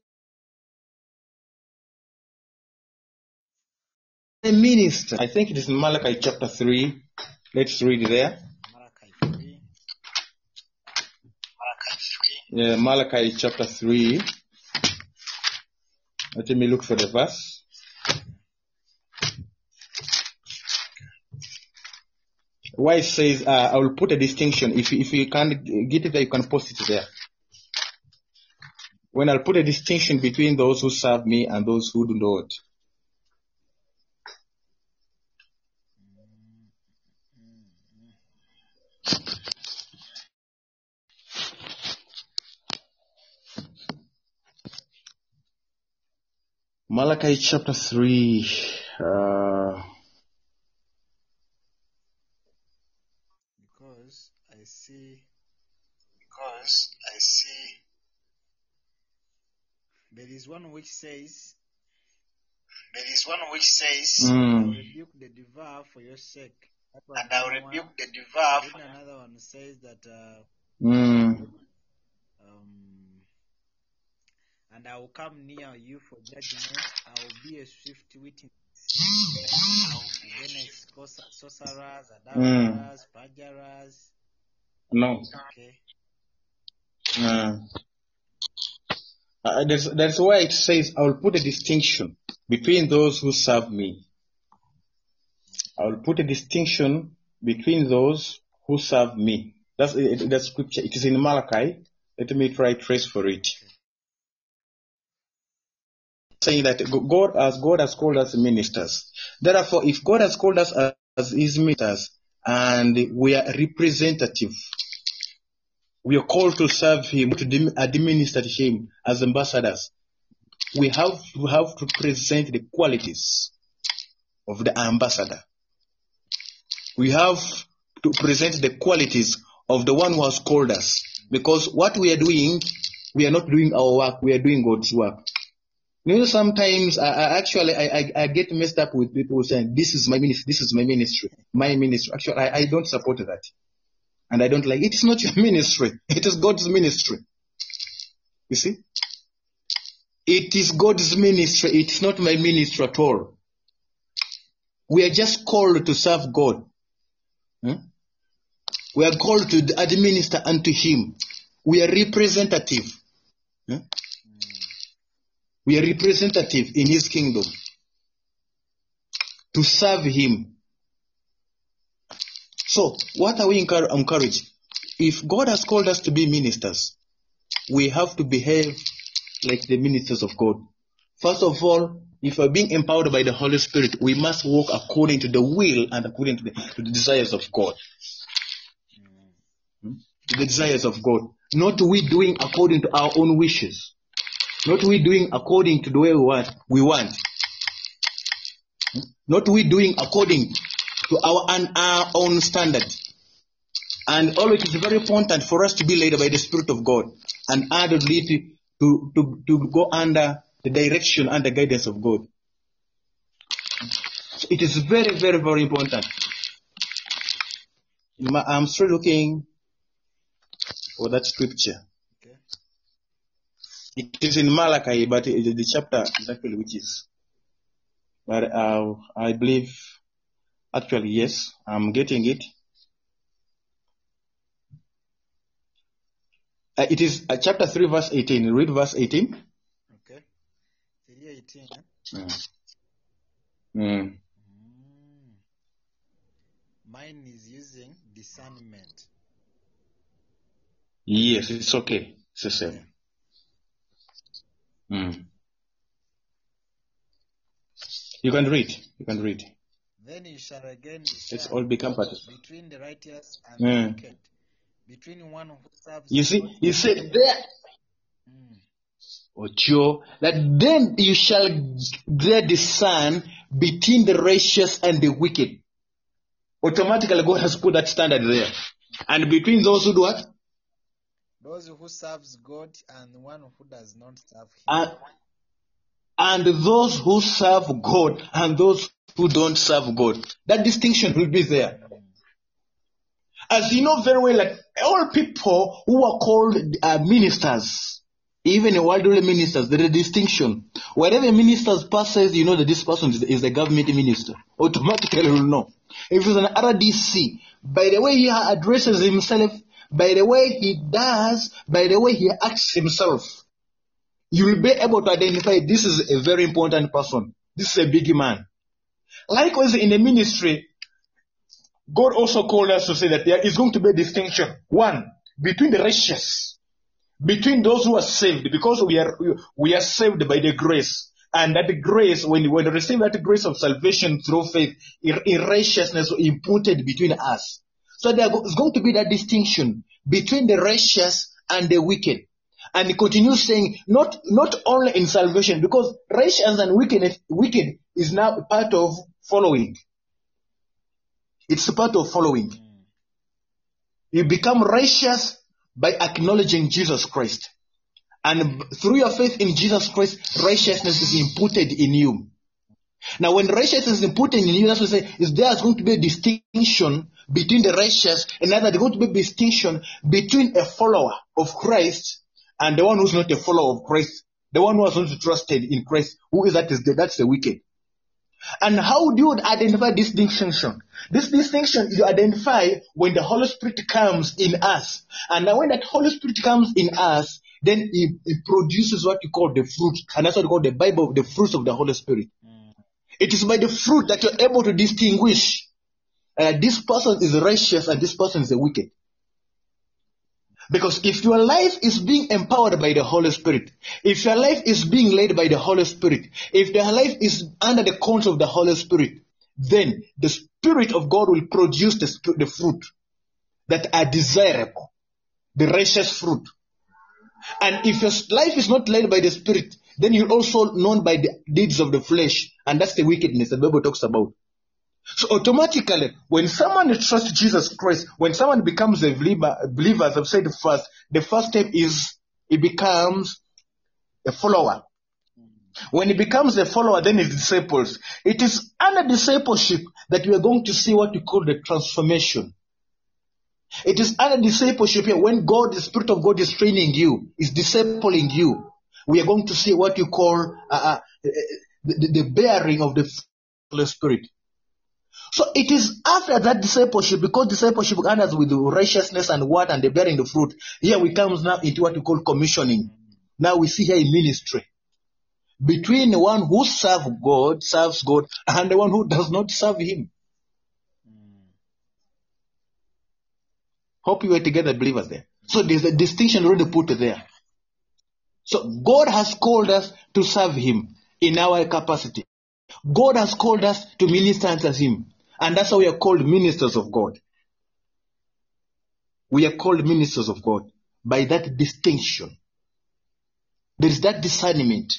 a 4.44 4.52
minister, 4.52 5.16
I 5.20 5.26
think 5.26 5.50
it 5.50 5.58
is 5.58 5.68
Malachi 5.68 6.18
chapter 6.20 6.48
3. 6.48 7.02
Let's 7.54 7.82
read 7.82 8.06
there. 8.06 8.38
Malachi 8.72 9.12
3. 9.38 9.60
Yeah, 12.50 12.76
Malachi 12.76 13.32
chapter 13.36 13.64
3. 13.64 14.20
Let 16.34 16.48
me 16.48 16.66
look 16.66 16.82
for 16.82 16.96
the 16.96 17.08
verse. 17.08 17.51
Why 22.74 22.94
it 22.94 23.04
says, 23.04 23.46
uh, 23.46 23.50
I 23.50 23.76
will 23.76 23.94
put 23.94 24.12
a 24.12 24.16
distinction. 24.16 24.78
If, 24.78 24.92
if 24.92 25.12
you 25.12 25.28
can't 25.28 25.62
get 25.90 26.06
it 26.06 26.12
there, 26.12 26.22
you 26.22 26.28
can 26.28 26.44
post 26.44 26.70
it 26.70 26.86
there. 26.88 27.04
When 29.10 29.28
I'll 29.28 29.40
put 29.40 29.56
a 29.56 29.62
distinction 29.62 30.20
between 30.20 30.56
those 30.56 30.80
who 30.80 30.88
serve 30.88 31.26
me 31.26 31.46
and 31.46 31.66
those 31.66 31.90
who 31.92 32.08
do 32.08 32.14
not. 32.14 32.50
Malachi 46.88 47.36
chapter 47.36 47.72
3. 47.72 48.46
Uh, 49.00 49.82
Because 54.02 54.30
I 54.50 54.64
see 54.93 55.22
because 56.20 56.97
I 57.14 57.18
see 57.18 57.80
there 60.12 60.26
is 60.28 60.47
one 60.47 60.70
which 60.70 60.86
says, 60.88 61.55
there 62.95 63.05
is 63.12 63.26
one 63.26 63.38
which 63.51 63.64
says, 63.64 64.30
I 64.30 64.34
will 64.34 64.68
mm, 64.68 64.76
rebuke 64.76 65.09
the 65.18 65.28
devourer 65.28 65.84
for 65.93 66.01
your 66.01 66.16
sake. 66.18 66.70
That 66.93 67.03
and 67.09 67.32
I 67.32 67.43
will 67.45 67.51
one. 67.62 67.64
rebuke 67.64 67.97
the 67.97 68.07
devourer. 68.12 68.61
Then 68.76 68.90
another 68.95 69.18
one 69.18 69.38
says 69.38 69.76
that, 69.82 70.07
uh, 70.07 70.43
mm, 70.82 71.49
um, 72.47 72.68
and 74.74 74.86
I 74.86 74.99
will 74.99 75.09
come 75.09 75.47
near 75.47 75.74
you 75.74 75.99
for 76.01 76.16
judgment. 76.16 76.78
I 77.07 77.22
will 77.22 77.51
be 77.51 77.59
a 77.61 77.66
swift 77.66 78.14
witness 78.16 78.51
against 80.24 80.95
sorcer- 80.95 81.30
sorcerers, 81.30 82.11
adulterers, 82.20 83.07
perjurers. 83.14 84.11
No. 84.93 85.22
Okay. 85.53 85.78
Uh, 87.18 87.59
uh, 89.45 89.64
that's, 89.64 89.88
that's 89.95 90.18
why 90.18 90.38
it 90.38 90.53
says, 90.53 90.95
I 90.97 91.03
will 91.03 91.14
put 91.14 91.36
a 91.36 91.43
distinction 91.43 92.16
between 92.49 92.88
those 92.88 93.20
who 93.20 93.32
serve 93.32 93.70
me. 93.70 94.05
I 95.78 95.86
will 95.86 95.99
put 95.99 96.20
a 96.20 96.22
distinction 96.22 97.16
between 97.43 97.88
those 97.88 98.40
who 98.66 98.78
serve 98.78 99.16
me. 99.16 99.55
That's 99.78 99.95
that 99.95 100.43
scripture. 100.45 100.82
It 100.82 100.95
is 100.95 101.05
in 101.05 101.20
Malachi. 101.20 101.84
Let 102.18 102.30
me 102.36 102.51
try 102.51 102.74
trace 102.74 103.07
for 103.07 103.26
it. 103.26 103.49
Saying 106.43 106.64
that 106.64 106.82
God, 107.09 107.36
as 107.36 107.59
God 107.61 107.80
has 107.80 107.95
called 107.95 108.18
us 108.18 108.36
ministers. 108.36 109.11
Therefore, 109.40 109.84
if 109.84 110.05
God 110.05 110.20
has 110.20 110.36
called 110.36 110.59
us 110.59 110.72
as 111.16 111.30
His 111.30 111.59
ministers, 111.59 112.11
and 112.47 112.97
we 113.14 113.34
are 113.34 113.45
representative. 113.57 114.53
We 116.05 116.16
are 116.16 116.24
called 116.24 116.59
to 116.59 116.68
serve 116.68 117.07
Him, 117.07 117.30
to 117.30 117.72
administer 117.76 118.43
Him 118.45 118.88
as 119.07 119.22
ambassadors. 119.22 119.90
We 120.76 120.88
have 120.88 121.22
to 121.34 121.47
have 121.47 121.76
to 121.76 121.86
present 121.86 122.53
the 122.53 122.66
qualities 122.72 123.53
of 124.49 124.64
the 124.64 124.76
ambassador. 124.78 125.40
We 126.97 127.11
have 127.11 127.38
to 128.03 128.11
present 128.11 128.61
the 128.61 128.76
qualities 128.76 129.38
of 129.68 129.86
the 129.86 129.95
one 129.95 130.14
who 130.14 130.24
has 130.24 130.38
called 130.40 130.70
us. 130.70 131.03
Because 131.30 131.66
what 131.72 131.97
we 131.97 132.12
are 132.12 132.16
doing, 132.16 132.61
we 133.14 133.26
are 133.26 133.30
not 133.30 133.49
doing 133.49 133.72
our 133.74 133.97
work, 133.97 134.22
we 134.22 134.32
are 134.32 134.38
doing 134.38 134.64
God's 134.64 134.93
work. 134.93 135.20
You 136.05 136.18
know, 136.18 136.24
sometimes 136.24 136.98
I, 136.98 137.09
I 137.09 137.38
actually 137.38 137.74
I, 137.76 137.84
I, 137.84 138.12
I 138.16 138.26
get 138.26 138.50
messed 138.50 138.78
up 138.78 138.94
with 138.94 139.14
people 139.14 139.42
saying, 139.44 139.74
"This 139.74 139.94
is 139.94 140.09
my 140.09 140.18
ministry. 140.18 140.44
This 140.48 140.61
is 140.61 140.74
my 140.74 140.84
ministry. 140.84 141.30
My 141.53 141.76
ministry." 141.76 142.12
Actually, 142.12 142.38
I, 142.38 142.57
I 142.57 142.64
don't 142.66 142.86
support 142.86 143.18
that, 143.18 143.42
and 144.30 144.42
I 144.42 144.48
don't 144.48 144.66
like. 144.66 144.82
It. 144.82 144.94
Is 144.94 145.05
not 145.05 145.22
your 145.22 145.32
ministry. 145.36 145.92
It 146.09 146.26
is 146.26 146.36
God's 146.36 146.68
ministry. 146.68 147.18
You 148.48 148.57
see, 148.57 148.78
it 150.26 150.55
is 150.57 150.72
God's 150.72 151.16
ministry. 151.16 151.70
It 151.70 151.92
is 151.92 152.03
not 152.03 152.18
my 152.18 152.34
ministry 152.34 152.84
at 152.84 152.98
all. 152.98 153.38
We 154.88 155.05
are 155.05 155.11
just 155.11 155.44
called 155.46 155.86
to 155.86 155.94
serve 155.94 156.32
God. 156.32 156.64
Hmm? 157.62 157.74
We 158.96 159.05
are 159.05 159.16
called 159.16 159.48
to 159.50 159.74
administer 159.78 160.42
unto 160.44 160.72
Him. 160.72 161.14
We 161.64 161.80
are 161.82 161.88
representative. 161.88 162.92
Hmm? 163.68 163.76
We 165.64 165.78
are 165.78 165.86
representative 165.86 166.68
in 166.74 166.86
His 166.86 167.08
kingdom 167.08 167.44
to 169.54 169.62
serve 169.62 170.04
Him. 170.04 170.56
So, 172.66 172.96
what 173.16 173.40
are 173.40 173.48
we 173.48 173.58
encouraged? 173.60 174.50
If 174.98 175.26
God 175.26 175.48
has 175.48 175.64
called 175.64 175.88
us 175.88 176.00
to 176.02 176.10
be 176.10 176.26
ministers, 176.26 176.96
we 177.72 177.88
have 177.90 178.16
to 178.16 178.24
behave 178.24 178.76
like 179.44 179.62
the 179.62 179.76
ministers 179.76 180.22
of 180.22 180.36
God. 180.36 180.56
First 181.20 181.42
of 181.42 181.62
all, 181.62 182.02
if 182.22 182.38
we're 182.38 182.48
being 182.48 182.70
empowered 182.70 183.10
by 183.10 183.24
the 183.24 183.32
Holy 183.32 183.58
Spirit, 183.58 183.96
we 184.00 184.14
must 184.14 184.44
walk 184.44 184.68
according 184.72 185.20
to 185.20 185.28
the 185.28 185.42
will 185.42 185.88
and 185.90 186.06
according 186.06 186.38
to 186.38 186.44
the, 186.44 186.50
to 186.50 186.82
the 186.82 186.90
desires 186.90 187.32
of 187.32 187.50
God. 187.52 187.74
Hmm? 189.82 189.94
The 190.28 190.46
desires 190.46 190.84
of 190.84 191.02
God. 191.02 191.22
Not 191.52 191.80
we 191.80 192.08
doing 192.08 192.36
according 192.40 192.82
to 192.82 192.96
our 192.96 193.10
own 193.16 193.36
wishes. 193.36 193.92
Not 194.66 194.84
we 194.84 195.02
doing 195.02 195.30
according 195.32 195.82
to 195.84 195.90
the 195.90 195.98
way 195.98 196.14
we 196.14 196.20
want. 196.20 196.48
We 196.68 196.82
want. 196.82 197.16
Not 199.26 199.48
we 199.48 199.64
doing 199.68 199.94
according 199.98 200.52
to 201.08 201.18
our, 201.24 201.46
our 201.74 202.10
own 202.14 202.40
standard. 202.40 202.84
And 204.06 204.38
always 204.38 204.62
it 204.62 204.74
is 204.74 204.80
very 204.80 204.96
important 204.96 205.42
for 205.44 205.64
us 205.64 205.74
to 205.74 205.84
be 205.84 205.96
led 205.96 206.18
by 206.18 206.28
the 206.28 206.38
Spirit 206.38 206.70
of 206.70 206.84
God 206.84 207.06
and 207.48 207.66
utterly 207.70 208.22
to, 208.22 208.50
to, 208.80 209.12
to, 209.14 209.42
to 209.46 209.70
go 209.72 209.88
under 209.92 210.42
the 210.62 210.70
direction 210.70 211.28
and 211.28 211.44
the 211.44 211.50
guidance 211.50 211.86
of 211.86 212.00
God. 212.00 212.26
So 214.36 214.48
it 214.50 214.62
is 214.62 214.76
very, 214.78 215.18
very, 215.18 215.38
very 215.38 215.62
important. 215.62 216.06
I'm 218.34 218.66
still 218.66 218.88
looking 218.88 219.46
for 220.96 221.08
that 221.08 221.26
scripture. 221.26 221.80
It 223.95 224.24
is 224.24 224.36
in 224.38 224.55
Malachi, 224.55 225.07
but 225.07 225.26
it 225.26 225.47
is 225.47 225.55
the 225.55 225.64
chapter 225.64 226.03
exactly 226.18 226.55
which 226.55 226.76
is. 226.76 227.07
But 228.26 228.51
uh, 228.53 228.95
I 229.16 229.32
believe, 229.32 229.76
actually, 230.74 231.11
yes, 231.11 231.53
I'm 231.66 231.93
getting 231.93 232.24
it. 232.24 232.43
Uh, 236.78 236.86
it 236.88 237.01
is 237.03 237.26
uh, 237.28 237.36
chapter 237.36 237.66
3, 237.66 237.86
verse 237.88 238.11
18. 238.12 238.51
Read 238.55 238.70
verse 238.70 238.95
18. 238.95 239.36
Okay. 239.95 240.22
318. 241.07 241.62
Eh? 241.62 242.16
Mm. 242.16 242.49
Mm. 243.76 243.82
Mm. 243.82 244.16
Mine 246.90 247.24
is 247.26 247.49
using 247.49 247.95
discernment. 248.14 249.07
Yes, 251.05 251.51
it's 251.51 251.74
okay. 251.74 252.14
It's 252.32 252.45
the 252.45 252.51
same. 252.51 252.91
Mm. 254.93 255.24
You 258.22 258.30
can 258.30 258.45
read. 258.49 258.70
You 258.99 259.07
can 259.07 259.22
read. 259.22 259.43
Then 260.05 260.26
you 260.26 260.38
shall 260.38 260.62
again 260.64 261.05
Let's 261.30 261.47
all 261.47 261.64
become 261.64 261.95
part 261.95 262.09
of 262.09 262.18
between 262.28 262.68
the 262.68 262.78
righteous 262.78 263.40
and 263.51 263.61
Mm. 263.61 263.82
the 263.97 264.03
wicked, 264.03 264.16
between 264.88 265.30
one 265.30 265.49
who 265.49 265.57
serves 265.72 266.11
You 266.11 266.24
see, 266.24 266.40
God 266.40 266.51
he 266.61 266.72
said 266.72 267.12
there, 267.12 267.36
Mm. 268.28 268.59
Ocho, 269.36 270.03
that 270.20 270.34
then 270.61 270.95
you 270.99 271.14
shall 271.14 271.49
there 272.07 272.47
discern 272.47 273.22
between 273.57 274.05
the 274.05 274.14
righteous 274.14 274.80
and 274.82 275.01
the 275.01 275.09
wicked. 275.09 275.61
Automatically, 276.62 277.22
God 277.24 277.40
has 277.40 277.57
put 277.57 277.72
that 277.74 277.88
standard 277.88 278.22
there. 278.22 278.51
And 279.09 279.28
between 279.30 279.62
those 279.62 279.84
who 279.84 279.95
do 279.95 280.01
what? 280.03 280.31
Those 281.43 281.68
who 281.68 281.88
serves 281.88 282.36
God 282.36 282.70
and 283.01 283.14
one 283.22 283.43
who 283.59 283.64
does 283.64 283.97
not 283.99 284.18
serve 284.18 284.49
Him. 284.66 284.68
And, 284.68 284.90
and 286.18 286.64
those 286.64 286.99
who 286.99 287.20
serve 287.20 287.82
God 287.82 288.22
and 288.32 288.57
those 288.57 288.90
who 289.16 289.28
don't 289.28 289.57
serve 289.57 289.95
God. 289.97 290.24
That 290.47 290.64
distinction 290.64 291.14
will 291.18 291.28
be 291.28 291.43
there. 291.43 291.80
As 293.51 293.72
you 293.72 293.82
know 293.82 294.03
very 294.03 294.18
well, 294.18 294.36
like 294.36 294.57
all 294.82 295.09
people 295.12 295.82
who 295.86 296.05
are 296.05 296.18
called 296.18 296.57
uh, 296.82 296.99
ministers, 297.03 298.01
even 298.45 298.82
worldly 298.82 299.20
ministers, 299.20 299.68
there 299.68 299.80
is 299.80 299.86
a 299.86 299.93
distinction. 299.93 300.70
Wherever 300.95 301.26
a 301.26 301.32
minister's 301.32 301.84
passes, 301.84 302.36
you 302.36 302.45
know 302.45 302.57
that 302.57 302.66
this 302.66 302.84
person 302.84 303.11
is, 303.11 303.22
is 303.22 303.45
a 303.45 303.51
government 303.51 303.88
minister. 303.88 304.34
Automatically, 304.59 305.24
you 305.24 305.47
know. 305.47 305.70
If 306.11 306.26
it's 306.26 306.36
an 306.36 306.47
RDC, 306.47 307.40
by 307.62 307.90
the 307.90 308.01
way 308.01 308.16
he 308.16 308.30
addresses 308.30 309.05
himself, 309.05 309.53
by 309.93 310.14
the 310.14 310.24
way 310.24 310.49
he 310.49 310.80
does, 310.90 311.53
by 311.68 311.86
the 311.88 312.01
way 312.01 312.14
he 312.14 312.30
acts 312.30 312.74
himself, 312.74 313.45
you 314.30 314.47
will 314.47 314.62
be 314.62 314.70
able 314.70 315.03
to 315.03 315.11
identify 315.11 315.61
this 315.61 315.84
is 315.84 316.11
a 316.11 316.20
very 316.22 316.45
important 316.45 316.93
person. 316.93 317.34
This 317.55 317.76
is 317.76 317.86
a 317.86 317.90
big 317.90 318.14
man. 318.14 318.47
Likewise, 319.28 319.74
in 319.74 319.90
the 319.90 319.99
ministry, 319.99 320.68
God 321.93 322.14
also 322.14 322.47
called 322.49 322.70
us 322.70 322.86
to 322.86 322.95
say 322.95 323.09
that 323.09 323.26
there 323.26 323.38
is 323.38 323.57
going 323.57 323.72
to 323.72 323.80
be 323.80 323.90
a 323.90 323.93
distinction. 323.93 324.57
One, 324.68 325.11
between 325.40 325.70
the 325.70 325.80
righteous, 325.80 326.59
between 327.24 327.62
those 327.62 327.84
who 327.84 327.97
are 327.97 328.03
saved, 328.03 328.49
because 328.51 328.82
we 328.82 328.99
are 328.99 329.16
we 329.57 329.74
are 329.74 329.80
saved 329.80 330.26
by 330.26 330.40
the 330.40 330.55
grace. 330.55 331.11
And 331.34 331.57
that 331.57 331.80
grace, 331.80 332.24
when 332.24 332.51
when 332.51 332.66
we 332.66 332.70
receive 332.70 332.99
that 333.01 333.22
grace 333.22 333.45
of 333.45 333.57
salvation 333.57 334.20
through 334.20 334.47
faith, 334.47 334.76
righteousness 335.05 336.11
was 336.11 336.20
imputed 336.20 336.84
between 336.84 337.12
us. 337.12 337.61
So 338.03 338.12
there 338.12 338.26
is 338.26 338.57
going 338.57 338.72
to 338.72 338.80
be 338.80 338.94
that 338.94 339.09
distinction 339.09 339.84
between 340.09 340.48
the 340.48 340.57
righteous 340.57 341.32
and 341.48 341.68
the 341.68 341.80
wicked. 341.80 342.26
And 342.74 342.88
he 342.88 342.94
continues 342.94 343.44
saying, 343.44 343.76
not 343.86 344.16
not 344.24 344.57
only 344.66 344.96
in 344.96 345.07
salvation, 345.07 345.61
because 345.61 345.96
righteous 346.11 346.59
and 346.59 346.74
wicked, 346.74 347.16
wicked 347.28 347.78
is 347.94 348.12
now 348.12 348.44
part 348.50 348.74
of 348.74 348.96
following. 349.22 349.76
It's 351.48 351.70
part 351.70 351.94
of 351.94 352.11
following. 352.11 352.50
You 354.11 354.24
become 354.24 354.64
righteous 354.64 355.36
by 355.76 355.92
acknowledging 355.92 356.70
Jesus 356.70 357.05
Christ. 357.07 357.50
And 358.24 358.64
through 358.80 358.96
your 358.96 359.11
faith 359.11 359.40
in 359.40 359.55
Jesus 359.55 359.88
Christ, 359.88 360.42
righteousness 360.42 361.03
is 361.03 361.20
imputed 361.20 361.70
in 361.70 361.94
you. 361.94 362.26
Now, 363.20 363.34
when 363.34 363.46
righteousness 363.46 363.98
is 363.98 364.03
imputed 364.03 364.40
in 364.40 364.48
you, 364.48 364.66
that's 364.66 364.80
what 364.80 364.92
I 364.92 365.00
say, 365.00 365.14
is 365.20 365.34
there's 365.34 365.62
going 365.62 365.76
to 365.76 365.84
be 365.84 365.92
a 365.92 366.00
distinction 366.00 367.09
between 367.32 367.62
the 367.62 367.72
righteous, 367.72 368.26
and 368.40 368.52
that 368.52 368.62
there's 368.62 368.76
going 368.76 368.92
to 368.92 368.98
be 368.98 369.12
distinction 369.12 369.82
between 370.08 370.56
a 370.56 370.64
follower 370.64 371.14
of 371.36 371.54
Christ 371.54 372.20
and 372.60 372.78
the 372.78 372.84
one 372.84 372.98
who's 372.98 373.14
not 373.14 373.30
a 373.30 373.36
follower 373.36 373.76
of 373.78 373.84
Christ, 373.84 374.24
the 374.52 374.62
one 374.62 374.76
who 374.76 374.84
has 374.84 374.96
not 374.96 375.20
trusted 375.20 375.64
in 375.64 375.84
Christ, 375.84 376.18
who 376.30 376.44
is 376.44 376.52
that 376.52 376.70
is 376.70 376.82
the, 376.84 376.94
that's 376.94 377.16
the 377.16 377.26
wicked. 377.26 377.60
And 378.60 378.78
how 378.78 379.10
do 379.14 379.22
you 379.22 379.32
identify 379.32 379.92
this 379.92 380.12
distinction? 380.12 380.80
This 381.10 381.30
distinction 381.30 381.88
you 381.92 382.04
identify 382.04 382.70
when 382.94 383.14
the 383.14 383.22
Holy 383.22 383.46
Spirit 383.46 383.80
comes 383.88 384.34
in 384.38 384.62
us. 384.62 385.02
And 385.30 385.46
when 385.56 385.68
that 385.68 385.84
Holy 385.84 386.10
Spirit 386.10 386.38
comes 386.42 386.72
in 386.76 386.90
us, 386.96 387.40
then 387.62 387.88
it, 387.92 388.16
it 388.24 388.44
produces 388.44 389.06
what 389.06 389.18
you 389.22 389.30
call 389.30 389.52
the 389.54 389.62
fruit. 389.62 389.98
And 390.16 390.26
that's 390.26 390.36
what 390.36 390.44
we 390.44 390.48
call 390.48 390.60
the 390.60 390.72
Bible, 390.72 391.12
the 391.12 391.22
fruits 391.22 391.54
of 391.54 391.64
the 391.64 391.74
Holy 391.74 391.94
Spirit. 391.94 392.28
Mm. 392.44 392.74
It 393.20 393.32
is 393.32 393.44
by 393.44 393.58
the 393.58 393.68
fruit 393.68 394.08
that 394.08 394.22
you're 394.22 394.40
able 394.40 394.64
to 394.64 394.72
distinguish 394.72 395.68
uh, 396.38 396.52
this 396.60 396.80
person 396.80 397.18
is 397.22 397.38
righteous 397.40 397.88
and 397.88 398.00
this 398.00 398.14
person 398.14 398.42
is 398.42 398.52
a 398.52 398.58
wicked. 398.58 398.90
Because 400.70 401.04
if 401.04 401.24
your 401.24 401.38
life 401.38 401.78
is 401.82 401.98
being 401.98 402.30
empowered 402.30 402.80
by 402.80 402.92
the 402.92 403.04
Holy 403.04 403.30
Spirit, 403.30 403.70
if 404.04 404.24
your 404.24 404.36
life 404.36 404.62
is 404.64 404.84
being 404.84 405.12
led 405.12 405.36
by 405.36 405.48
the 405.48 405.58
Holy 405.58 405.84
Spirit, 405.84 406.28
if 406.52 406.70
your 406.70 406.90
life 406.90 407.16
is 407.20 407.44
under 407.60 407.82
the 407.82 407.92
control 407.92 408.34
of 408.34 408.38
the 408.38 408.46
Holy 408.46 408.74
Spirit, 408.74 409.20
then 409.58 410.02
the 410.18 410.28
Spirit 410.28 410.94
of 410.94 411.10
God 411.10 411.28
will 411.28 411.46
produce 411.50 411.98
the, 411.98 412.34
the 412.38 412.46
fruit 412.46 412.84
that 413.68 413.88
are 413.92 414.06
desirable, 414.06 414.92
the 415.56 415.66
righteous 415.66 416.18
fruit. 416.18 416.48
And 417.60 417.86
if 417.86 418.00
your 418.00 418.12
life 418.36 418.56
is 418.56 418.68
not 418.68 418.88
led 418.88 419.10
by 419.10 419.20
the 419.20 419.30
Spirit, 419.30 419.74
then 419.98 420.14
you're 420.14 420.30
also 420.30 420.72
known 420.72 421.04
by 421.04 421.16
the 421.16 421.40
deeds 421.52 421.80
of 421.80 421.92
the 421.92 422.00
flesh, 422.00 422.52
and 422.66 422.80
that's 422.80 422.94
the 422.94 423.02
wickedness 423.02 423.50
the 423.50 423.58
Bible 423.58 423.82
talks 423.82 424.02
about. 424.02 424.32
So 425.05 425.28
automatically, 425.30 426.16
when 426.28 426.48
someone 426.48 426.88
trusts 426.98 427.32
Jesus 427.32 427.74
Christ, 427.74 428.07
when 428.18 428.34
someone 428.34 428.62
becomes 428.62 429.03
a 429.03 429.12
believer, 429.12 430.05
as 430.05 430.16
I've 430.16 430.26
said 430.26 430.46
first, 430.55 430.88
the 431.11 431.20
first 431.20 431.48
step 431.48 431.66
is 431.72 432.14
he 432.48 432.57
becomes 432.57 433.40
a 434.26 434.32
follower. 434.32 434.82
When 435.90 436.09
he 436.09 436.14
becomes 436.14 436.57
a 436.59 436.66
follower, 436.66 437.00
then 437.00 437.18
his 437.18 437.30
disciples. 437.30 437.98
It 438.24 438.42
is 438.42 438.72
under 438.78 439.09
discipleship 439.09 439.80
that 440.11 440.26
we 440.26 440.34
are 440.34 440.40
going 440.40 440.64
to 440.66 440.74
see 440.74 440.94
what 440.94 441.12
we 441.12 441.20
call 441.20 441.44
the 441.44 441.61
transformation. 441.61 442.55
It 443.84 443.98
is 443.98 444.16
under 444.18 444.40
discipleship 444.42 445.07
here 445.07 445.16
when 445.16 445.46
God, 445.46 445.72
the 445.72 445.80
Spirit 445.80 446.11
of 446.11 446.22
God, 446.22 446.38
is 446.40 446.53
training 446.53 446.94
you, 446.94 447.30
is 447.38 447.53
discipling 447.53 448.32
you. 448.32 448.70
We 449.07 449.20
are 449.20 449.26
going 449.26 449.46
to 449.46 449.55
see 449.55 449.72
what 449.72 449.98
you 449.98 450.07
call 450.07 450.55
uh, 450.70 450.74
uh, 450.74 451.00
the, 451.84 452.09
the 452.12 452.30
bearing 452.30 452.82
of 452.82 452.94
the 452.94 453.11
Holy 453.70 453.86
Spirit. 453.86 454.28
So 455.32 455.44
it 455.54 455.70
is 455.70 456.00
after 456.06 456.38
that 456.38 456.60
discipleship, 456.60 457.20
because 457.20 457.48
discipleship 457.48 457.98
enters 458.08 458.34
with 458.34 458.52
righteousness 458.52 459.30
and 459.30 459.48
what 459.48 459.70
and 459.70 459.82
the 459.82 459.90
bearing 459.90 460.16
the 460.16 460.24
fruit. 460.24 460.54
Here 460.80 460.98
we 460.98 461.14
comes 461.14 461.42
now 461.42 461.58
into 461.58 461.82
what 461.82 461.94
we 461.94 462.00
call 462.02 462.20
commissioning. 462.20 462.90
Now 463.38 463.56
we 463.56 463.66
see 463.66 463.84
here 463.84 463.96
in 463.96 464.12
ministry 464.12 464.66
between 465.64 466.10
the 466.10 466.18
one 466.18 466.46
who 466.46 466.64
serves 466.64 467.08
God, 467.22 467.62
serves 467.62 468.02
God, 468.02 468.26
and 468.46 468.70
the 468.70 468.76
one 468.76 468.90
who 468.90 469.08
does 469.08 469.30
not 469.30 469.50
serve 469.50 469.78
Him. 469.78 470.10
Hope 474.00 474.24
you 474.24 474.30
were 474.30 474.40
together, 474.40 474.74
believers 474.74 475.08
there. 475.08 475.26
So 475.46 475.62
there's 475.62 475.84
a 475.84 475.94
distinction 475.94 476.44
already 476.44 476.66
put 476.66 476.88
there. 476.98 477.22
So 478.44 478.68
God 478.84 479.08
has 479.08 479.34
called 479.34 479.70
us 479.70 479.92
to 480.14 480.24
serve 480.24 480.54
Him 480.54 480.94
in 481.20 481.38
our 481.38 481.64
capacity. 481.66 482.24
God 482.90 483.16
has 483.16 483.34
called 483.34 483.64
us 483.64 483.84
to 483.96 484.06
minister 484.06 484.48
unto 484.48 484.72
Him. 484.72 485.06
And 485.40 485.56
that's 485.56 485.70
how 485.70 485.78
we 485.78 485.88
are 485.88 485.98
called 485.98 486.26
ministers 486.26 486.76
of 486.76 486.92
God. 486.92 487.18
We 489.30 489.46
are 489.46 489.56
called 489.56 489.86
ministers 489.86 490.28
of 490.28 490.42
God 490.42 490.70
by 491.04 491.24
that 491.24 491.56
distinction. 491.56 492.36
There 493.78 493.90
is 493.90 494.00
that 494.02 494.22
discernment. 494.22 494.92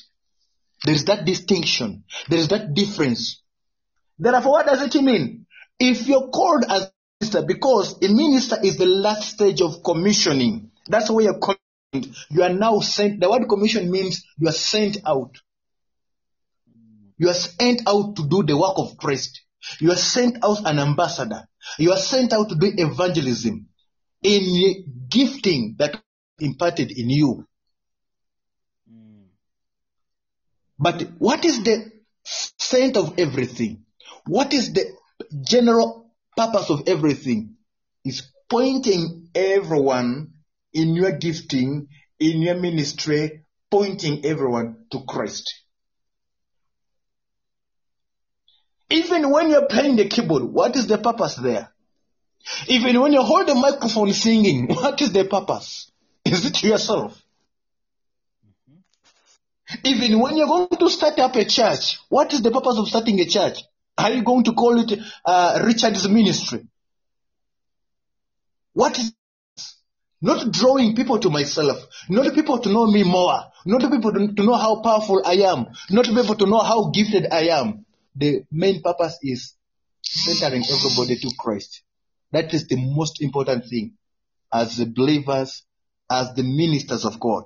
There 0.84 0.96
is 0.96 1.06
that 1.06 1.26
distinction. 1.26 2.04
There 2.28 2.40
is 2.40 2.50
that 2.50 2.74
difference. 2.74 3.42
Therefore, 4.20 4.52
what 4.52 4.66
does 4.66 4.82
it 4.82 5.02
mean? 5.02 5.46
If 5.80 6.08
you're 6.08 6.30
called 6.30 6.66
as 6.68 6.92
minister, 7.22 7.44
because 7.46 7.98
a 8.04 8.10
minister 8.10 8.58
is 8.62 8.78
the 8.78 8.86
last 8.86 9.30
stage 9.30 9.62
of 9.62 9.84
commissioning. 9.84 10.72
That's 10.88 11.10
where 11.10 11.26
you're 11.26 11.40
commissioned. 11.40 12.16
You 12.30 12.44
are 12.44 12.54
now 12.54 12.80
sent. 12.80 13.20
The 13.20 13.30
word 13.30 13.48
commission 13.48 13.90
means 13.90 14.26
you 14.38 14.50
are 14.50 14.54
sent 14.54 14.98
out. 15.06 15.38
You 17.18 17.30
are 17.30 17.34
sent 17.34 17.82
out 17.88 18.16
to 18.16 18.28
do 18.28 18.44
the 18.44 18.58
work 18.58 18.74
of 18.78 18.98
Christ. 18.98 19.42
You 19.80 19.92
are 19.92 19.98
sent 19.98 20.44
out 20.44 20.66
an 20.66 20.80
ambassador. 20.80 21.48
You 21.78 21.92
are 21.92 21.98
sent 21.98 22.34
out 22.34 22.50
to 22.50 22.56
do 22.56 22.72
evangelism 22.76 23.68
in 24.22 25.08
gifting 25.10 25.76
that 25.80 26.02
imparted 26.40 26.92
in 26.92 27.10
you. 27.10 27.46
But 30.80 31.04
what 31.18 31.46
is 31.46 31.64
the 31.64 31.92
scent 32.24 32.98
of 32.98 33.18
everything? 33.18 33.86
What 34.26 34.54
is 34.54 34.74
the 34.74 34.86
general 35.48 36.12
purpose 36.36 36.70
of 36.70 36.84
everything? 36.88 37.56
Is 38.04 38.24
pointing 38.50 39.30
everyone 39.34 40.34
in 40.74 40.96
your 40.96 41.14
gifting, 41.14 41.88
in 42.20 42.42
your 42.42 42.56
ministry, 42.56 43.46
pointing 43.72 44.26
everyone 44.26 44.86
to 44.92 45.04
Christ. 45.08 45.63
Even 48.94 49.32
when 49.32 49.50
you're 49.50 49.66
playing 49.66 49.96
the 49.96 50.06
keyboard, 50.08 50.44
what 50.44 50.76
is 50.76 50.86
the 50.86 51.00
purpose 51.00 51.36
there? 51.36 51.70
Even 52.68 53.02
when 53.02 53.12
you 53.12 53.24
hold 53.24 53.48
the 53.48 53.56
microphone 53.56 54.14
singing, 54.14 54.68
what 54.70 55.02
is 55.02 55.12
the 55.12 55.26
purpose? 55.26 55.92
Is 56.24 56.46
it 56.46 56.64
yourself? 56.64 57.20
Even 59.84 60.20
when 60.20 60.38
you're 60.38 60.48
going 60.48 60.68
to 60.70 60.90
start 60.92 61.18
up 61.18 61.36
a 61.36 61.44
church, 61.44 61.98
what 62.10 62.32
is 62.34 62.44
the 62.44 62.52
purpose 62.52 62.78
of 62.78 62.88
starting 62.88 63.20
a 63.20 63.26
church? 63.26 63.64
Are 63.98 64.12
you 64.12 64.24
going 64.24 64.44
to 64.44 64.54
call 64.54 64.80
it 64.80 65.00
uh, 65.26 65.62
Richard's 65.66 66.08
ministry? 66.08 66.68
What 68.74 69.00
is 69.00 69.14
not 70.22 70.52
drawing 70.52 70.96
people 70.96 71.20
to 71.20 71.30
myself, 71.32 71.78
not 72.10 72.34
people 72.36 72.60
to 72.60 72.70
know 72.72 72.86
me 72.88 73.04
more, 73.04 73.40
not 73.66 73.82
people 73.92 74.14
to 74.14 74.34
to 74.34 74.44
know 74.44 74.56
how 74.56 74.82
powerful 74.82 75.22
I 75.26 75.34
am, 75.52 75.68
not 75.90 76.06
people 76.06 76.36
to 76.36 76.46
know 76.46 76.60
how 76.60 76.92
gifted 76.92 77.28
I 77.32 77.48
am. 77.60 77.83
The 78.16 78.44
main 78.52 78.82
purpose 78.82 79.18
is 79.22 79.56
centering 80.02 80.64
everybody 80.64 81.16
to 81.18 81.32
Christ. 81.38 81.82
That 82.32 82.54
is 82.54 82.68
the 82.68 82.78
most 82.78 83.22
important 83.22 83.66
thing 83.66 83.94
as 84.52 84.78
the 84.78 84.86
believers, 84.86 85.64
as 86.10 86.34
the 86.36 86.44
ministers 86.44 87.06
of 87.06 87.20
God. 87.20 87.46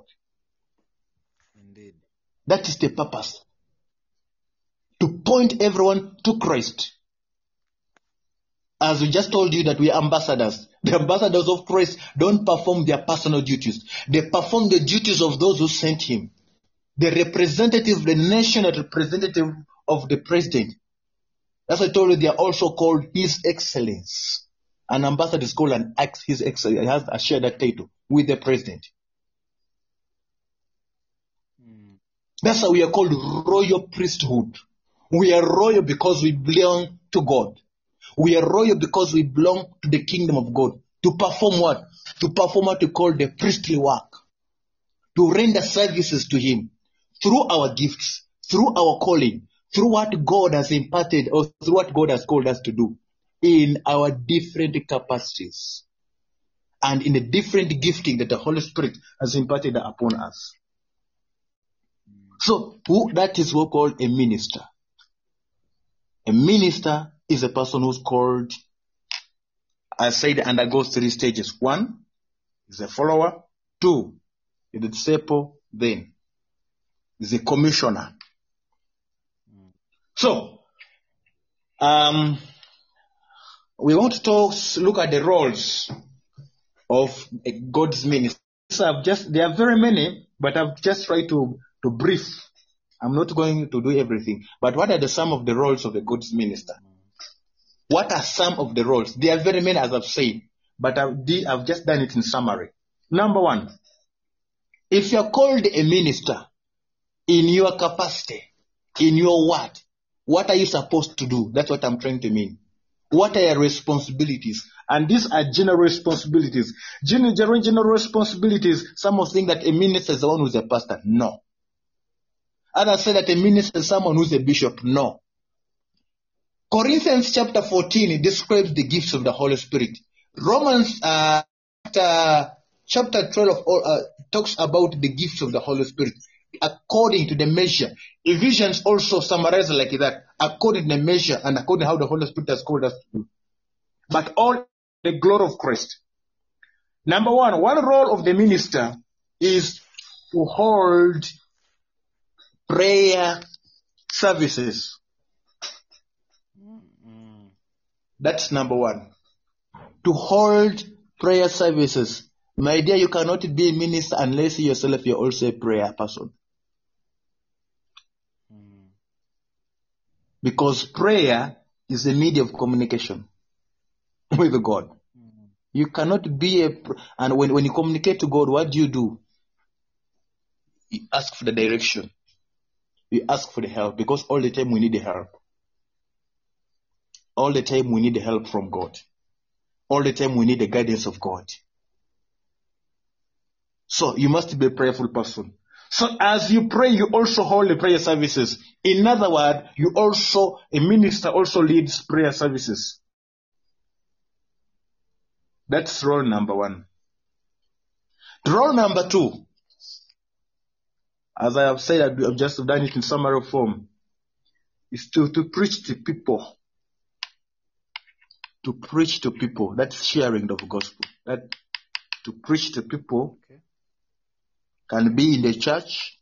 Indeed. 1.58 1.94
That 2.46 2.68
is 2.68 2.76
the 2.78 2.90
purpose. 2.90 3.44
To 5.00 5.08
point 5.24 5.62
everyone 5.62 6.16
to 6.24 6.38
Christ. 6.38 6.92
As 8.80 9.00
we 9.00 9.10
just 9.10 9.32
told 9.32 9.54
you 9.54 9.64
that 9.64 9.78
we 9.78 9.90
are 9.90 10.02
ambassadors. 10.02 10.68
The 10.82 10.94
ambassadors 10.94 11.48
of 11.48 11.66
Christ 11.66 11.98
don't 12.16 12.46
perform 12.46 12.84
their 12.84 12.98
personal 12.98 13.40
duties. 13.42 13.84
They 14.08 14.22
perform 14.22 14.68
the 14.68 14.80
duties 14.80 15.20
of 15.20 15.40
those 15.40 15.58
who 15.58 15.68
sent 15.68 16.02
him. 16.02 16.30
The 16.96 17.10
representative, 17.10 18.04
the 18.04 18.14
national 18.14 18.72
representative 18.72 19.46
of 19.88 20.08
the 20.08 20.18
president. 20.18 20.74
That's 21.66 21.80
why 21.80 21.86
I 21.86 21.90
told 21.90 22.10
you 22.10 22.16
they 22.16 22.28
are 22.28 22.36
also 22.36 22.70
called 22.70 23.06
His 23.14 23.40
Excellence. 23.44 24.46
An 24.88 25.04
ambassador 25.04 25.44
is 25.44 25.52
called 25.52 25.72
an 25.72 25.94
ex, 25.98 26.22
His 26.26 26.42
Excellence. 26.42 26.80
He 26.80 26.86
has 26.86 27.04
a 27.08 27.18
share 27.18 27.40
that 27.40 27.58
title 27.58 27.90
with 28.08 28.26
the 28.26 28.36
president. 28.36 28.86
Hmm. 31.62 31.94
That's 32.42 32.62
how 32.62 32.72
we 32.72 32.82
are 32.82 32.90
called 32.90 33.12
royal 33.46 33.88
priesthood. 33.88 34.56
We 35.10 35.32
are 35.32 35.42
royal 35.42 35.82
because 35.82 36.22
we 36.22 36.32
belong 36.32 36.98
to 37.12 37.22
God. 37.22 37.60
We 38.16 38.36
are 38.36 38.48
royal 38.48 38.76
because 38.76 39.12
we 39.12 39.22
belong 39.22 39.66
to 39.82 39.88
the 39.88 40.04
kingdom 40.04 40.36
of 40.36 40.52
God. 40.52 40.80
To 41.04 41.16
perform 41.16 41.60
what? 41.60 41.84
To 42.20 42.30
perform 42.30 42.66
what 42.66 42.80
we 42.80 42.88
call 42.88 43.14
the 43.14 43.28
priestly 43.28 43.76
work. 43.76 44.10
To 45.16 45.32
render 45.32 45.60
services 45.60 46.28
to 46.28 46.38
Him 46.38 46.70
through 47.22 47.42
our 47.48 47.74
gifts, 47.74 48.24
through 48.50 48.68
our 48.68 48.98
calling, 48.98 49.47
through 49.74 49.88
what 49.88 50.24
God 50.24 50.54
has 50.54 50.70
imparted 50.70 51.28
or 51.32 51.46
through 51.62 51.74
what 51.74 51.92
God 51.92 52.10
has 52.10 52.24
called 52.24 52.46
us 52.46 52.60
to 52.62 52.72
do 52.72 52.96
in 53.42 53.78
our 53.86 54.10
different 54.10 54.76
capacities 54.88 55.84
and 56.82 57.02
in 57.02 57.12
the 57.12 57.20
different 57.20 57.80
gifting 57.80 58.18
that 58.18 58.28
the 58.28 58.36
Holy 58.36 58.60
Spirit 58.60 58.96
has 59.20 59.34
imparted 59.34 59.76
upon 59.76 60.14
us. 60.14 60.54
So 62.40 62.80
who, 62.86 63.12
that 63.14 63.38
is 63.38 63.52
what 63.54 63.70
called 63.70 64.00
a 64.00 64.06
minister. 64.06 64.60
A 66.26 66.32
minister 66.32 67.12
is 67.28 67.42
a 67.42 67.48
person 67.48 67.82
who's 67.82 67.98
called, 67.98 68.52
I 69.98 70.10
said, 70.10 70.40
undergoes 70.40 70.94
three 70.94 71.10
stages. 71.10 71.56
One 71.58 72.00
is 72.68 72.80
a 72.80 72.88
follower. 72.88 73.42
Two 73.80 74.14
is 74.72 74.84
a 74.84 74.88
disciple. 74.88 75.58
Then 75.72 76.12
is 77.20 77.32
a 77.32 77.38
commissioner. 77.40 78.14
So, 80.18 80.58
um, 81.80 82.38
we 83.78 83.94
want 83.94 84.14
to 84.14 84.20
talk, 84.22 84.52
look 84.78 84.98
at 84.98 85.12
the 85.12 85.22
roles 85.22 85.92
of 86.90 87.28
God's 87.70 88.04
minister. 88.04 88.40
So 88.68 89.00
just, 89.04 89.32
there 89.32 89.46
are 89.46 89.54
very 89.54 89.80
many, 89.80 90.26
but 90.40 90.56
I've 90.56 90.82
just 90.82 91.06
tried 91.06 91.28
to, 91.28 91.60
to 91.84 91.90
brief. 91.90 92.26
I'm 93.00 93.14
not 93.14 93.32
going 93.32 93.70
to 93.70 93.80
do 93.80 93.96
everything. 93.96 94.42
But 94.60 94.74
what 94.74 94.90
are 94.90 94.98
the 94.98 95.06
some 95.06 95.32
of 95.32 95.46
the 95.46 95.54
roles 95.54 95.84
of 95.84 95.94
a 95.94 96.00
God's 96.00 96.34
minister? 96.34 96.74
What 97.86 98.10
are 98.10 98.22
some 98.22 98.54
of 98.54 98.74
the 98.74 98.84
roles? 98.84 99.14
There 99.14 99.38
are 99.38 99.40
very 99.40 99.60
many, 99.60 99.78
as 99.78 99.92
I've 99.92 100.04
said, 100.04 100.42
but 100.80 100.98
I've, 100.98 101.14
I've 101.46 101.64
just 101.64 101.86
done 101.86 102.00
it 102.00 102.16
in 102.16 102.22
summary. 102.22 102.70
Number 103.08 103.40
one, 103.40 103.70
if 104.90 105.12
you're 105.12 105.30
called 105.30 105.64
a 105.64 105.82
minister 105.84 106.44
in 107.28 107.48
your 107.48 107.76
capacity, 107.78 108.42
in 108.98 109.16
your 109.16 109.48
what, 109.48 109.80
what 110.28 110.50
are 110.50 110.56
you 110.56 110.66
supposed 110.66 111.16
to 111.16 111.26
do? 111.26 111.50
That's 111.54 111.70
what 111.70 111.82
I'm 111.82 111.98
trying 111.98 112.20
to 112.20 112.28
mean. 112.28 112.58
What 113.08 113.34
are 113.38 113.40
your 113.40 113.58
responsibilities? 113.58 114.70
And 114.86 115.08
these 115.08 115.32
are 115.32 115.42
general 115.50 115.78
responsibilities. 115.78 116.74
General, 117.02 117.32
general, 117.32 117.62
general 117.62 117.84
responsibilities, 117.84 118.92
some 118.96 119.16
will 119.16 119.24
think 119.24 119.48
that 119.48 119.66
a 119.66 119.72
minister 119.72 120.12
is 120.12 120.20
the 120.20 120.28
one 120.28 120.40
who's 120.40 120.54
a 120.54 120.64
pastor. 120.64 121.00
No. 121.06 121.38
Others 122.74 123.04
say 123.04 123.14
that 123.14 123.30
a 123.30 123.36
minister 123.36 123.78
is 123.78 123.88
someone 123.88 124.16
who's 124.16 124.34
a 124.34 124.38
bishop. 124.38 124.84
No. 124.84 125.22
Corinthians 126.70 127.32
chapter 127.32 127.62
14 127.62 128.20
describes 128.20 128.74
the 128.74 128.82
gifts 128.82 129.14
of 129.14 129.24
the 129.24 129.32
Holy 129.32 129.56
Spirit. 129.56 129.96
Romans 130.36 131.00
uh, 131.02 131.40
chapter, 131.86 132.52
chapter 132.86 133.30
12 133.32 133.64
uh, 133.66 133.98
talks 134.30 134.56
about 134.58 135.00
the 135.00 135.08
gifts 135.08 135.40
of 135.40 135.52
the 135.52 135.60
Holy 135.60 135.84
Spirit 135.84 136.12
according 136.60 137.28
to 137.28 137.34
the 137.34 137.46
measure. 137.46 137.90
Ephesians 138.24 138.82
also 138.84 139.20
summarizes 139.20 139.70
like 139.70 139.90
that, 139.98 140.24
according 140.40 140.88
to 140.88 140.96
the 140.96 141.02
measure 141.02 141.38
and 141.42 141.58
according 141.58 141.80
to 141.80 141.86
how 141.86 141.96
the 141.96 142.06
Holy 142.06 142.26
Spirit 142.26 142.50
has 142.50 142.62
called 142.62 142.84
us 142.84 142.92
to 142.92 143.18
do. 143.18 143.26
But 144.08 144.32
all 144.36 144.66
the 145.04 145.18
glory 145.18 145.44
of 145.44 145.58
Christ. 145.58 145.98
Number 147.06 147.30
one, 147.30 147.60
one 147.60 147.84
role 147.84 148.12
of 148.12 148.24
the 148.24 148.34
minister 148.34 148.94
is 149.40 149.80
to 150.32 150.44
hold 150.44 151.24
prayer 152.68 153.40
services. 154.10 154.98
That's 158.20 158.50
number 158.50 158.76
one. 158.76 159.10
To 160.04 160.12
hold 160.12 160.82
prayer 161.20 161.48
services. 161.48 162.28
My 162.56 162.80
dear, 162.80 162.96
you 162.96 163.08
cannot 163.08 163.42
be 163.54 163.68
a 163.68 163.72
minister 163.72 164.16
unless 164.18 164.58
you 164.58 164.68
yourself 164.68 165.06
you're 165.06 165.16
also 165.16 165.48
a 165.48 165.52
prayer 165.52 165.92
person. 165.96 166.32
Because 170.42 170.84
prayer 170.84 171.56
is 171.88 172.06
a 172.06 172.12
media 172.12 172.42
of 172.42 172.52
communication 172.52 173.28
with 174.36 174.62
God. 174.62 174.90
You 175.72 175.88
cannot 175.88 176.38
be 176.38 176.62
a, 176.62 176.70
and 177.18 177.36
when, 177.36 177.52
when 177.52 177.64
you 177.64 177.72
communicate 177.72 178.20
to 178.20 178.26
God, 178.26 178.48
what 178.48 178.70
do 178.70 178.78
you 178.78 178.88
do? 178.88 179.20
You 180.90 181.00
ask 181.12 181.34
for 181.34 181.44
the 181.44 181.52
direction. 181.52 182.10
You 183.10 183.24
ask 183.28 183.50
for 183.52 183.60
the 183.60 183.68
help 183.68 183.96
because 183.96 184.24
all 184.24 184.40
the 184.40 184.50
time 184.50 184.70
we 184.70 184.80
need 184.80 184.92
the 184.92 184.98
help. 184.98 185.28
All 187.36 187.52
the 187.52 187.62
time 187.62 187.90
we 187.92 188.00
need 188.00 188.14
the 188.14 188.20
help 188.20 188.48
from 188.48 188.70
God. 188.70 188.96
All 189.88 190.02
the 190.02 190.12
time 190.12 190.36
we 190.36 190.46
need 190.46 190.60
the 190.60 190.66
guidance 190.66 191.06
of 191.06 191.20
God. 191.20 191.50
So 193.86 194.16
you 194.16 194.28
must 194.28 194.58
be 194.58 194.66
a 194.66 194.70
prayerful 194.70 195.08
person. 195.08 195.54
So 195.90 196.16
as 196.20 196.50
you 196.50 196.68
pray, 196.68 196.90
you 196.90 197.06
also 197.12 197.42
hold 197.42 197.68
the 197.68 197.76
prayer 197.76 197.98
services. 197.98 198.62
In 198.84 199.06
other 199.06 199.30
words, 199.30 199.68
you 199.76 199.92
also, 199.96 200.58
a 200.72 200.80
minister 200.80 201.28
also 201.28 201.62
leads 201.62 202.02
prayer 202.02 202.32
services. 202.32 203.00
That's 205.68 206.02
role 206.04 206.24
number 206.24 206.54
one. 206.54 206.86
Role 208.46 208.72
number 208.72 209.08
two, 209.08 209.32
as 211.38 211.56
I 211.56 211.64
have 211.64 211.80
said, 211.80 212.00
I've 212.00 212.36
just 212.36 212.64
done 212.66 212.82
it 212.82 212.96
in 212.96 213.02
summary 213.02 213.42
form, 213.42 213.88
is 214.90 215.10
to, 215.10 215.28
to 215.30 215.44
preach 215.44 215.84
to 215.84 215.94
people. 215.94 216.58
To 218.64 218.72
preach 218.72 219.20
to 219.22 219.30
people. 219.30 219.74
That's 219.76 220.02
sharing 220.04 220.50
of 220.50 220.68
gospel. 220.68 221.04
That 221.26 221.54
to 222.24 222.32
preach 222.32 222.72
to 222.72 222.82
people 222.82 223.38
Okay. 223.50 223.60
Can 224.88 225.14
be 225.14 225.34
in 225.34 225.42
the 225.42 225.54
church 225.54 226.18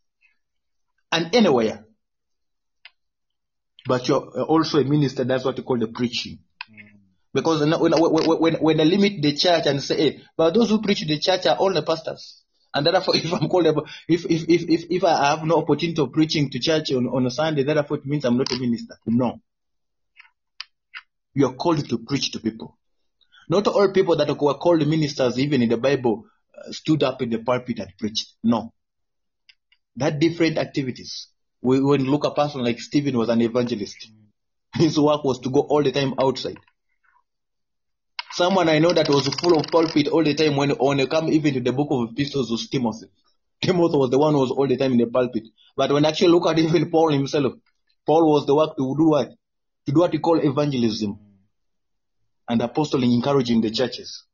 and 1.13 1.35
anywhere. 1.35 1.85
But 3.87 4.09
you're 4.09 4.43
also 4.43 4.79
a 4.79 4.85
minister, 4.85 5.25
that's 5.25 5.45
what 5.45 5.57
you 5.57 5.63
call 5.63 5.79
the 5.79 5.89
preaching. 5.89 6.41
Because 7.33 7.61
when, 7.61 7.73
when, 7.93 8.55
when, 8.55 8.81
I 8.81 8.85
limit 8.85 9.21
the 9.21 9.37
church 9.37 9.67
and 9.67 9.83
say, 9.83 9.97
hey, 9.97 10.21
but 10.37 10.55
those 10.55 10.71
who 10.71 10.81
preach 10.81 11.07
the 11.07 11.19
church 11.19 11.47
are 11.47 11.57
all 11.57 11.73
the 11.73 11.83
pastors. 11.83 12.43
And 12.75 12.87
therefore, 12.87 13.15
if 13.17 13.33
I'm 13.33 13.49
called, 13.49 13.67
if, 14.09 14.25
if, 14.25 14.45
if, 14.49 14.69
if, 14.69 14.85
if 14.91 15.05
I 15.05 15.31
have 15.31 15.45
no 15.45 15.59
opportunity 15.59 16.01
of 16.01 16.13
preaching 16.13 16.51
to 16.51 16.59
church 16.59 16.93
on, 16.93 17.07
on 17.07 17.27
a 17.27 17.31
Sunday, 17.31 17.63
therefore 17.63 17.99
it 17.99 18.07
means 18.07 18.25
I'm 18.25 18.39
not 18.39 18.51
a 18.51 18.59
minister. 18.59 18.97
No. 19.07 19.41
You 21.35 21.47
are 21.47 21.55
called 21.55 21.89
to 21.89 21.99
preach 21.99 22.33
to 22.33 22.41
people. 22.41 22.79
Not 23.49 23.67
all 23.69 23.93
people 23.93 24.17
that 24.17 24.29
were 24.29 24.55
called 24.55 24.87
ministers, 24.89 25.39
even 25.39 25.63
in 25.63 25.69
the 25.69 25.77
Bible, 25.77 26.25
Uh, 26.57 26.73
stood 26.73 27.03
up 27.03 27.21
in 27.23 27.31
the 27.31 27.39
pulpit 27.39 27.79
and 27.79 27.93
preached. 27.99 28.35
No. 28.43 28.73
That 29.97 30.19
different 30.19 30.59
activities. 30.59 31.29
We, 31.61 31.81
when 31.81 32.05
look 32.05 32.25
a 32.25 32.31
person 32.31 32.63
like 32.63 32.81
Stephen 32.81 33.17
was 33.19 33.29
an 33.29 33.41
evangelist. 33.41 34.11
His 34.75 34.99
work 34.99 35.25
was 35.25 35.41
to 35.41 35.51
go 35.51 35.61
all 35.61 35.83
the 35.83 35.93
time 35.93 36.15
outside. 36.19 36.59
Someone 38.33 38.69
I 38.69 38.79
know 38.79 38.93
that 38.93 39.09
was 39.09 39.27
full 39.29 39.59
of 39.59 39.67
pulpit 39.67 40.09
all 40.09 40.23
the 40.23 40.35
time 40.35 40.57
when, 40.57 40.71
when 40.71 40.99
you 40.99 41.07
come 41.07 41.29
even 41.29 41.55
to 41.55 41.61
the 41.61 41.73
book 41.73 41.89
of 41.91 42.11
epistles 42.11 42.51
was 42.51 42.69
Timothy. 42.69 43.07
Timothy 43.63 43.97
was 43.97 44.11
the 44.11 44.19
one 44.19 44.35
who 44.35 44.41
was 44.41 44.51
all 44.51 44.69
the 44.69 44.77
time 44.77 44.93
in 44.93 44.99
the 44.99 45.07
pulpit. 45.07 45.45
But 45.77 45.93
when 45.93 46.05
actually 46.05 46.29
look 46.29 46.47
at 46.47 46.59
even 46.59 46.91
Paul 46.91 47.13
himself, 47.13 47.55
Paul 48.07 48.31
was 48.31 48.47
the 48.47 48.55
work 48.55 48.77
to 48.77 48.95
do 48.97 49.09
what? 49.09 49.31
To 49.87 49.93
do 49.93 50.01
what 50.01 50.13
he 50.13 50.19
called 50.19 50.45
evangelism 50.45 51.19
and 52.49 52.63
apostling, 52.63 53.13
encouraging 53.13 53.61
the 53.61 53.71
churches. 53.71 54.25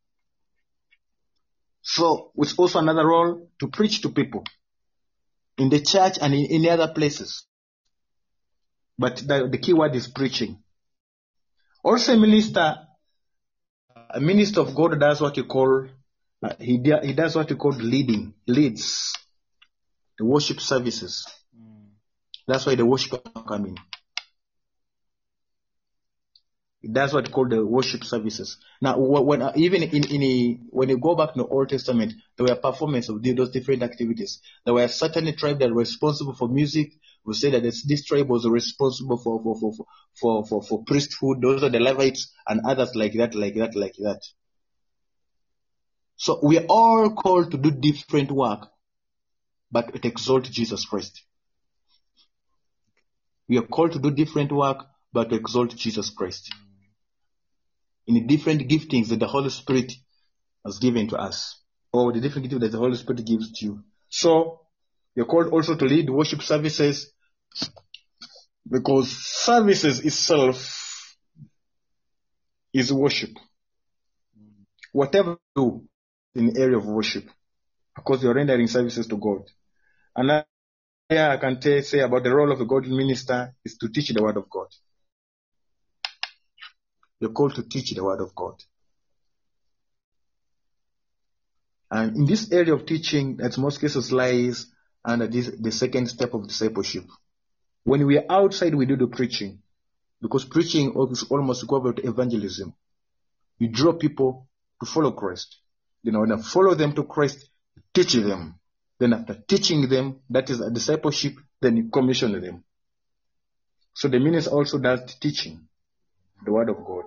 So 1.95 2.31
it's 2.37 2.59
also 2.59 2.79
another 2.79 3.07
role 3.07 3.51
to 3.61 3.69
preach 3.69 4.01
to 4.01 4.09
people 4.09 4.45
in 5.59 5.69
the 5.69 5.81
church 5.83 6.17
and 6.23 6.33
in, 6.33 6.47
in 6.47 6.67
other 6.71 6.91
places. 6.91 7.45
But 8.99 9.17
the, 9.19 9.47
the 9.51 9.59
key 9.59 9.75
word 9.75 9.95
is 9.95 10.09
preaching. 10.09 10.63
Also, 11.85 12.15
a 12.15 12.17
minister, 12.17 12.77
a 14.09 14.21
minister 14.21 14.61
of 14.61 14.75
God 14.75 14.99
does 14.99 15.21
what 15.21 15.37
you 15.37 15.45
call, 15.45 15.87
uh, 16.43 16.55
he, 16.59 16.83
he 17.03 17.13
does 17.13 17.37
what 17.37 17.51
you 17.51 17.57
call 17.57 17.73
leading, 17.73 18.33
leads 18.47 19.13
the 20.17 20.25
worship 20.25 20.61
services. 20.61 21.27
That's 22.49 22.65
why 22.65 22.75
the 22.75 22.87
worship 22.87 23.23
come 23.47 23.67
in. 23.67 23.77
That's 26.85 27.13
what 27.13 27.31
called 27.31 27.51
the 27.51 27.65
worship 27.65 28.03
services. 28.03 28.57
Now, 28.81 28.99
when 28.99 29.41
uh, 29.41 29.53
even 29.55 29.85
in 29.85 30.05
in 30.05 30.23
a, 30.23 30.59
when 30.71 30.89
you 30.89 30.99
go 30.99 31.15
back 31.15 31.33
to 31.35 31.39
the 31.39 31.47
Old 31.47 31.69
Testament, 31.69 32.15
there 32.37 32.47
were 32.47 32.57
performance 32.61 33.09
of 33.09 33.23
those 33.23 33.51
different 33.51 33.85
activities. 33.85 34.41
There 34.65 34.75
were 34.75 34.89
certain 34.89 35.33
tribes 35.37 35.61
that 35.61 35.71
were 35.71 35.79
responsible 35.79 36.35
for 36.35 36.49
music. 36.49 36.93
We 37.25 37.35
say 37.35 37.51
that 37.51 37.63
this, 37.63 37.87
this 37.87 38.05
tribe 38.05 38.29
was 38.29 38.49
responsible 38.49 39.17
for 39.17 39.41
for 39.41 39.61
for 39.61 39.73
for 39.73 39.87
for, 40.15 40.47
for, 40.47 40.63
for 40.65 40.85
priesthood. 40.85 41.41
Those 41.41 41.63
are 41.63 41.69
the 41.69 41.79
Levites 41.79 42.33
and 42.49 42.63
others 42.67 42.97
like 42.97 43.13
that, 43.13 43.37
like 43.37 43.55
that, 43.55 43.77
like 43.77 43.95
that. 44.01 44.21
So 46.17 46.41
we 46.43 46.59
are 46.59 46.67
all 46.69 47.11
called 47.15 47.53
to 47.53 47.59
do 47.59 47.71
different 47.71 48.33
work, 48.33 48.69
but 49.71 49.95
it 49.95 50.05
exalt 50.05 50.51
Jesus 50.51 50.85
Christ. 50.85 51.23
We 53.49 53.59
are 53.59 53.63
called 53.67 53.93
to 53.93 54.01
do 54.01 54.11
different 54.11 54.51
work, 54.51 54.85
but 55.13 55.31
to 55.31 55.37
exalt 55.37 55.77
Jesus 55.77 56.11
Christ 56.11 56.53
in 58.07 58.15
the 58.15 58.21
different 58.21 58.69
giftings 58.69 59.09
that 59.09 59.21
the 59.21 59.27
Holy 59.27 59.51
Spirit 59.51 59.93
has 60.65 60.79
given 60.79 61.09
to 61.09 61.17
us, 61.17 61.61
or 61.93 62.13
the 62.13 62.21
different 62.21 62.49
giftings 62.49 62.61
that 62.61 62.73
the 62.73 62.79
Holy 62.79 62.97
Spirit 62.97 63.25
gives 63.25 63.53
to 63.53 63.65
you. 63.67 63.85
So, 64.09 64.61
you're 65.15 65.27
called 65.27 65.53
also 65.53 65.77
to 65.77 65.85
lead 65.85 66.09
worship 66.09 66.43
services 66.43 67.13
because 68.69 69.11
services 69.11 70.01
itself 70.01 71.17
is 72.73 72.93
worship. 72.93 73.31
Whatever 74.93 75.31
you 75.31 75.39
do 75.55 75.85
in 76.35 76.47
the 76.53 76.61
area 76.61 76.79
of 76.79 76.87
worship, 76.87 77.25
because 77.95 78.23
you're 78.23 78.35
rendering 78.35 78.67
services 78.67 79.07
to 79.07 79.17
God. 79.17 79.43
And 80.17 80.45
here 81.09 81.29
I 81.29 81.37
can 81.37 81.61
tell, 81.61 81.83
say 81.83 82.01
about 82.01 82.23
the 82.23 82.35
role 82.35 82.53
of 82.53 82.61
a 82.61 82.65
godly 82.65 82.97
minister 82.97 83.55
is 83.65 83.77
to 83.79 83.89
teach 83.89 84.09
the 84.11 84.23
word 84.23 84.37
of 84.37 84.49
God. 84.49 84.69
You're 87.23 87.31
called 87.31 87.55
to 87.55 87.63
teach 87.63 87.93
the 87.93 88.03
word 88.03 88.21
of 88.21 88.35
God. 88.35 88.55
And 91.89 92.17
in 92.17 92.27
this 92.27 92.51
area 92.51 92.75
of 92.75 92.85
teaching, 92.85 93.37
that 93.37 93.57
most 93.59 93.81
cases 93.81 94.11
lies 94.11 94.67
under 95.05 95.29
this, 95.29 95.49
the 95.57 95.71
second 95.71 96.09
step 96.09 96.35
of 96.35 96.49
discipleship. 96.49 97.05
When 97.85 98.05
we 98.07 98.19
are 98.19 98.25
outside, 98.29 98.75
we 98.75 98.87
do 98.87 98.97
the 98.97 99.07
preaching. 99.07 99.61
Because 100.21 100.45
preaching 100.45 100.97
is 101.13 101.23
almost 101.31 101.63
equivalent 101.63 101.99
to 101.99 102.09
evangelism. 102.09 102.75
You 103.61 103.69
draw 103.69 103.93
people 103.93 104.49
to 104.81 104.87
follow 104.91 105.13
Christ. 105.13 105.59
You 106.03 106.11
know, 106.11 106.23
when 106.23 106.37
follow 106.43 106.75
them 106.75 106.93
to 106.95 107.05
Christ, 107.05 107.49
teach 107.95 108.15
them. 108.15 108.59
Then 108.99 109.13
after 109.13 109.35
teaching 109.35 109.89
them, 109.89 110.23
that 110.31 110.51
is 110.51 110.61
a 110.61 110.73
discipleship, 110.73 111.35
then 111.61 111.77
you 111.77 111.89
commission 111.89 112.33
them. 112.41 112.65
So 113.95 114.09
the 114.09 114.19
minister 114.19 114.51
also 114.51 114.79
does 114.79 115.15
teaching, 115.21 115.69
the 116.45 116.51
word 116.51 116.69
of 116.69 116.85
God. 116.85 117.05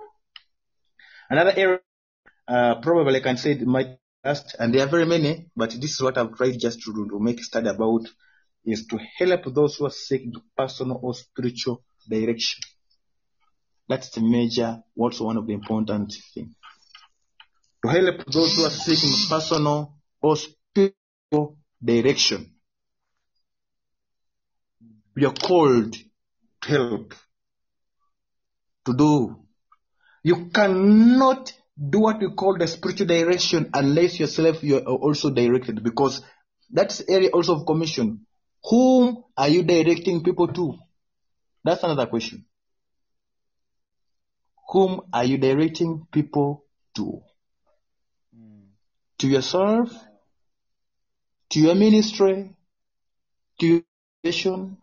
Another 1.30 1.54
area, 1.56 1.80
uh, 2.48 2.76
probably 2.82 3.18
I 3.18 3.24
can 3.24 3.38
say 3.38 3.52
it 3.52 3.66
might 3.66 3.98
last, 4.24 4.56
and 4.60 4.74
there 4.74 4.84
are 4.86 4.90
very 4.90 5.06
many, 5.06 5.48
but 5.56 5.72
this 5.72 5.92
is 5.92 6.02
what 6.02 6.18
I've 6.18 6.36
tried 6.36 6.60
just 6.60 6.82
to, 6.84 6.94
to 6.94 7.20
make 7.20 7.40
a 7.40 7.44
study 7.44 7.70
about, 7.70 8.02
is 8.66 8.88
to 8.88 9.00
help 9.18 9.46
those 9.54 9.78
who 9.78 9.86
are 9.86 9.92
seeking 9.92 10.34
personal 10.58 11.00
or 11.02 11.14
spiritual 11.14 11.84
direction. 12.10 12.62
That's 13.88 14.10
the 14.10 14.22
major, 14.22 14.82
also 14.98 15.26
one 15.26 15.38
of 15.38 15.46
the 15.48 15.54
important 15.54 16.14
things. 16.34 16.56
To 17.84 17.90
help 17.92 18.26
those 18.26 18.56
who 18.56 18.66
are 18.66 18.72
seeking 18.72 19.14
personal 19.30 19.96
or 20.22 20.36
spiritual 20.36 21.58
direction. 21.84 22.52
We 25.16 25.26
are 25.26 25.34
called 25.34 25.94
to 25.94 26.70
help. 26.70 27.14
to 28.86 28.94
do. 28.94 29.45
You 30.26 30.50
cannot 30.50 31.54
do 31.78 32.00
what 32.00 32.20
we 32.20 32.32
call 32.34 32.58
the 32.58 32.66
spiritual 32.66 33.06
direction 33.06 33.70
unless 33.76 34.20
yourself 34.20 34.64
you 34.64 34.78
are 34.78 34.82
also 34.82 35.30
directed 35.30 35.84
because 35.84 36.24
that's 36.72 37.04
area 37.08 37.30
also 37.30 37.58
of 37.60 37.68
commission. 37.68 38.26
Whom 38.64 39.24
are 39.38 39.48
you 39.50 39.62
directing 39.62 40.24
people 40.24 40.48
to? 40.48 40.80
That's 41.64 41.84
another 41.84 42.08
question. 42.08 42.46
Whom 44.70 45.02
are 45.14 45.26
you 45.26 45.38
directing 45.38 46.08
people 46.12 46.66
to? 46.96 47.22
Hmm. 48.36 48.70
To 49.20 49.28
yourself? 49.28 49.92
To 51.52 51.60
your 51.60 51.76
ministry? 51.76 52.50
To 53.60 53.68
your 53.68 53.82
nation? 54.24 54.78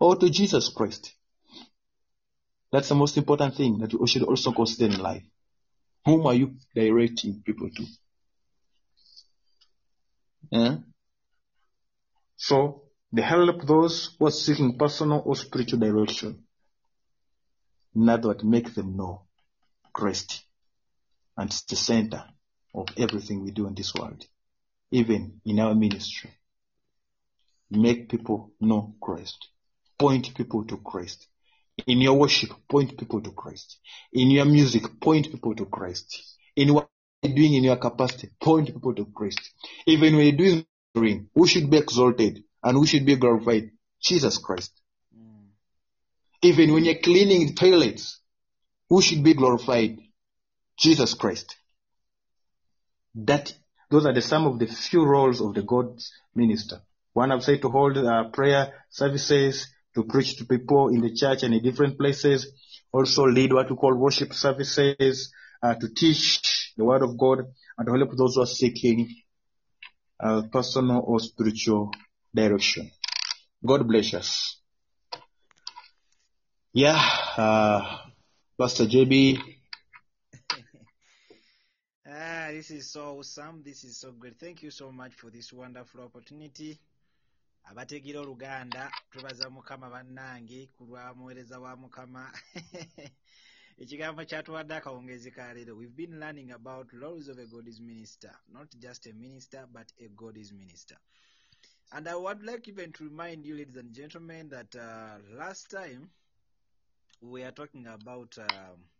Or 0.00 0.16
to 0.16 0.30
Jesus 0.30 0.70
Christ? 0.70 1.17
That's 2.70 2.88
the 2.88 2.94
most 2.94 3.16
important 3.16 3.56
thing 3.56 3.78
that 3.78 3.94
we 3.98 4.06
should 4.06 4.24
also 4.24 4.52
consider 4.52 4.94
in 4.94 5.00
life. 5.00 5.22
Whom 6.04 6.26
are 6.26 6.34
you 6.34 6.56
directing 6.74 7.42
people 7.44 7.70
to? 7.70 7.86
Yeah? 10.50 10.76
So, 12.36 12.82
they 13.12 13.22
help 13.22 13.66
those 13.66 14.16
who 14.18 14.26
are 14.26 14.30
seeking 14.30 14.76
personal 14.78 15.22
or 15.24 15.34
spiritual 15.34 15.80
direction. 15.80 16.44
In 17.94 18.08
other 18.08 18.28
words, 18.28 18.44
make 18.44 18.74
them 18.74 18.96
know 18.96 19.22
Christ. 19.92 20.44
And 21.36 21.50
the 21.50 21.76
center 21.76 22.24
of 22.74 22.88
everything 22.96 23.42
we 23.42 23.50
do 23.50 23.66
in 23.66 23.74
this 23.74 23.94
world. 23.94 24.24
Even 24.90 25.40
in 25.44 25.58
our 25.58 25.74
ministry. 25.74 26.30
Make 27.70 28.08
people 28.08 28.52
know 28.60 28.94
Christ. 29.00 29.48
Point 29.98 30.34
people 30.34 30.64
to 30.66 30.76
Christ. 30.78 31.26
In 31.86 32.00
your 32.00 32.14
worship, 32.14 32.50
point 32.68 32.98
people 32.98 33.20
to 33.22 33.30
Christ. 33.32 33.78
In 34.12 34.30
your 34.30 34.44
music, 34.44 35.00
point 35.00 35.30
people 35.30 35.54
to 35.54 35.66
Christ. 35.66 36.36
In 36.56 36.74
what 36.74 36.88
you're 37.22 37.34
doing 37.34 37.54
in 37.54 37.64
your 37.64 37.76
capacity, 37.76 38.30
point 38.40 38.66
people 38.66 38.94
to 38.94 39.06
Christ. 39.06 39.40
Even 39.86 40.16
when 40.16 40.26
you're 40.26 40.36
doing 40.36 40.66
ring, 40.94 41.28
who 41.34 41.46
should 41.46 41.70
be 41.70 41.78
exalted 41.78 42.42
and 42.62 42.76
who 42.76 42.86
should 42.86 43.06
be 43.06 43.16
glorified? 43.16 43.70
Jesus 44.02 44.38
Christ. 44.38 44.72
Even 46.42 46.72
when 46.72 46.84
you're 46.84 46.98
cleaning 47.02 47.54
toilets, 47.54 48.20
who 48.88 49.02
should 49.02 49.22
be 49.24 49.34
glorified? 49.34 49.98
Jesus 50.78 51.14
Christ. 51.14 51.56
That 53.14 53.52
those 53.90 54.06
are 54.06 54.14
the 54.14 54.22
some 54.22 54.46
of 54.46 54.58
the 54.58 54.66
few 54.66 55.04
roles 55.04 55.40
of 55.40 55.54
the 55.54 55.62
God's 55.62 56.12
minister. 56.34 56.80
One 57.12 57.32
I've 57.32 57.42
said 57.42 57.62
to 57.62 57.68
hold 57.68 57.96
uh, 57.96 58.28
prayer 58.32 58.72
services, 58.90 59.66
to 59.98 60.04
preach 60.04 60.36
to 60.36 60.44
people 60.44 60.88
in 60.88 61.00
the 61.00 61.12
church 61.12 61.42
and 61.42 61.52
in 61.52 61.60
different 61.60 61.98
places. 61.98 62.52
Also 62.92 63.24
lead 63.26 63.52
what 63.52 63.68
we 63.68 63.76
call 63.76 63.96
worship 63.96 64.32
services, 64.32 65.32
uh, 65.60 65.74
to 65.74 65.88
teach 65.92 66.72
the 66.76 66.84
word 66.84 67.02
of 67.02 67.18
God 67.18 67.40
and 67.76 67.86
to 67.86 67.92
help 67.92 68.16
those 68.16 68.36
who 68.36 68.42
are 68.42 68.46
seeking 68.46 69.12
uh, 70.20 70.42
personal 70.52 71.02
or 71.04 71.18
spiritual 71.18 71.90
direction. 72.32 72.92
God 73.66 73.88
bless 73.88 74.14
us. 74.14 74.60
Yeah, 76.72 76.96
uh, 77.36 77.98
Pastor 78.56 78.84
JB, 78.84 79.42
Ah, 82.06 82.48
this 82.52 82.70
is 82.70 82.90
so 82.90 83.18
awesome. 83.18 83.62
This 83.64 83.82
is 83.82 83.98
so 83.98 84.12
great. 84.12 84.38
Thank 84.38 84.62
you 84.62 84.70
so 84.70 84.92
much 84.92 85.12
for 85.14 85.28
this 85.28 85.52
wonderful 85.52 86.02
opportunity. 86.02 86.78
Abategira 87.70 88.18
oluganda 88.20 88.82
twebaza 89.10 89.46
mukama 89.56 89.86
bannange 89.94 90.60
ku 90.74 90.82
lwa 90.88 91.12
wa 91.64 91.72
mukama. 91.82 92.22
Ekigambo 93.82 94.24
kyatuwadde 94.24 94.74
akawungezi 94.74 95.30
ka 95.36 95.54
leero 95.54 95.76
we've 95.78 95.94
been 95.94 96.18
learning 96.18 96.50
about 96.50 96.88
roles 96.92 97.28
of 97.28 97.38
a 97.38 97.46
god's 97.46 97.78
minister 97.80 98.34
not 98.48 98.70
just 98.84 99.06
a 99.06 99.12
minister 99.12 99.66
but 99.66 99.92
a 99.98 100.08
god's 100.08 100.50
minister. 100.52 100.98
And 101.92 102.08
i 102.08 102.16
would 102.16 102.42
like 102.42 102.66
even 102.68 102.92
to 102.92 103.04
remind 103.04 103.46
you 103.46 103.54
ladies 103.56 103.76
and 103.76 103.94
gentlemen 103.94 104.48
that 104.48 104.74
uh, 104.74 105.18
last 105.22 105.70
time 105.70 106.10
we 107.22 107.44
are 107.44 107.52
talking 107.52 107.86
about 107.86 108.36
um, 108.38 108.90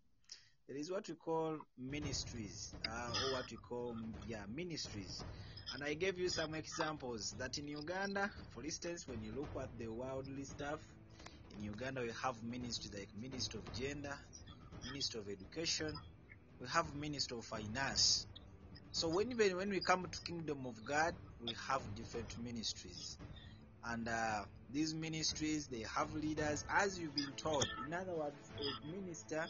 there 0.68 0.76
is 0.76 0.90
what 0.90 1.08
we 1.08 1.16
call 1.16 1.58
ministries 1.76 2.74
uh, 2.84 3.12
or 3.16 3.32
what 3.32 3.50
we 3.50 3.56
call 3.56 3.96
yeah 4.26 4.46
ministries 4.46 5.24
and 5.72 5.84
i 5.84 5.94
gave 5.94 6.18
you 6.18 6.28
some 6.30 6.54
examples 6.54 7.34
that 7.38 7.58
in 7.58 7.68
uganda 7.68 8.30
for 8.54 8.64
instance 8.64 9.06
when 9.08 9.22
you 9.22 9.32
look 9.34 9.50
at 9.62 9.70
the 9.78 9.88
worldly 9.88 10.44
stuff 10.44 10.80
in 11.50 11.62
uganda 11.62 12.02
we 12.02 12.12
have 12.22 12.42
ministries 12.42 12.94
like 12.94 13.10
ministry 13.14 13.58
of 13.60 13.72
gender 13.72 14.18
ministry 14.84 15.20
of 15.20 15.28
education 15.28 15.94
we 16.60 16.68
have 16.68 16.94
ministry 16.94 17.38
of 17.38 17.44
finance. 17.46 18.26
So 18.92 19.10
when 19.10 19.30
even 19.32 19.56
when 19.56 19.70
we 19.70 19.80
come 19.80 20.06
to 20.10 20.20
kingdom 20.26 20.66
of 20.66 20.84
god 20.84 21.14
we 21.40 21.54
have 21.68 21.94
different 21.94 22.32
ministries. 22.38 23.18
And 23.84 24.08
uh, 24.08 24.44
these 24.68 24.94
ministries 24.94 25.68
they 25.68 25.84
have 25.96 26.12
leaders. 26.14 26.64
As 26.70 26.98
you've 26.98 27.14
been 27.14 27.34
told 27.34 27.66
in 27.78 27.92
other 27.92 28.16
words 28.16 28.52
a 28.60 28.74
minister 28.86 29.48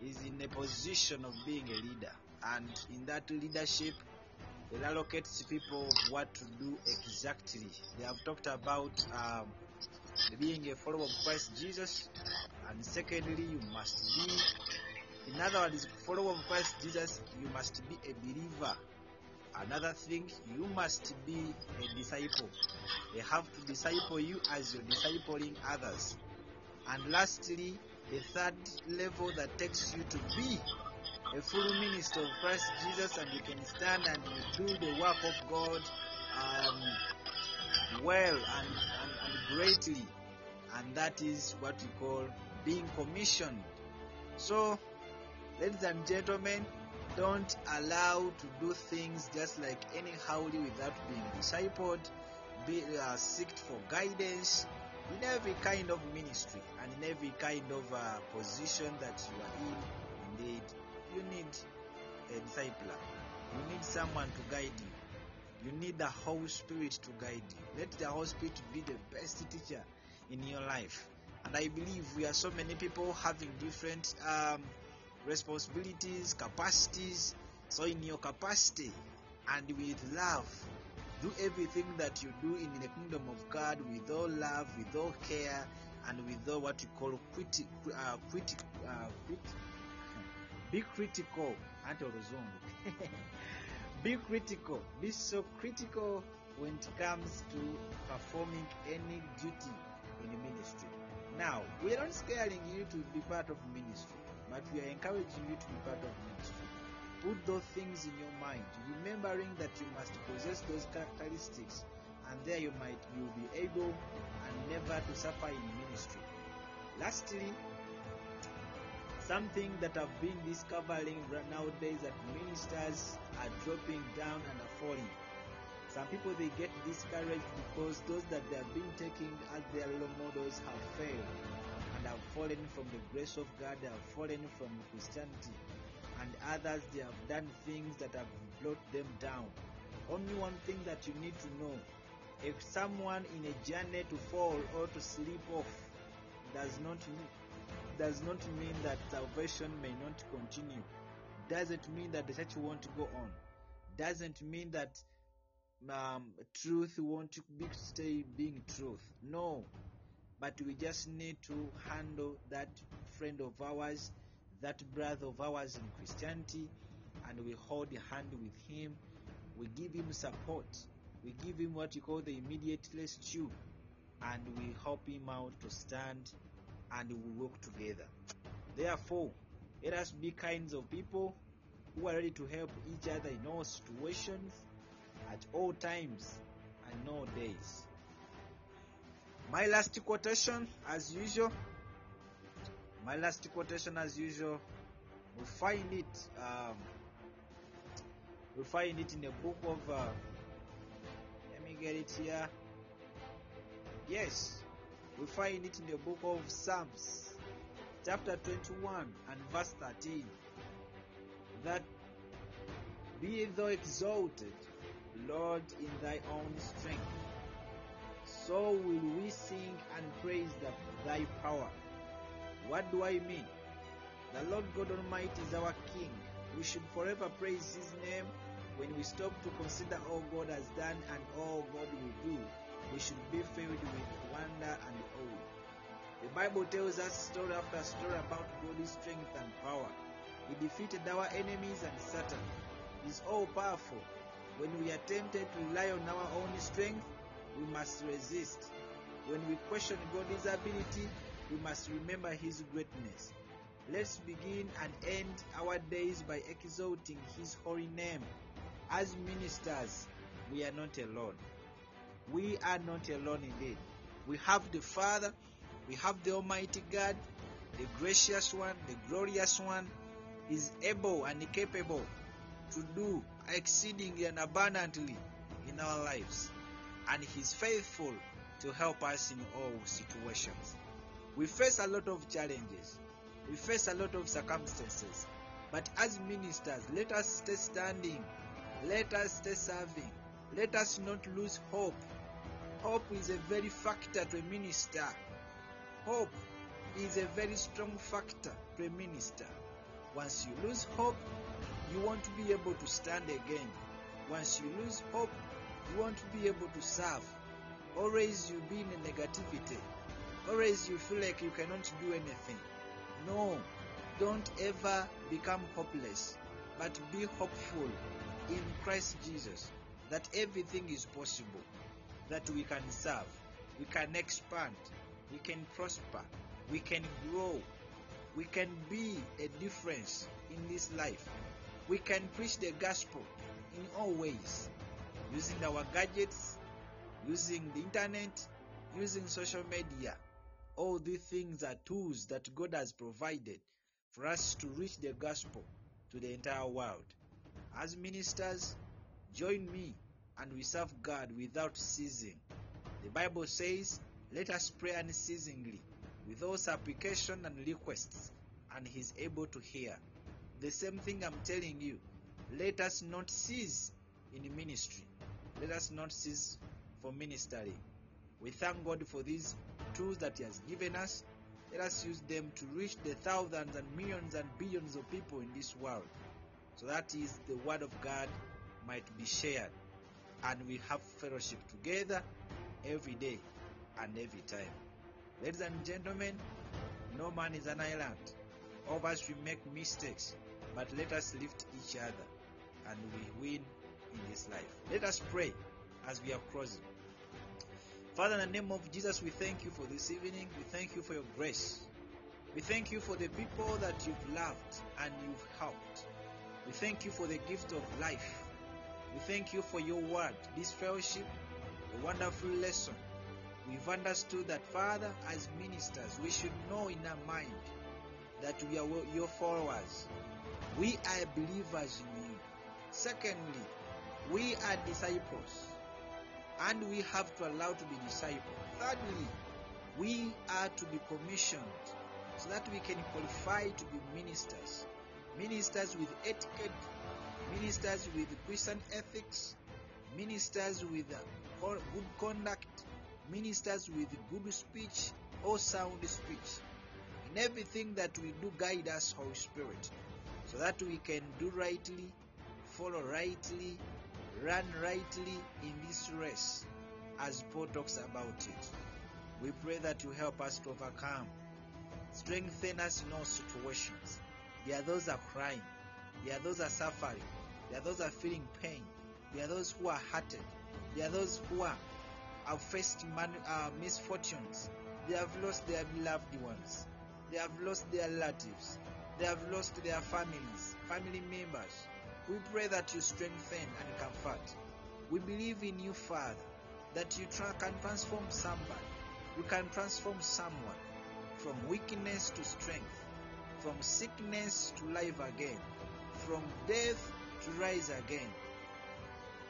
is 0.00 0.22
in 0.22 0.40
a 0.42 0.48
position 0.48 1.24
of 1.24 1.44
being 1.44 1.68
a 1.70 1.76
leader. 1.76 2.12
And 2.42 2.76
in 2.88 3.06
that 3.06 3.30
leadership 3.30 3.96
it 4.72 4.82
allocates 4.82 5.48
people 5.48 5.84
what 6.10 6.32
to 6.34 6.44
do 6.58 6.76
exactly. 6.86 7.66
They 7.98 8.04
have 8.04 8.22
talked 8.24 8.46
about 8.46 8.92
um, 9.12 9.46
being 10.38 10.70
a 10.70 10.76
follower 10.76 11.04
of 11.04 11.10
christ 11.24 11.50
jesus 11.58 12.08
and 12.70 12.84
secondly 12.84 13.42
you 13.42 13.60
must 13.72 14.04
be 14.14 15.32
in 15.32 15.40
other 15.40 15.60
words 15.60 15.86
follower 16.06 16.32
of 16.32 16.48
christ 16.48 16.74
jesus 16.82 17.20
you 17.40 17.48
must 17.48 17.82
be 17.88 17.96
a 18.10 18.14
believer. 18.24 18.76
Another 19.66 19.92
thing 19.92 20.30
you 20.56 20.66
must 20.74 21.14
be 21.26 21.52
a 21.82 21.96
disciple. 21.96 22.48
They 23.14 23.20
have 23.20 23.44
to 23.54 23.60
disciple 23.66 24.20
you 24.20 24.40
as 24.52 24.72
you're 24.74 24.82
discipling 24.84 25.54
others. 25.68 26.16
And 26.90 27.10
lastly 27.10 27.74
the 28.10 28.18
third 28.18 28.54
level 28.86 29.32
that 29.36 29.56
takes 29.58 29.94
you 29.96 30.04
to 30.04 30.18
be 30.36 30.58
a 31.36 31.42
full 31.42 31.74
minister 31.74 32.20
of 32.20 32.28
Christ 32.40 32.64
Jesus 32.84 33.18
and 33.18 33.28
you 33.32 33.40
can 33.40 33.62
stand 33.64 34.02
and 34.06 34.18
do 34.56 34.66
the 34.66 35.00
work 35.00 35.16
of 35.24 35.50
God 35.50 35.82
um, 36.40 38.02
well 38.02 38.34
and, 38.34 38.68
and, 38.68 39.10
and 39.26 39.56
greatly. 39.56 40.02
And 40.76 40.94
that 40.94 41.20
is 41.20 41.54
what 41.60 41.74
we 41.82 42.06
call 42.06 42.24
being 42.64 42.88
commissioned. 42.96 43.62
So 44.38 44.78
ladies 45.60 45.82
and 45.82 46.06
gentlemen 46.06 46.64
don't 47.16 47.56
allow 47.76 48.20
to 48.20 48.66
do 48.66 48.72
things 48.72 49.28
just 49.34 49.60
like 49.60 49.80
anyhowly 49.96 50.64
without 50.64 50.94
being 51.08 51.24
discipled 51.38 52.00
be 52.66 52.82
uh, 53.00 53.16
seek 53.16 53.50
for 53.50 53.76
guidance 53.90 54.66
in 55.10 55.28
every 55.28 55.54
kind 55.62 55.90
of 55.90 55.98
ministry 56.14 56.60
and 56.82 56.92
in 56.92 57.10
every 57.10 57.32
kind 57.38 57.64
of 57.70 57.92
uh, 57.92 58.18
position 58.36 58.92
that 59.00 59.22
you 59.28 59.42
are 59.42 59.68
in. 59.68 59.76
Indeed 60.38 60.62
you 61.14 61.22
need 61.22 61.46
a 62.30 62.40
discipler 62.40 62.98
you 63.56 63.72
need 63.72 63.84
someone 63.84 64.28
to 64.32 64.54
guide 64.54 64.72
you. 64.78 65.70
You 65.70 65.72
need 65.80 65.98
the 65.98 66.06
holy 66.06 66.48
spirit 66.48 66.92
to 67.02 67.10
guide 67.24 67.42
you. 67.56 67.80
Let 67.80 67.90
the 67.92 68.06
holy 68.06 68.26
spirit 68.26 68.60
be 68.72 68.80
the 68.80 68.94
best 69.12 69.44
teacher 69.50 69.82
in 70.30 70.42
your 70.42 70.60
life. 70.60 71.06
And 71.44 71.56
i 71.56 71.68
believe 71.68 72.04
we 72.16 72.26
are 72.26 72.32
so 72.34 72.50
many 72.56 72.74
people 72.74 73.12
having 73.14 73.48
different 73.58 74.14
um, 74.28 74.62
responsibilities 75.26 76.34
capacities. 76.34 77.34
So 77.70 77.84
in 77.84 78.02
your 78.02 78.18
capacity 78.18 78.92
and 79.54 79.66
with 79.68 80.02
love 80.14 80.68
do 81.22 81.32
everything 81.40 81.84
that 81.96 82.22
you 82.22 82.32
do 82.42 82.54
in 82.56 82.72
the 82.80 82.88
kingdom 82.88 83.22
of 83.28 83.36
God 83.50 83.78
with 83.80 84.08
all 84.14 84.28
love, 84.28 84.68
with 84.78 84.94
all 84.94 85.12
care, 85.28 85.66
and 86.08 86.18
with 86.26 86.48
all 86.48 86.60
what 86.60 86.80
you 86.80 86.88
call 86.96 87.18
criti- 87.34 87.66
uh, 87.88 88.16
uh, 88.86 89.08
be 90.70 90.80
critical. 90.80 91.54
Ante 91.88 92.04
oluzungu. 92.04 92.58
be 94.02 94.16
critical. 94.16 94.80
Be 95.00 95.10
so 95.10 95.44
critical 95.60 96.22
when 96.58 96.74
it 96.74 96.88
comes 96.98 97.44
to 97.50 97.60
performing 98.08 98.66
any 98.86 99.22
duty 99.40 99.74
in 100.24 100.30
the 100.30 100.38
ministry. 100.48 100.88
Now, 101.38 101.62
we 101.84 101.94
are 101.94 102.00
not 102.04 102.14
scaring 102.14 102.60
you 102.74 102.84
to 102.90 102.96
be 103.14 103.20
part 103.28 103.48
of 103.48 103.56
ministry, 103.72 104.18
but 104.50 104.62
we 104.74 104.80
are 104.80 104.90
encouraging 104.90 105.44
you 105.48 105.56
to 105.56 105.66
be 105.66 105.78
part 105.84 105.98
of 105.98 106.10
ministry 106.26 106.68
put 107.22 107.34
those 107.46 107.62
things 107.74 108.06
in 108.06 108.14
your 108.18 108.30
mind 108.40 108.62
remembering 108.96 109.48
that 109.58 109.70
you 109.80 109.86
must 109.98 110.12
possess 110.30 110.60
those 110.70 110.86
characteristics 110.92 111.84
and 112.30 112.38
there 112.46 112.58
you 112.58 112.72
might 112.78 112.98
you 113.16 113.22
will 113.22 113.36
be 113.42 113.48
able 113.58 113.90
and 113.90 114.54
never 114.70 115.00
to 115.02 115.14
suffer 115.18 115.48
in 115.48 115.62
ministry 115.82 116.22
lastly 117.00 117.50
something 119.28 119.70
that 119.80 119.96
i've 119.98 120.20
been 120.22 120.38
discovering 120.48 121.20
nowadays 121.50 122.00
that 122.02 122.14
ministers 122.34 123.18
are 123.42 123.50
dropping 123.64 124.04
down 124.16 124.40
and 124.50 124.60
are 124.66 124.74
falling 124.80 125.10
Some 125.88 126.06
people 126.08 126.34
they 126.38 126.50
get 126.58 126.70
discouraged 126.86 127.48
because 127.56 128.02
those 128.08 128.24
that 128.26 128.42
they 128.50 128.56
have 128.56 128.74
been 128.74 128.92
taking 128.98 129.32
as 129.56 129.62
their 129.74 129.88
role 129.88 130.10
models 130.18 130.60
have 130.66 130.80
failed 130.98 131.28
and 131.96 132.06
have 132.06 132.20
fallen 132.34 132.68
from 132.74 132.86
the 132.92 132.98
grace 133.12 133.36
of 133.38 133.46
God, 133.60 133.78
they 133.82 133.88
have 133.88 134.02
fallen 134.14 134.40
from 134.58 134.70
Christianity, 134.92 135.54
and 136.20 136.30
others 136.52 136.82
they 136.94 137.00
have 137.00 137.16
done 137.28 137.48
things 137.66 137.96
that 137.98 138.14
have 138.14 138.28
brought 138.62 138.80
them 138.92 139.06
down. 139.20 139.46
Only 140.10 140.34
one 140.34 140.58
thing 140.66 140.82
that 140.86 141.06
you 141.06 141.14
need 141.22 141.38
to 141.40 141.48
know 141.60 141.74
if 142.42 142.62
someone 142.62 143.24
in 143.36 143.44
a 143.46 143.54
journey 143.68 144.04
to 144.10 144.16
fall 144.18 144.60
or 144.74 144.88
to 144.88 145.00
slip 145.00 145.40
off 145.54 145.72
does 146.54 146.80
not 146.80 146.98
does 147.98 148.22
not 148.22 148.46
mean 148.48 148.82
that 148.82 149.10
salvation 149.10 149.80
may 149.80 149.94
not 149.94 150.24
continue. 150.30 150.84
Doesn't 151.48 151.88
mean 151.88 152.12
that 152.12 152.26
the 152.28 152.34
church 152.34 152.56
won't 152.56 152.94
go 152.94 153.10
on. 153.14 153.32
Doesn't 153.96 154.42
mean 154.42 154.72
that 154.72 154.98
um, 155.90 156.34
truth 156.54 156.94
won't 156.98 157.38
be 157.58 157.70
stay 157.72 158.22
being 158.24 158.64
truth. 158.68 159.04
No. 159.22 159.70
But 160.40 160.60
we 160.62 160.74
just 160.76 161.08
need 161.08 161.38
to 161.48 161.72
handle 161.88 162.38
that 162.50 162.70
friend 163.10 163.40
of 163.40 163.60
ours 163.60 164.12
that 164.62 164.82
brother 164.92 165.26
of 165.28 165.40
ours 165.40 165.76
in 165.76 165.90
christianity 165.94 166.70
and 167.28 167.40
we 167.44 167.54
hold 167.68 167.92
hand 168.10 168.32
with 168.34 168.54
him. 168.68 168.98
We 169.54 169.68
give 169.68 169.94
him 169.94 170.12
support. 170.12 170.66
We 171.22 171.32
give 171.32 171.58
him 171.60 171.74
what 171.74 171.94
you 171.96 172.02
call 172.02 172.22
the 172.22 172.38
immediate 172.38 172.88
rescue. 172.96 173.52
And 174.22 174.48
we 174.56 174.76
help 174.84 175.06
him 175.08 175.28
out 175.28 175.54
to 175.60 175.70
stand 175.70 176.32
and 176.96 177.10
we 177.10 177.30
work 177.42 177.60
together. 177.60 178.06
Therefore 178.76 179.30
let 179.84 179.94
us 179.94 180.10
be 180.10 180.30
kinds 180.30 180.72
of 180.72 180.90
people 180.90 181.34
who 181.94 182.08
are 182.08 182.14
ready 182.14 182.30
to 182.30 182.46
help 182.46 182.70
each 182.92 183.08
other 183.08 183.28
in 183.28 183.40
all 183.50 183.64
situations 183.64 184.52
at 185.30 185.38
all 185.52 185.72
times 185.72 186.34
and 186.90 187.08
all 187.08 187.26
days. 187.36 187.82
My 189.52 189.66
last 189.66 189.98
quotation 190.04 190.68
as 190.88 191.14
usual. 191.14 191.52
My 193.04 193.16
last 193.16 193.48
quotation 193.52 193.96
as 193.96 194.18
usual. 194.18 194.60
We 195.38 195.44
find 195.44 195.92
it 195.92 196.28
um, 196.38 196.76
we 198.56 198.64
find 198.64 198.98
it 198.98 199.14
in 199.14 199.20
the 199.20 199.30
book 199.42 199.56
of 199.64 199.94
uh, 199.94 200.06
let 201.52 201.64
me 201.64 201.76
get 201.80 201.94
it 201.94 202.12
here. 202.20 202.48
Yes 204.08 204.57
we 205.20 205.26
find 205.26 205.64
it 205.64 205.78
in 205.78 205.90
the 205.90 205.96
book 205.98 206.18
of 206.24 206.40
psalms 206.46 207.34
chapter 208.04 208.36
21 208.36 209.06
and 209.30 209.40
verse 209.52 209.74
13 209.80 210.24
that 211.64 211.82
be 213.20 213.44
thou 213.56 213.66
exalted 213.66 214.52
lord 215.28 215.62
in 215.80 215.90
thy 216.02 216.18
own 216.32 216.54
strength 216.58 217.18
so 218.28 218.72
will 218.72 219.22
we 219.22 219.30
sing 219.30 219.74
and 219.96 220.04
praise 220.22 220.50
the, 220.60 220.68
thy 221.06 221.24
power. 221.42 221.68
What 222.68 222.90
do 222.92 223.02
i 223.02 223.12
mean? 223.12 223.44
The 224.34 224.50
lord 224.50 224.64
god 224.76 224.90
almighty 224.90 225.42
is 225.48 225.54
our 225.54 225.74
king. 225.94 226.10
We 226.56 226.62
should 226.62 226.82
forever 226.94 227.28
praise 227.40 227.76
his 227.76 227.90
name 228.04 228.26
when 228.76 228.94
we 228.96 229.02
stop 229.02 229.32
to 229.42 229.50
consider 229.60 229.98
all 230.10 230.22
god 230.34 230.48
has 230.48 230.66
done 230.76 230.96
and 231.12 231.22
all 231.38 231.66
god 231.72 231.88
will 232.00 232.32
do 232.32 232.38
we 232.92 232.98
should 232.98 233.20
be 233.30 233.38
filled 233.54 233.70
with 233.70 234.08
wonder 234.32 234.76
and 234.86 234.98
awe. 235.20 235.42
The 236.22 236.28
bible 236.34 236.64
tells 236.64 236.98
us 236.98 237.30
story 237.30 237.52
after 237.54 237.82
story 237.84 238.14
about 238.14 238.46
god's 238.62 238.90
strength 238.90 239.34
and 239.38 239.50
power. 239.62 239.90
He 240.48 240.54
defeated 240.66 241.00
our 241.10 241.28
enemies 241.36 241.84
and 241.84 241.98
satan. 242.00 242.42
Is 243.06 243.22
all 243.30 243.46
powerful 243.54 244.02
when 244.58 244.70
we 244.82 244.90
are 244.90 245.00
tempted 245.06 245.46
to 245.52 245.58
rely 245.68 245.90
on 245.90 246.02
our 246.08 246.28
own 246.36 246.50
strength 246.58 247.04
we 247.58 247.64
must 247.72 248.02
resist. 248.10 248.58
When 249.28 249.40
we 249.48 249.56
question 249.68 249.96
god's 250.12 250.46
ability 250.46 251.08
we 251.50 251.58
must 251.58 251.88
remember 251.90 252.30
his 252.30 252.64
greatness. 252.72 253.32
Let's 253.92 254.18
begin 254.26 254.68
and 254.82 254.92
end 255.06 255.34
our 255.60 255.78
days 255.90 256.22
by 256.26 256.42
exalting 256.50 257.18
his 257.38 257.56
holy 257.64 257.88
name. 257.96 258.24
As 258.90 259.14
ministers 259.26 260.06
we 260.52 260.64
are 260.64 260.72
not 260.72 260.96
alone 260.98 261.34
we 262.32 262.56
are 262.64 262.78
not 262.86 263.08
alone 263.08 263.40
indeed 263.42 263.76
we 264.26 264.36
have 264.38 264.62
the 264.72 264.80
father 264.80 265.32
we 265.88 265.94
have 265.96 266.22
the 266.24 266.32
almighty 266.32 266.82
god 266.90 267.16
the 267.78 267.84
gracious 267.98 268.52
one 268.52 268.74
the 268.88 268.94
glorious 269.08 269.60
one 269.60 269.86
is 270.50 270.70
able 270.82 271.24
and 271.24 271.50
capable 271.52 272.02
to 272.72 272.82
do 272.94 273.22
exceedingly 273.54 274.26
and 274.26 274.38
abundantly 274.38 275.16
in 275.68 275.80
our 275.80 276.04
lives. 276.04 276.50
And 277.10 277.22
he's 277.22 277.52
faithful 277.52 278.12
to 278.60 278.72
help 278.72 279.02
us 279.02 279.30
in 279.32 279.38
all 279.56 279.72
situations. 279.84 280.76
We 281.36 281.46
face 281.46 281.78
a 281.78 281.86
lot 281.86 282.08
of 282.08 282.28
challenges. 282.28 282.98
We 283.48 283.56
face 283.56 283.88
a 283.88 283.94
lot 283.94 284.14
of 284.14 284.28
circumstances. 284.28 285.26
But 285.70 285.88
as 285.98 286.18
ministers 286.28 286.82
let 286.94 287.12
us 287.12 287.26
stay 287.26 287.54
standing. 287.54 288.22
Let 288.86 289.12
us 289.14 289.32
stay 289.32 289.54
serving. 289.54 290.10
Let 290.56 290.74
us 290.74 290.98
not 291.04 291.26
lose 291.36 291.60
hope 291.70 291.94
hope 292.82 293.04
is 293.12 293.30
a 293.30 293.36
very 293.48 293.68
factor 293.68 294.24
to 294.24 294.38
a 294.38 294.42
minister. 294.50 295.06
Hope 296.04 296.32
is 296.98 297.16
a 297.16 297.26
very 297.36 297.56
strong 297.56 297.92
factor 297.96 298.52
to 298.76 298.86
a 298.86 298.90
minister. 298.90 299.46
Once 300.14 300.46
you 300.46 300.68
lose 300.68 300.86
hope 300.96 301.16
you 301.92 302.00
won't 302.00 302.28
be 302.36 302.52
able 302.52 302.74
to 302.74 302.86
stand 302.86 303.24
again. 303.24 303.68
Once 304.30 304.60
you 304.62 304.70
lose 304.84 305.02
hope 305.12 305.30
you 305.90 306.02
won't 306.02 306.22
be 306.32 306.48
able 306.48 306.68
to 306.68 306.82
serve. 306.82 307.24
Always 307.98 308.50
you 308.50 308.62
be 308.68 308.80
in 308.80 308.86
negativity. 309.04 309.80
Always 310.48 310.88
you 310.88 310.98
feel 310.98 311.20
like 311.20 311.42
you 311.42 311.50
cannot 311.50 311.90
do 312.02 312.12
anything. 312.12 312.58
No 313.26 313.58
don't 314.18 314.50
ever 314.60 315.06
become 315.30 315.60
hopeless 315.76 316.36
but 316.78 316.98
be 317.12 317.24
hopeful 317.38 317.88
in 318.48 318.62
christ 318.82 319.16
jesus 319.24 319.70
that 320.10 320.28
everything 320.34 320.84
is 320.90 321.06
possible 321.16 321.60
that 322.30 322.48
we 322.50 322.62
can 322.62 322.82
serve 322.90 323.26
we 323.78 323.84
can 323.86 324.14
expand 324.14 324.74
we 325.32 325.38
can 325.38 325.66
prosper 325.76 326.22
we 326.70 326.78
can 326.78 327.02
grow 327.30 327.60
we 328.36 328.44
can 328.44 328.68
be 328.88 329.16
a 329.40 329.48
difference 329.60 330.28
in 330.50 330.72
this 330.72 330.90
life. 330.96 331.28
We 331.88 331.98
can 331.98 332.28
preach 332.36 332.58
the 332.58 332.72
gospel 332.78 333.22
in 333.74 333.84
all 333.98 334.12
ways 334.12 334.68
using 335.34 335.56
our 335.64 335.84
gadgets 335.92 336.56
using 337.26 337.62
the 337.74 337.80
internet 337.80 338.30
using 338.96 339.26
social 339.26 339.62
media 339.70 340.14
all 340.76 340.98
these 340.98 341.18
things 341.22 341.64
are 341.64 341.74
tools 341.84 342.26
that 342.26 342.54
god 342.54 342.74
has 342.74 342.92
provided 342.92 343.58
for 344.12 344.26
us 344.26 344.54
to 344.54 344.68
reach 344.68 344.96
the 344.98 345.12
gospel 345.14 345.64
to 346.12 346.20
the 346.20 346.32
entire 346.32 346.66
world. 346.66 347.04
As 347.76 347.96
ministers 347.96 348.76
join 349.34 349.70
me 349.70 349.94
and 350.40 350.52
we 350.54 350.62
serve 350.62 350.90
god 351.02 351.30
without 351.36 351.76
ceasing. 351.76 352.38
The 353.02 353.10
bible 353.10 353.46
says 353.46 354.00
let 354.32 354.50
us 354.50 354.72
pray 354.78 354.94
unceasingly 354.94 355.84
with 356.26 356.42
all 356.42 356.58
supplication 356.58 357.44
and 357.46 357.66
requests 357.66 358.32
and 358.76 358.86
he 358.88 359.00
is 359.00 359.14
able 359.18 359.46
to 359.48 359.60
hear. 359.60 359.96
The 360.60 360.70
same 360.70 361.00
thing 361.00 361.24
i'm 361.24 361.40
telling 361.44 361.80
you. 361.80 361.98
Let 362.50 362.80
us 362.80 363.02
not 363.02 363.30
cease 363.30 363.92
in 364.32 364.54
ministry. 364.56 365.08
Let 365.60 365.70
us 365.72 365.90
not 365.90 366.12
cease 366.12 366.58
for 367.02 367.12
ministering 367.12 367.80
we 368.40 368.50
thank 368.52 368.84
god 368.84 369.06
for 369.08 369.22
these 369.22 369.56
tools 369.94 370.18
that 370.18 370.38
he 370.38 370.44
has 370.44 370.60
given 370.60 370.96
us. 370.96 371.24
Let 371.72 371.80
us 371.82 372.04
use 372.04 372.22
them 372.22 372.52
to 372.56 372.66
reach 372.66 372.96
the 373.02 373.14
thousands 373.14 373.76
and 373.76 373.96
millions 373.96 374.34
and 374.34 374.56
billions 374.58 374.96
of 374.96 375.08
people 375.10 375.40
in 375.40 375.52
this 375.54 375.74
world 375.76 376.08
so 376.76 376.86
that 376.86 377.14
is 377.14 377.40
the 377.48 377.56
word 377.58 377.82
of 377.82 378.00
god 378.00 378.30
might 378.82 379.16
be 379.16 379.26
shared 379.26 379.72
and 380.44 380.58
we 380.68 380.80
have 380.88 381.00
fellowship 381.00 381.58
together 381.68 382.22
every 382.86 383.14
day 383.14 383.38
and 384.02 384.12
every 384.16 384.42
time. 384.46 384.72
Ladies 385.42 385.60
and 385.60 385.84
gentlemen 385.84 386.34
no 387.18 387.30
man 387.32 387.54
is 387.54 387.66
an 387.66 387.80
island. 387.80 388.16
All 388.88 388.96
of 388.96 389.04
us 389.04 389.28
we 389.28 389.34
make 389.44 389.58
mistakes 389.74 390.34
but 390.74 390.86
let 390.96 391.12
us 391.12 391.34
lift 391.40 391.64
each 391.76 391.96
other 391.96 392.26
and 392.90 392.98
we 393.14 393.48
win 393.50 393.60
in 394.12 394.20
this 394.30 394.48
life. 394.50 394.68
Let 394.90 395.04
us 395.04 395.20
pray 395.30 395.52
as 396.08 396.20
we 396.24 396.32
are 396.32 396.40
closing. 396.52 396.80
Father 398.14 398.34
in 398.34 398.40
the 398.40 398.60
name 398.60 398.72
of 398.72 398.90
jesus 398.90 399.22
we 399.22 399.30
thank 399.30 399.64
you 399.64 399.70
for 399.70 399.86
this 399.92 400.10
evening. 400.10 400.48
We 400.56 400.64
thank 400.64 400.96
you 400.96 401.02
for 401.02 401.14
your 401.14 401.24
grace. 401.36 401.80
We 402.54 402.60
thank 402.60 402.90
you 402.90 403.00
for 403.00 403.16
the 403.16 403.28
people 403.28 403.76
that 403.80 403.94
you've 404.06 404.34
loved 404.34 404.76
and 405.02 405.12
you've 405.26 405.46
helped. 405.58 406.04
We 406.66 406.72
thank 406.72 407.04
you 407.04 407.10
for 407.10 407.26
the 407.26 407.38
gift 407.48 407.72
of 407.72 407.82
life 408.00 408.47
we 409.12 409.20
thank 409.20 409.52
you 409.52 409.62
for 409.62 409.80
your 409.80 410.00
word 410.00 410.34
this 410.56 410.70
fellowship 410.72 411.26
a 412.00 412.04
wonderful 412.04 412.50
lesson 412.50 412.94
we've 413.68 413.88
understood 413.88 414.46
that 414.48 414.62
father 414.62 415.10
as 415.30 415.48
ministers 415.60 416.18
we 416.22 416.30
should 416.30 416.52
know 416.70 416.88
in 416.88 416.98
our 417.06 417.26
mind 417.26 417.52
that 418.42 418.54
we 418.70 418.78
are 418.78 418.86
your 419.14 419.26
followers 419.28 420.06
we 420.78 420.98
are 421.06 421.26
believers 421.34 422.02
in 422.16 422.22
you 422.24 422.38
secondly 422.90 423.66
we 424.30 424.54
are 424.56 424.76
disciples 424.86 425.68
and 426.68 426.88
we 426.90 427.02
have 427.12 427.34
to 427.38 427.48
allow 427.48 427.72
to 427.72 427.84
be 427.84 427.96
disciples. 428.06 428.42
Thirdly, 428.78 429.26
we 429.98 430.32
are 430.60 430.68
to 430.68 430.84
be 430.86 430.98
commissioned 431.08 431.62
so 432.36 432.48
that 432.50 432.68
we 432.72 432.80
can 432.80 432.96
qualify 433.12 433.68
to 433.68 433.84
be 433.86 433.98
ministers. 434.14 434.86
Ministers 435.38 435.96
with 435.96 436.08
etiquette, 436.24 436.72
ministers 437.54 438.08
with 438.14 438.28
Christian 438.46 438.80
ethics, 438.92 439.54
ministers 440.16 440.84
with 440.84 441.06
good 441.60 442.04
conduct, 442.18 442.66
ministers 443.30 443.88
with 443.96 444.08
good 444.30 444.52
speech 444.52 445.10
or 445.44 445.58
sound 445.58 445.98
speech. 446.08 446.60
In 447.30 447.42
everything 447.42 447.94
that 447.94 448.16
we 448.18 448.32
do, 448.40 448.50
guide 448.56 448.88
us, 448.88 449.14
Holy 449.16 449.34
Spirit, 449.34 449.90
so 450.46 450.58
that 450.58 450.80
we 450.82 450.98
can 450.98 451.20
do 451.38 451.52
rightly, 451.54 452.10
follow 452.64 453.02
rightly, 453.12 453.76
run 454.42 454.64
rightly 454.82 455.34
in 455.62 455.74
this 455.86 456.10
race, 456.18 456.64
as 457.20 457.44
Paul 457.52 457.66
talks 457.66 457.98
about 457.98 458.46
it. 458.46 458.68
We 459.42 459.52
pray 459.64 459.78
that 459.82 460.02
you 460.04 460.10
help 460.10 460.40
us 460.40 460.58
to 460.60 460.70
overcome. 460.70 461.26
Strengthen 462.12 462.80
us 462.80 463.04
in 463.06 463.12
all 463.12 463.24
situations. 463.24 464.18
There 464.66 464.78
are 464.78 464.82
those 464.82 465.08
are 465.08 465.20
crying. 465.32 465.60
There 466.24 466.34
are 466.34 466.40
those 466.40 466.60
are 466.60 466.70
suffering. 466.70 467.20
There 467.70 467.78
are 467.78 467.82
those 467.82 467.98
who 467.98 468.04
are 468.04 468.10
feeling 468.10 468.46
pain. 468.62 468.82
There 469.34 469.44
are 469.44 469.48
those 469.48 469.74
who 469.78 469.88
are 469.88 470.00
hurted. 470.12 470.40
There 470.96 471.06
are 471.06 471.10
those 471.10 471.40
who 471.50 471.62
are 471.62 471.76
have 472.48 472.60
faced 472.60 473.06
man, 473.14 473.30
uh, 473.46 473.68
misfortunes. 473.82 474.70
They 475.06 475.16
have 475.16 475.30
lost 475.44 475.66
their 475.66 475.84
beloved 475.84 476.42
ones. 476.42 476.86
They 477.30 477.38
have 477.38 477.50
lost 477.62 477.90
their 477.92 478.08
relatives. 478.08 478.78
They 479.18 479.26
have 479.26 479.42
lost 479.52 479.82
their 479.84 480.00
families, 480.00 480.76
family 480.88 481.20
members. 481.30 481.86
We 482.28 482.36
pray 482.52 482.66
that 482.68 482.94
you 482.94 483.00
strengthen 483.02 483.58
and 483.80 483.98
comfort. 483.98 484.40
We 485.10 485.20
believe 485.20 485.62
in 485.62 485.78
you, 485.78 485.92
Father, 485.92 486.36
that 486.94 487.18
you 487.18 487.26
can 487.58 487.72
transform 487.82 488.24
somebody. 488.30 488.88
You 489.36 489.42
can 489.44 489.68
transform 489.70 490.16
someone 490.20 490.80
from 491.36 491.54
weakness 491.68 492.30
to 492.30 492.44
strength, 492.44 493.04
from 493.60 493.74
sickness 493.80 494.72
to 494.78 494.92
life 494.92 495.20
again, 495.20 495.60
from 496.14 496.42
death 496.66 497.12
to 497.44 497.50
rise 497.60 497.90
again, 498.06 498.28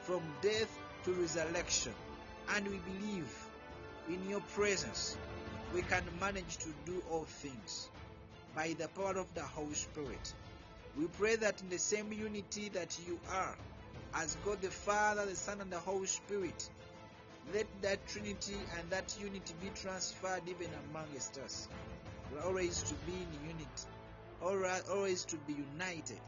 from 0.03 0.23
death 0.43 0.79
to 1.05 1.13
resurrection. 1.13 1.93
And 2.55 2.67
we 2.67 2.79
believe 2.79 3.31
in 4.09 4.31
your 4.31 4.41
presence 4.55 5.17
we 5.75 5.83
can 5.83 6.03
manage 6.21 6.57
to 6.59 6.69
do 6.87 7.03
all 7.11 7.25
things 7.25 7.89
by 8.55 8.75
the 8.79 8.89
power 8.89 9.19
of 9.19 9.33
the 9.35 9.43
Holy 9.43 9.75
Spirit. 9.75 10.35
We 10.99 11.07
pray 11.19 11.37
that 11.37 11.61
in 11.61 11.69
the 11.69 11.79
same 11.79 12.13
unity 12.13 12.71
that 12.71 12.99
you 13.07 13.19
are, 13.31 13.55
as 14.15 14.37
God 14.45 14.61
the 14.63 14.71
Father, 14.71 15.27
the 15.27 15.37
Son, 15.37 15.61
and 15.61 15.71
the 15.71 15.79
Holy 15.79 16.07
Spirit, 16.07 16.71
let 17.53 17.67
that 17.83 18.07
Trinity 18.09 18.57
and 18.79 18.91
that 18.91 19.15
unity 19.21 19.55
be 19.61 19.71
transferred 19.81 20.43
even 20.49 20.69
amongst 20.91 21.39
us. 21.39 21.69
We're 22.33 22.43
always 22.43 22.83
to 22.85 22.95
be 23.07 23.13
in 23.13 23.49
unity, 23.49 24.83
always 24.91 25.25
to 25.27 25.37
be 25.47 25.55
united, 25.55 26.21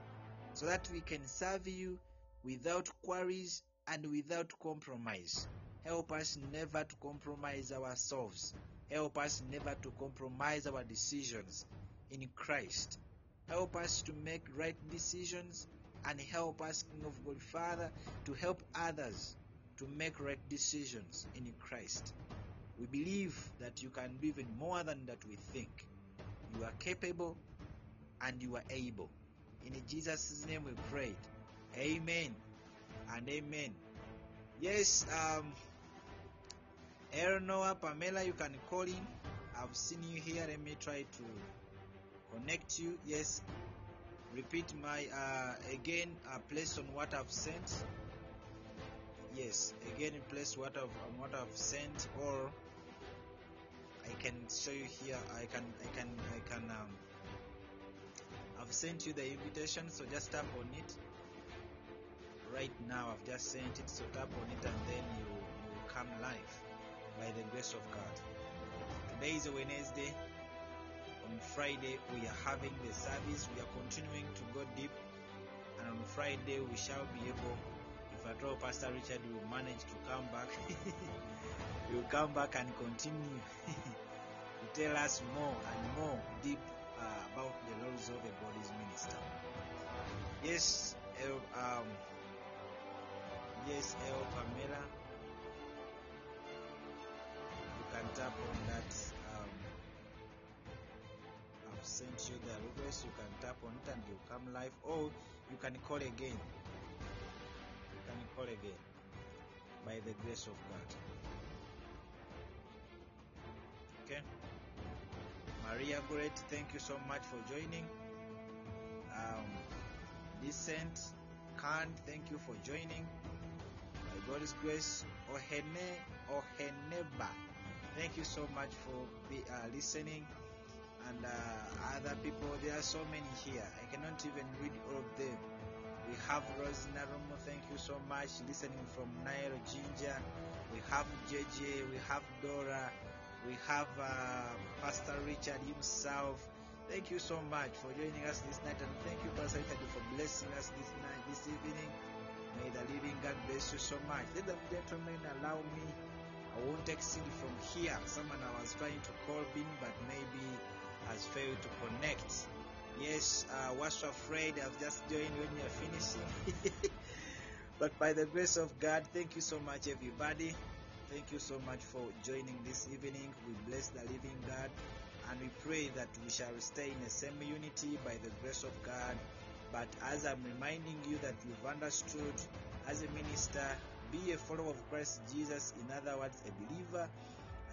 so 0.52 0.66
that 0.66 0.88
we 0.90 1.02
can 1.02 1.26
serve 1.26 1.66
you 1.68 2.00
without 2.44 2.88
quarries 3.04 3.62
and 3.88 4.10
without 4.10 4.52
compromise. 4.62 5.48
Help 5.84 6.12
us 6.12 6.36
never 6.36 6.84
to 6.84 6.96
compromise 7.02 7.72
ourselves. 7.72 8.54
Help 8.90 9.18
us 9.18 9.42
never 9.42 9.74
to 9.82 9.92
compromise 9.98 10.66
our 10.66 10.84
decisions 10.84 11.66
in 12.10 12.28
Christ. 12.36 12.98
Help 13.48 13.76
us 13.76 14.02
to 14.02 14.12
make 14.14 14.46
right 14.56 14.76
decisions 14.88 15.66
and 16.04 16.20
help 16.20 16.60
us, 16.62 16.84
King 16.84 17.04
of 17.06 17.22
God 17.24 17.42
Father, 17.42 17.92
to 18.26 18.34
help 18.34 18.62
others 18.74 19.36
to 19.78 19.86
make 19.88 20.20
right 20.20 20.40
decisions 20.48 21.26
in 21.34 21.54
Christ. 21.58 22.14
We 22.78 22.86
believe 22.86 23.38
that 23.60 23.82
you 23.82 23.90
can 23.90 24.18
do 24.18 24.28
even 24.28 24.50
more 24.58 24.82
than 24.84 25.06
that 25.06 25.24
we 25.26 25.36
think. 25.36 25.70
You 26.48 26.64
are 26.64 26.74
capable 26.80 27.38
and 28.22 28.42
you 28.42 28.56
are 28.56 28.64
able. 28.70 29.12
In 29.66 29.74
Jesus' 29.88 30.44
name 30.48 30.64
we 30.64 30.72
prayed. 30.90 31.16
Amen 31.76 32.34
and 33.14 33.28
amen. 33.28 33.74
Yes, 34.60 35.06
um, 35.10 35.52
Noah, 37.42 37.76
Pamela, 37.80 38.22
you 38.22 38.32
can 38.32 38.54
call 38.68 38.82
in. 38.82 39.06
I've 39.56 39.74
seen 39.76 39.98
you 40.02 40.20
here. 40.20 40.44
Let 40.48 40.60
me 40.60 40.76
try 40.80 41.02
to 41.02 41.24
connect 42.32 42.78
you. 42.78 42.98
Yes. 43.06 43.42
Repeat 44.34 44.72
my 44.80 45.06
uh, 45.14 45.54
again. 45.72 46.08
Uh, 46.32 46.38
place 46.48 46.78
on 46.78 46.84
what 46.94 47.12
I've 47.14 47.30
sent. 47.30 47.74
Yes. 49.36 49.74
Again, 49.96 50.12
place 50.30 50.56
what 50.56 50.76
I've 50.76 51.18
what 51.18 51.34
I've 51.34 51.56
sent, 51.56 52.06
or 52.22 52.50
I 54.04 54.22
can 54.22 54.34
show 54.48 54.70
you 54.72 54.86
here. 55.04 55.18
I 55.36 55.46
can. 55.46 55.64
I 55.82 55.96
can. 55.96 56.08
I 56.34 56.48
can. 56.48 56.70
Um, 56.70 57.09
I've 58.70 58.76
sent 58.76 59.04
you 59.04 59.12
the 59.12 59.26
invitation, 59.26 59.90
so 59.90 60.04
just 60.12 60.30
tap 60.30 60.46
on 60.56 60.68
it. 60.78 60.94
Right 62.54 62.70
now, 62.88 63.08
I've 63.10 63.26
just 63.26 63.50
sent 63.50 63.80
it, 63.80 63.90
so 63.90 64.04
tap 64.12 64.28
on 64.30 64.46
it, 64.46 64.64
and 64.64 64.78
then 64.86 65.02
you 65.18 65.26
will 65.26 65.90
come 65.92 66.06
live 66.22 66.52
by 67.18 67.26
the 67.34 67.42
grace 67.50 67.74
of 67.74 67.82
God. 67.90 68.14
Today 69.10 69.34
is 69.34 69.46
a 69.46 69.50
Wednesday. 69.50 70.14
On 71.26 71.36
Friday, 71.40 71.98
we 72.14 72.20
are 72.28 72.38
having 72.46 72.70
the 72.86 72.94
service. 72.94 73.48
We 73.56 73.60
are 73.60 73.70
continuing 73.82 74.30
to 74.38 74.42
go 74.54 74.62
deep. 74.76 74.94
And 75.80 75.88
on 75.90 75.98
Friday, 76.06 76.62
we 76.62 76.76
shall 76.76 77.02
be 77.18 77.26
able, 77.26 77.58
if 78.14 78.22
at 78.30 78.38
all 78.46 78.54
Pastor 78.54 78.86
Richard 78.94 79.18
will 79.34 79.50
manage 79.50 79.82
to 79.82 79.96
come 80.06 80.30
back, 80.30 80.46
he 81.90 81.96
will 81.96 82.06
come 82.06 82.32
back 82.34 82.54
and 82.54 82.70
continue 82.78 83.34
to 83.66 84.80
tell 84.80 84.96
us 84.96 85.20
more 85.34 85.56
and 85.58 86.06
more 86.06 86.20
deep 86.44 86.60
uh, 87.00 87.32
about 87.32 87.54
the 87.66 87.74
Lord's 87.84 88.08
of 88.08 88.20
the 88.22 88.32
Body's 88.44 88.70
minister. 88.84 89.16
Yes, 90.44 90.94
El, 91.24 91.32
um, 91.58 91.86
yes, 93.68 93.96
El 94.08 94.20
Pamela, 94.34 94.82
you 97.76 97.84
can 97.92 98.06
tap 98.14 98.32
on 98.32 98.56
that. 98.68 98.90
Um, 99.36 99.50
I've 101.72 101.84
sent 101.84 102.30
you 102.30 102.36
the 102.44 102.52
address. 102.56 103.04
You 103.04 103.12
can 103.16 103.30
tap 103.40 103.56
on 103.64 103.72
it 103.72 103.92
and 103.92 104.02
you 104.08 104.16
come 104.28 104.52
live, 104.52 104.72
or 104.84 105.10
you 105.50 105.56
can 105.60 105.76
call 105.86 105.96
again. 105.96 106.38
You 107.92 108.00
can 108.06 108.18
call 108.36 108.44
again 108.44 108.80
by 109.84 109.96
the 110.04 110.12
grace 110.24 110.46
of 110.46 110.56
God. 110.68 110.88
Okay. 114.04 114.39
Maria 115.70 116.00
Goret, 116.10 116.34
thank 116.50 116.74
you 116.74 116.80
so 116.80 116.94
much 117.06 117.22
for 117.22 117.38
joining. 117.46 117.86
Um, 119.14 119.46
Decent 120.42 120.98
Khan, 121.56 121.86
thank 122.06 122.26
you 122.30 122.38
for 122.38 122.54
joining. 122.66 123.06
By 123.94 124.18
God's 124.26 124.52
grace, 124.62 125.04
Ohene 125.30 125.86
Oheneba, 126.26 127.30
thank 127.96 128.16
you 128.16 128.24
so 128.24 128.48
much 128.52 128.70
for 128.82 128.98
be, 129.30 129.44
uh, 129.46 129.70
listening. 129.72 130.26
And 131.08 131.24
uh, 131.24 131.96
other 131.96 132.16
people, 132.24 132.50
there 132.64 132.76
are 132.76 132.82
so 132.82 132.98
many 133.12 133.30
here. 133.44 133.62
I 133.62 133.94
cannot 133.94 134.18
even 134.26 134.46
read 134.60 134.74
all 134.90 134.98
of 134.98 135.06
them. 135.16 135.38
We 136.10 136.16
have 136.26 136.42
Rose 136.58 136.88
Narumo, 136.98 137.38
thank 137.46 137.62
you 137.70 137.78
so 137.78 137.94
much, 138.08 138.42
listening 138.48 138.86
from 138.90 139.06
Nile 139.22 139.54
Jinja. 139.70 140.18
We 140.74 140.80
have 140.90 141.06
JJ, 141.30 141.86
we 141.94 141.98
have 142.08 142.22
Dora, 142.42 142.90
we 143.46 143.56
have 143.66 143.88
uh, 144.00 144.52
Pastor 144.82 145.14
Richard 145.26 145.60
himself. 145.66 146.46
Thank 146.88 147.10
you 147.10 147.18
so 147.18 147.40
much 147.50 147.70
for 147.80 147.92
joining 147.94 148.24
us 148.28 148.40
this 148.40 148.60
night, 148.64 148.76
and 148.80 148.94
thank 149.06 149.22
you, 149.24 149.30
Pastor 149.36 149.58
Richard, 149.58 149.78
for 149.94 150.02
blessing 150.16 150.48
us 150.58 150.70
this 150.76 150.90
night, 151.02 151.22
this 151.30 151.46
evening. 151.48 151.90
May 152.58 152.70
the 152.70 152.84
living 152.92 153.16
God 153.22 153.36
bless 153.48 153.72
you 153.72 153.78
so 153.78 153.96
much. 154.08 154.26
Ladies 154.34 154.50
and 154.50 154.64
gentlemen, 154.70 155.18
allow 155.40 155.56
me. 155.76 155.86
I 156.56 156.60
won't 156.66 156.88
exceed 156.88 157.22
from 157.40 157.54
here. 157.72 157.96
Someone 158.06 158.38
I 158.42 158.60
was 158.60 158.74
trying 158.74 159.00
to 159.00 159.12
call 159.26 159.44
in, 159.56 159.66
but 159.80 159.94
maybe 160.08 160.44
has 161.08 161.24
failed 161.26 161.58
to 161.62 161.68
connect. 161.80 162.48
Yes, 163.00 163.46
uh, 163.50 163.74
was 163.74 164.02
afraid. 164.02 164.54
I've 164.58 164.78
just 164.80 165.08
joined 165.08 165.32
when 165.38 165.48
you're 165.56 165.70
finishing. 165.70 166.90
but 167.78 167.96
by 167.98 168.12
the 168.12 168.26
grace 168.26 168.56
of 168.56 168.78
God, 168.80 169.04
thank 169.14 169.36
you 169.36 169.40
so 169.40 169.60
much, 169.60 169.88
everybody. 169.88 170.54
Thank 171.10 171.32
you 171.32 171.40
so 171.40 171.58
much 171.66 171.80
for 171.80 172.06
joining 172.24 172.56
this 172.64 172.86
evening. 172.86 173.34
We 173.44 173.54
bless 173.68 173.88
the 173.88 174.00
living 174.02 174.38
God 174.46 174.70
and 175.28 175.40
we 175.40 175.48
pray 175.66 175.90
that 175.96 176.06
we 176.24 176.30
shall 176.30 176.54
stay 176.60 176.86
in 176.86 177.02
the 177.02 177.10
same 177.10 177.34
unity 177.42 177.98
by 178.04 178.12
the 178.22 178.30
grace 178.40 178.62
of 178.62 178.70
God. 178.86 179.18
But 179.72 179.88
as 180.12 180.24
I'm 180.24 180.38
reminding 180.44 181.02
you 181.08 181.18
that 181.18 181.34
you've 181.44 181.66
understood 181.66 182.34
as 182.88 183.02
a 183.02 183.08
minister, 183.08 183.66
be 184.12 184.30
a 184.32 184.36
follower 184.36 184.70
of 184.70 184.88
Christ 184.88 185.20
Jesus, 185.34 185.72
in 185.82 185.90
other 185.90 186.16
words, 186.16 186.40
a 186.46 186.52
believer. 186.62 187.08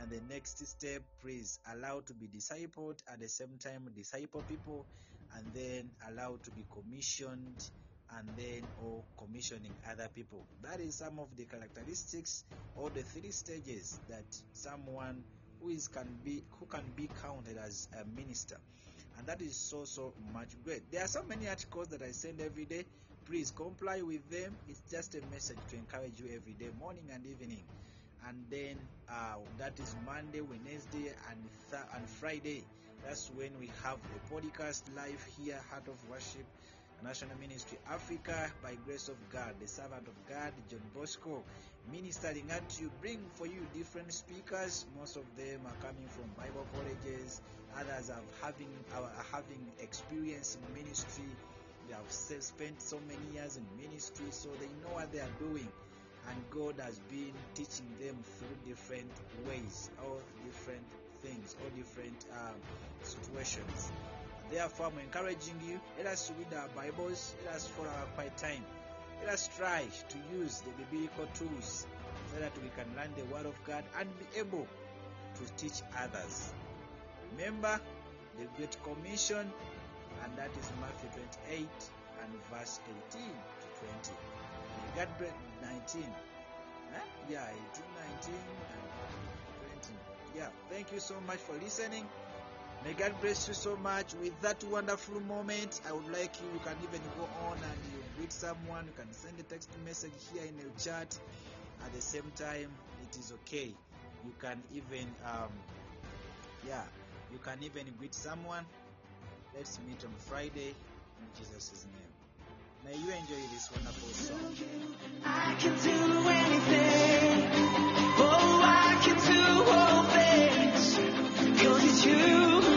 And 0.01 0.09
the 0.09 0.33
next 0.33 0.65
step, 0.65 1.03
please 1.21 1.59
allow 1.71 2.01
to 2.07 2.13
be 2.15 2.25
discipled 2.25 3.03
at 3.11 3.19
the 3.19 3.27
same 3.27 3.59
time, 3.59 3.87
disciple 3.95 4.41
people, 4.41 4.87
and 5.35 5.45
then 5.53 5.91
allow 6.09 6.37
to 6.43 6.51
be 6.51 6.65
commissioned 6.73 7.61
and 8.11 8.35
then 8.35 8.69
or 8.77 9.05
commissioning 9.17 9.77
other 9.89 10.09
people. 10.13 10.47
That 10.61 10.79
is 10.79 10.97
some 10.97 11.19
of 11.19 11.35
the 11.35 11.45
characteristics 11.45 12.43
or 12.75 12.89
the 12.89 13.03
three 13.03 13.31
stages 13.31 13.99
that 14.07 14.25
someone 14.53 15.23
who 15.59 15.69
is 15.69 15.87
can 15.87 16.19
be 16.23 16.45
who 16.59 16.65
can 16.67 16.91
be 16.91 17.09
counted 17.09 17.57
as 17.57 17.87
a 17.99 18.05
minister. 18.05 18.57
And 19.17 19.27
that 19.27 19.41
is 19.41 19.57
so 19.57 19.85
so 19.85 20.13
much 20.31 20.61
great. 20.63 20.91
There 20.91 21.03
are 21.03 21.07
so 21.07 21.23
many 21.23 21.47
articles 21.47 21.87
that 21.89 22.01
I 22.01 22.11
send 22.11 22.39
every 22.41 22.65
day. 22.65 22.85
Please 23.25 23.51
comply 23.51 24.01
with 24.01 24.29
them. 24.29 24.57
It's 24.67 24.81
just 24.89 25.15
a 25.15 25.21
message 25.21 25.65
to 25.69 25.75
encourage 25.77 26.19
you 26.19 26.29
every 26.35 26.53
day, 26.53 26.69
morning 26.69 27.09
and 27.11 27.25
evening. 27.25 27.65
And 28.27 28.45
then 28.49 28.89
uh, 29.09 29.37
that 29.57 29.79
is 29.79 29.95
Monday, 29.95 30.41
Wednesday, 30.41 31.13
and 31.29 31.49
th- 31.69 31.83
and 31.95 32.09
Friday. 32.09 32.67
That's 33.01 33.29
when 33.29 33.59
we 33.59 33.73
have 33.83 33.99
the 34.11 34.19
podcast 34.19 34.93
live 34.93 35.23
here, 35.35 35.59
Heart 35.69 35.87
of 35.89 36.03
Worship, 36.05 36.47
National 37.03 37.37
Ministry 37.39 37.77
Africa, 37.89 38.51
by 38.63 38.75
grace 38.85 39.07
of 39.07 39.15
God, 39.29 39.53
the 39.61 39.67
servant 39.67 40.07
of 40.07 40.15
God, 40.27 40.51
John 40.69 40.81
Bosco, 40.95 41.43
ministering 41.91 42.49
at 42.49 42.79
you, 42.81 42.91
bring 43.01 43.19
for 43.35 43.45
you 43.45 43.65
different 43.75 44.11
speakers. 44.11 44.85
Most 44.99 45.15
of 45.15 45.23
them 45.37 45.61
are 45.65 45.87
coming 45.87 46.07
from 46.07 46.25
Bible 46.35 46.65
colleges. 46.73 47.41
Others 47.79 48.09
are 48.09 48.21
having 48.41 48.69
are 48.95 49.11
having 49.31 49.71
experience 49.79 50.57
in 50.57 50.73
ministry. 50.73 51.29
They 51.87 51.93
have 51.93 52.11
spent 52.11 52.81
so 52.81 52.99
many 53.07 53.35
years 53.35 53.57
in 53.57 53.65
ministry, 53.79 54.27
so 54.31 54.49
they 54.59 54.67
know 54.83 54.95
what 54.95 55.11
they 55.11 55.19
are 55.19 55.35
doing. 55.39 55.67
And 56.29 56.49
God 56.49 56.75
has 56.83 56.99
been 57.09 57.33
teaching 57.53 57.87
them 58.01 58.17
through 58.37 58.57
different 58.67 59.11
ways, 59.47 59.89
or 60.05 60.17
different 60.43 60.83
things, 61.21 61.55
or 61.63 61.69
different 61.77 62.25
um, 62.33 62.55
situations. 63.03 63.91
Therefore, 64.51 64.87
I'm 64.87 64.99
encouraging 64.99 65.59
you, 65.67 65.79
let 65.97 66.07
us 66.07 66.31
read 66.37 66.57
our 66.57 66.69
Bibles, 66.69 67.35
let 67.45 67.55
us 67.55 67.67
follow 67.67 67.89
our 67.89 68.05
quiet 68.15 68.37
time. 68.37 68.63
Let 69.21 69.33
us 69.33 69.49
try 69.57 69.83
to 69.83 70.17
use 70.37 70.61
the 70.61 70.71
biblical 70.89 71.27
tools 71.33 71.85
so 72.31 72.39
that 72.39 72.53
we 72.63 72.69
can 72.69 72.87
learn 72.95 73.11
the 73.17 73.25
Word 73.33 73.45
of 73.45 73.55
God 73.65 73.83
and 73.99 74.07
be 74.19 74.39
able 74.39 74.65
to 75.35 75.43
teach 75.57 75.81
others. 75.99 76.53
Remember 77.35 77.79
the 78.39 78.45
Great 78.55 78.77
Commission, 78.83 79.51
and 80.23 80.37
that 80.37 80.51
is 80.57 80.71
Matthew 80.79 81.09
28 81.49 81.67
and 82.23 82.31
verse 82.49 82.79
18 83.11 83.21
to 83.21 83.67
20. 83.83 84.11
May 84.79 85.01
God 85.01 85.09
bless 85.19 85.33
19. 85.91 86.03
Huh? 86.93 87.03
Yeah, 87.29 87.43
18, 87.51 87.83
19, 88.23 88.31
and 88.31 88.83
20. 89.81 90.37
Yeah, 90.37 90.47
thank 90.69 90.93
you 90.93 90.99
so 90.99 91.15
much 91.27 91.39
for 91.39 91.53
listening. 91.53 92.07
May 92.85 92.93
God 92.93 93.13
bless 93.21 93.47
you 93.47 93.53
so 93.53 93.75
much 93.77 94.13
with 94.15 94.39
that 94.41 94.63
wonderful 94.63 95.19
moment. 95.21 95.81
I 95.87 95.91
would 95.91 96.07
like 96.11 96.39
you, 96.39 96.47
you 96.53 96.59
can 96.59 96.77
even 96.83 97.01
go 97.17 97.27
on 97.47 97.57
and 97.57 97.79
you 97.91 98.03
greet 98.15 98.31
someone. 98.31 98.85
You 98.85 98.93
can 98.95 99.11
send 99.13 99.39
a 99.39 99.43
text 99.43 99.69
message 99.85 100.11
here 100.33 100.43
in 100.43 100.55
the 100.57 100.81
chat. 100.81 101.17
At 101.83 101.93
the 101.93 102.01
same 102.01 102.31
time, 102.35 102.69
it 103.03 103.17
is 103.17 103.31
okay. 103.33 103.71
You 104.25 104.33
can 104.39 104.61
even, 104.73 105.07
um, 105.25 105.51
yeah, 106.67 106.83
you 107.31 107.39
can 107.39 107.61
even 107.61 107.85
greet 107.97 108.13
someone. 108.13 108.65
Let's 109.55 109.79
meet 109.87 110.03
on 110.03 110.13
Friday 110.17 110.69
in 110.69 111.27
Jesus' 111.37 111.85
name. 111.91 112.13
May 112.85 112.93
you 112.97 113.11
enjoy 113.11 113.41
this 113.53 113.69
wonderful 113.71 114.09
song. 114.09 114.55
I 115.25 115.55
can 115.59 115.75
do 115.83 116.29
anything 116.29 117.57
you. 122.05 122.76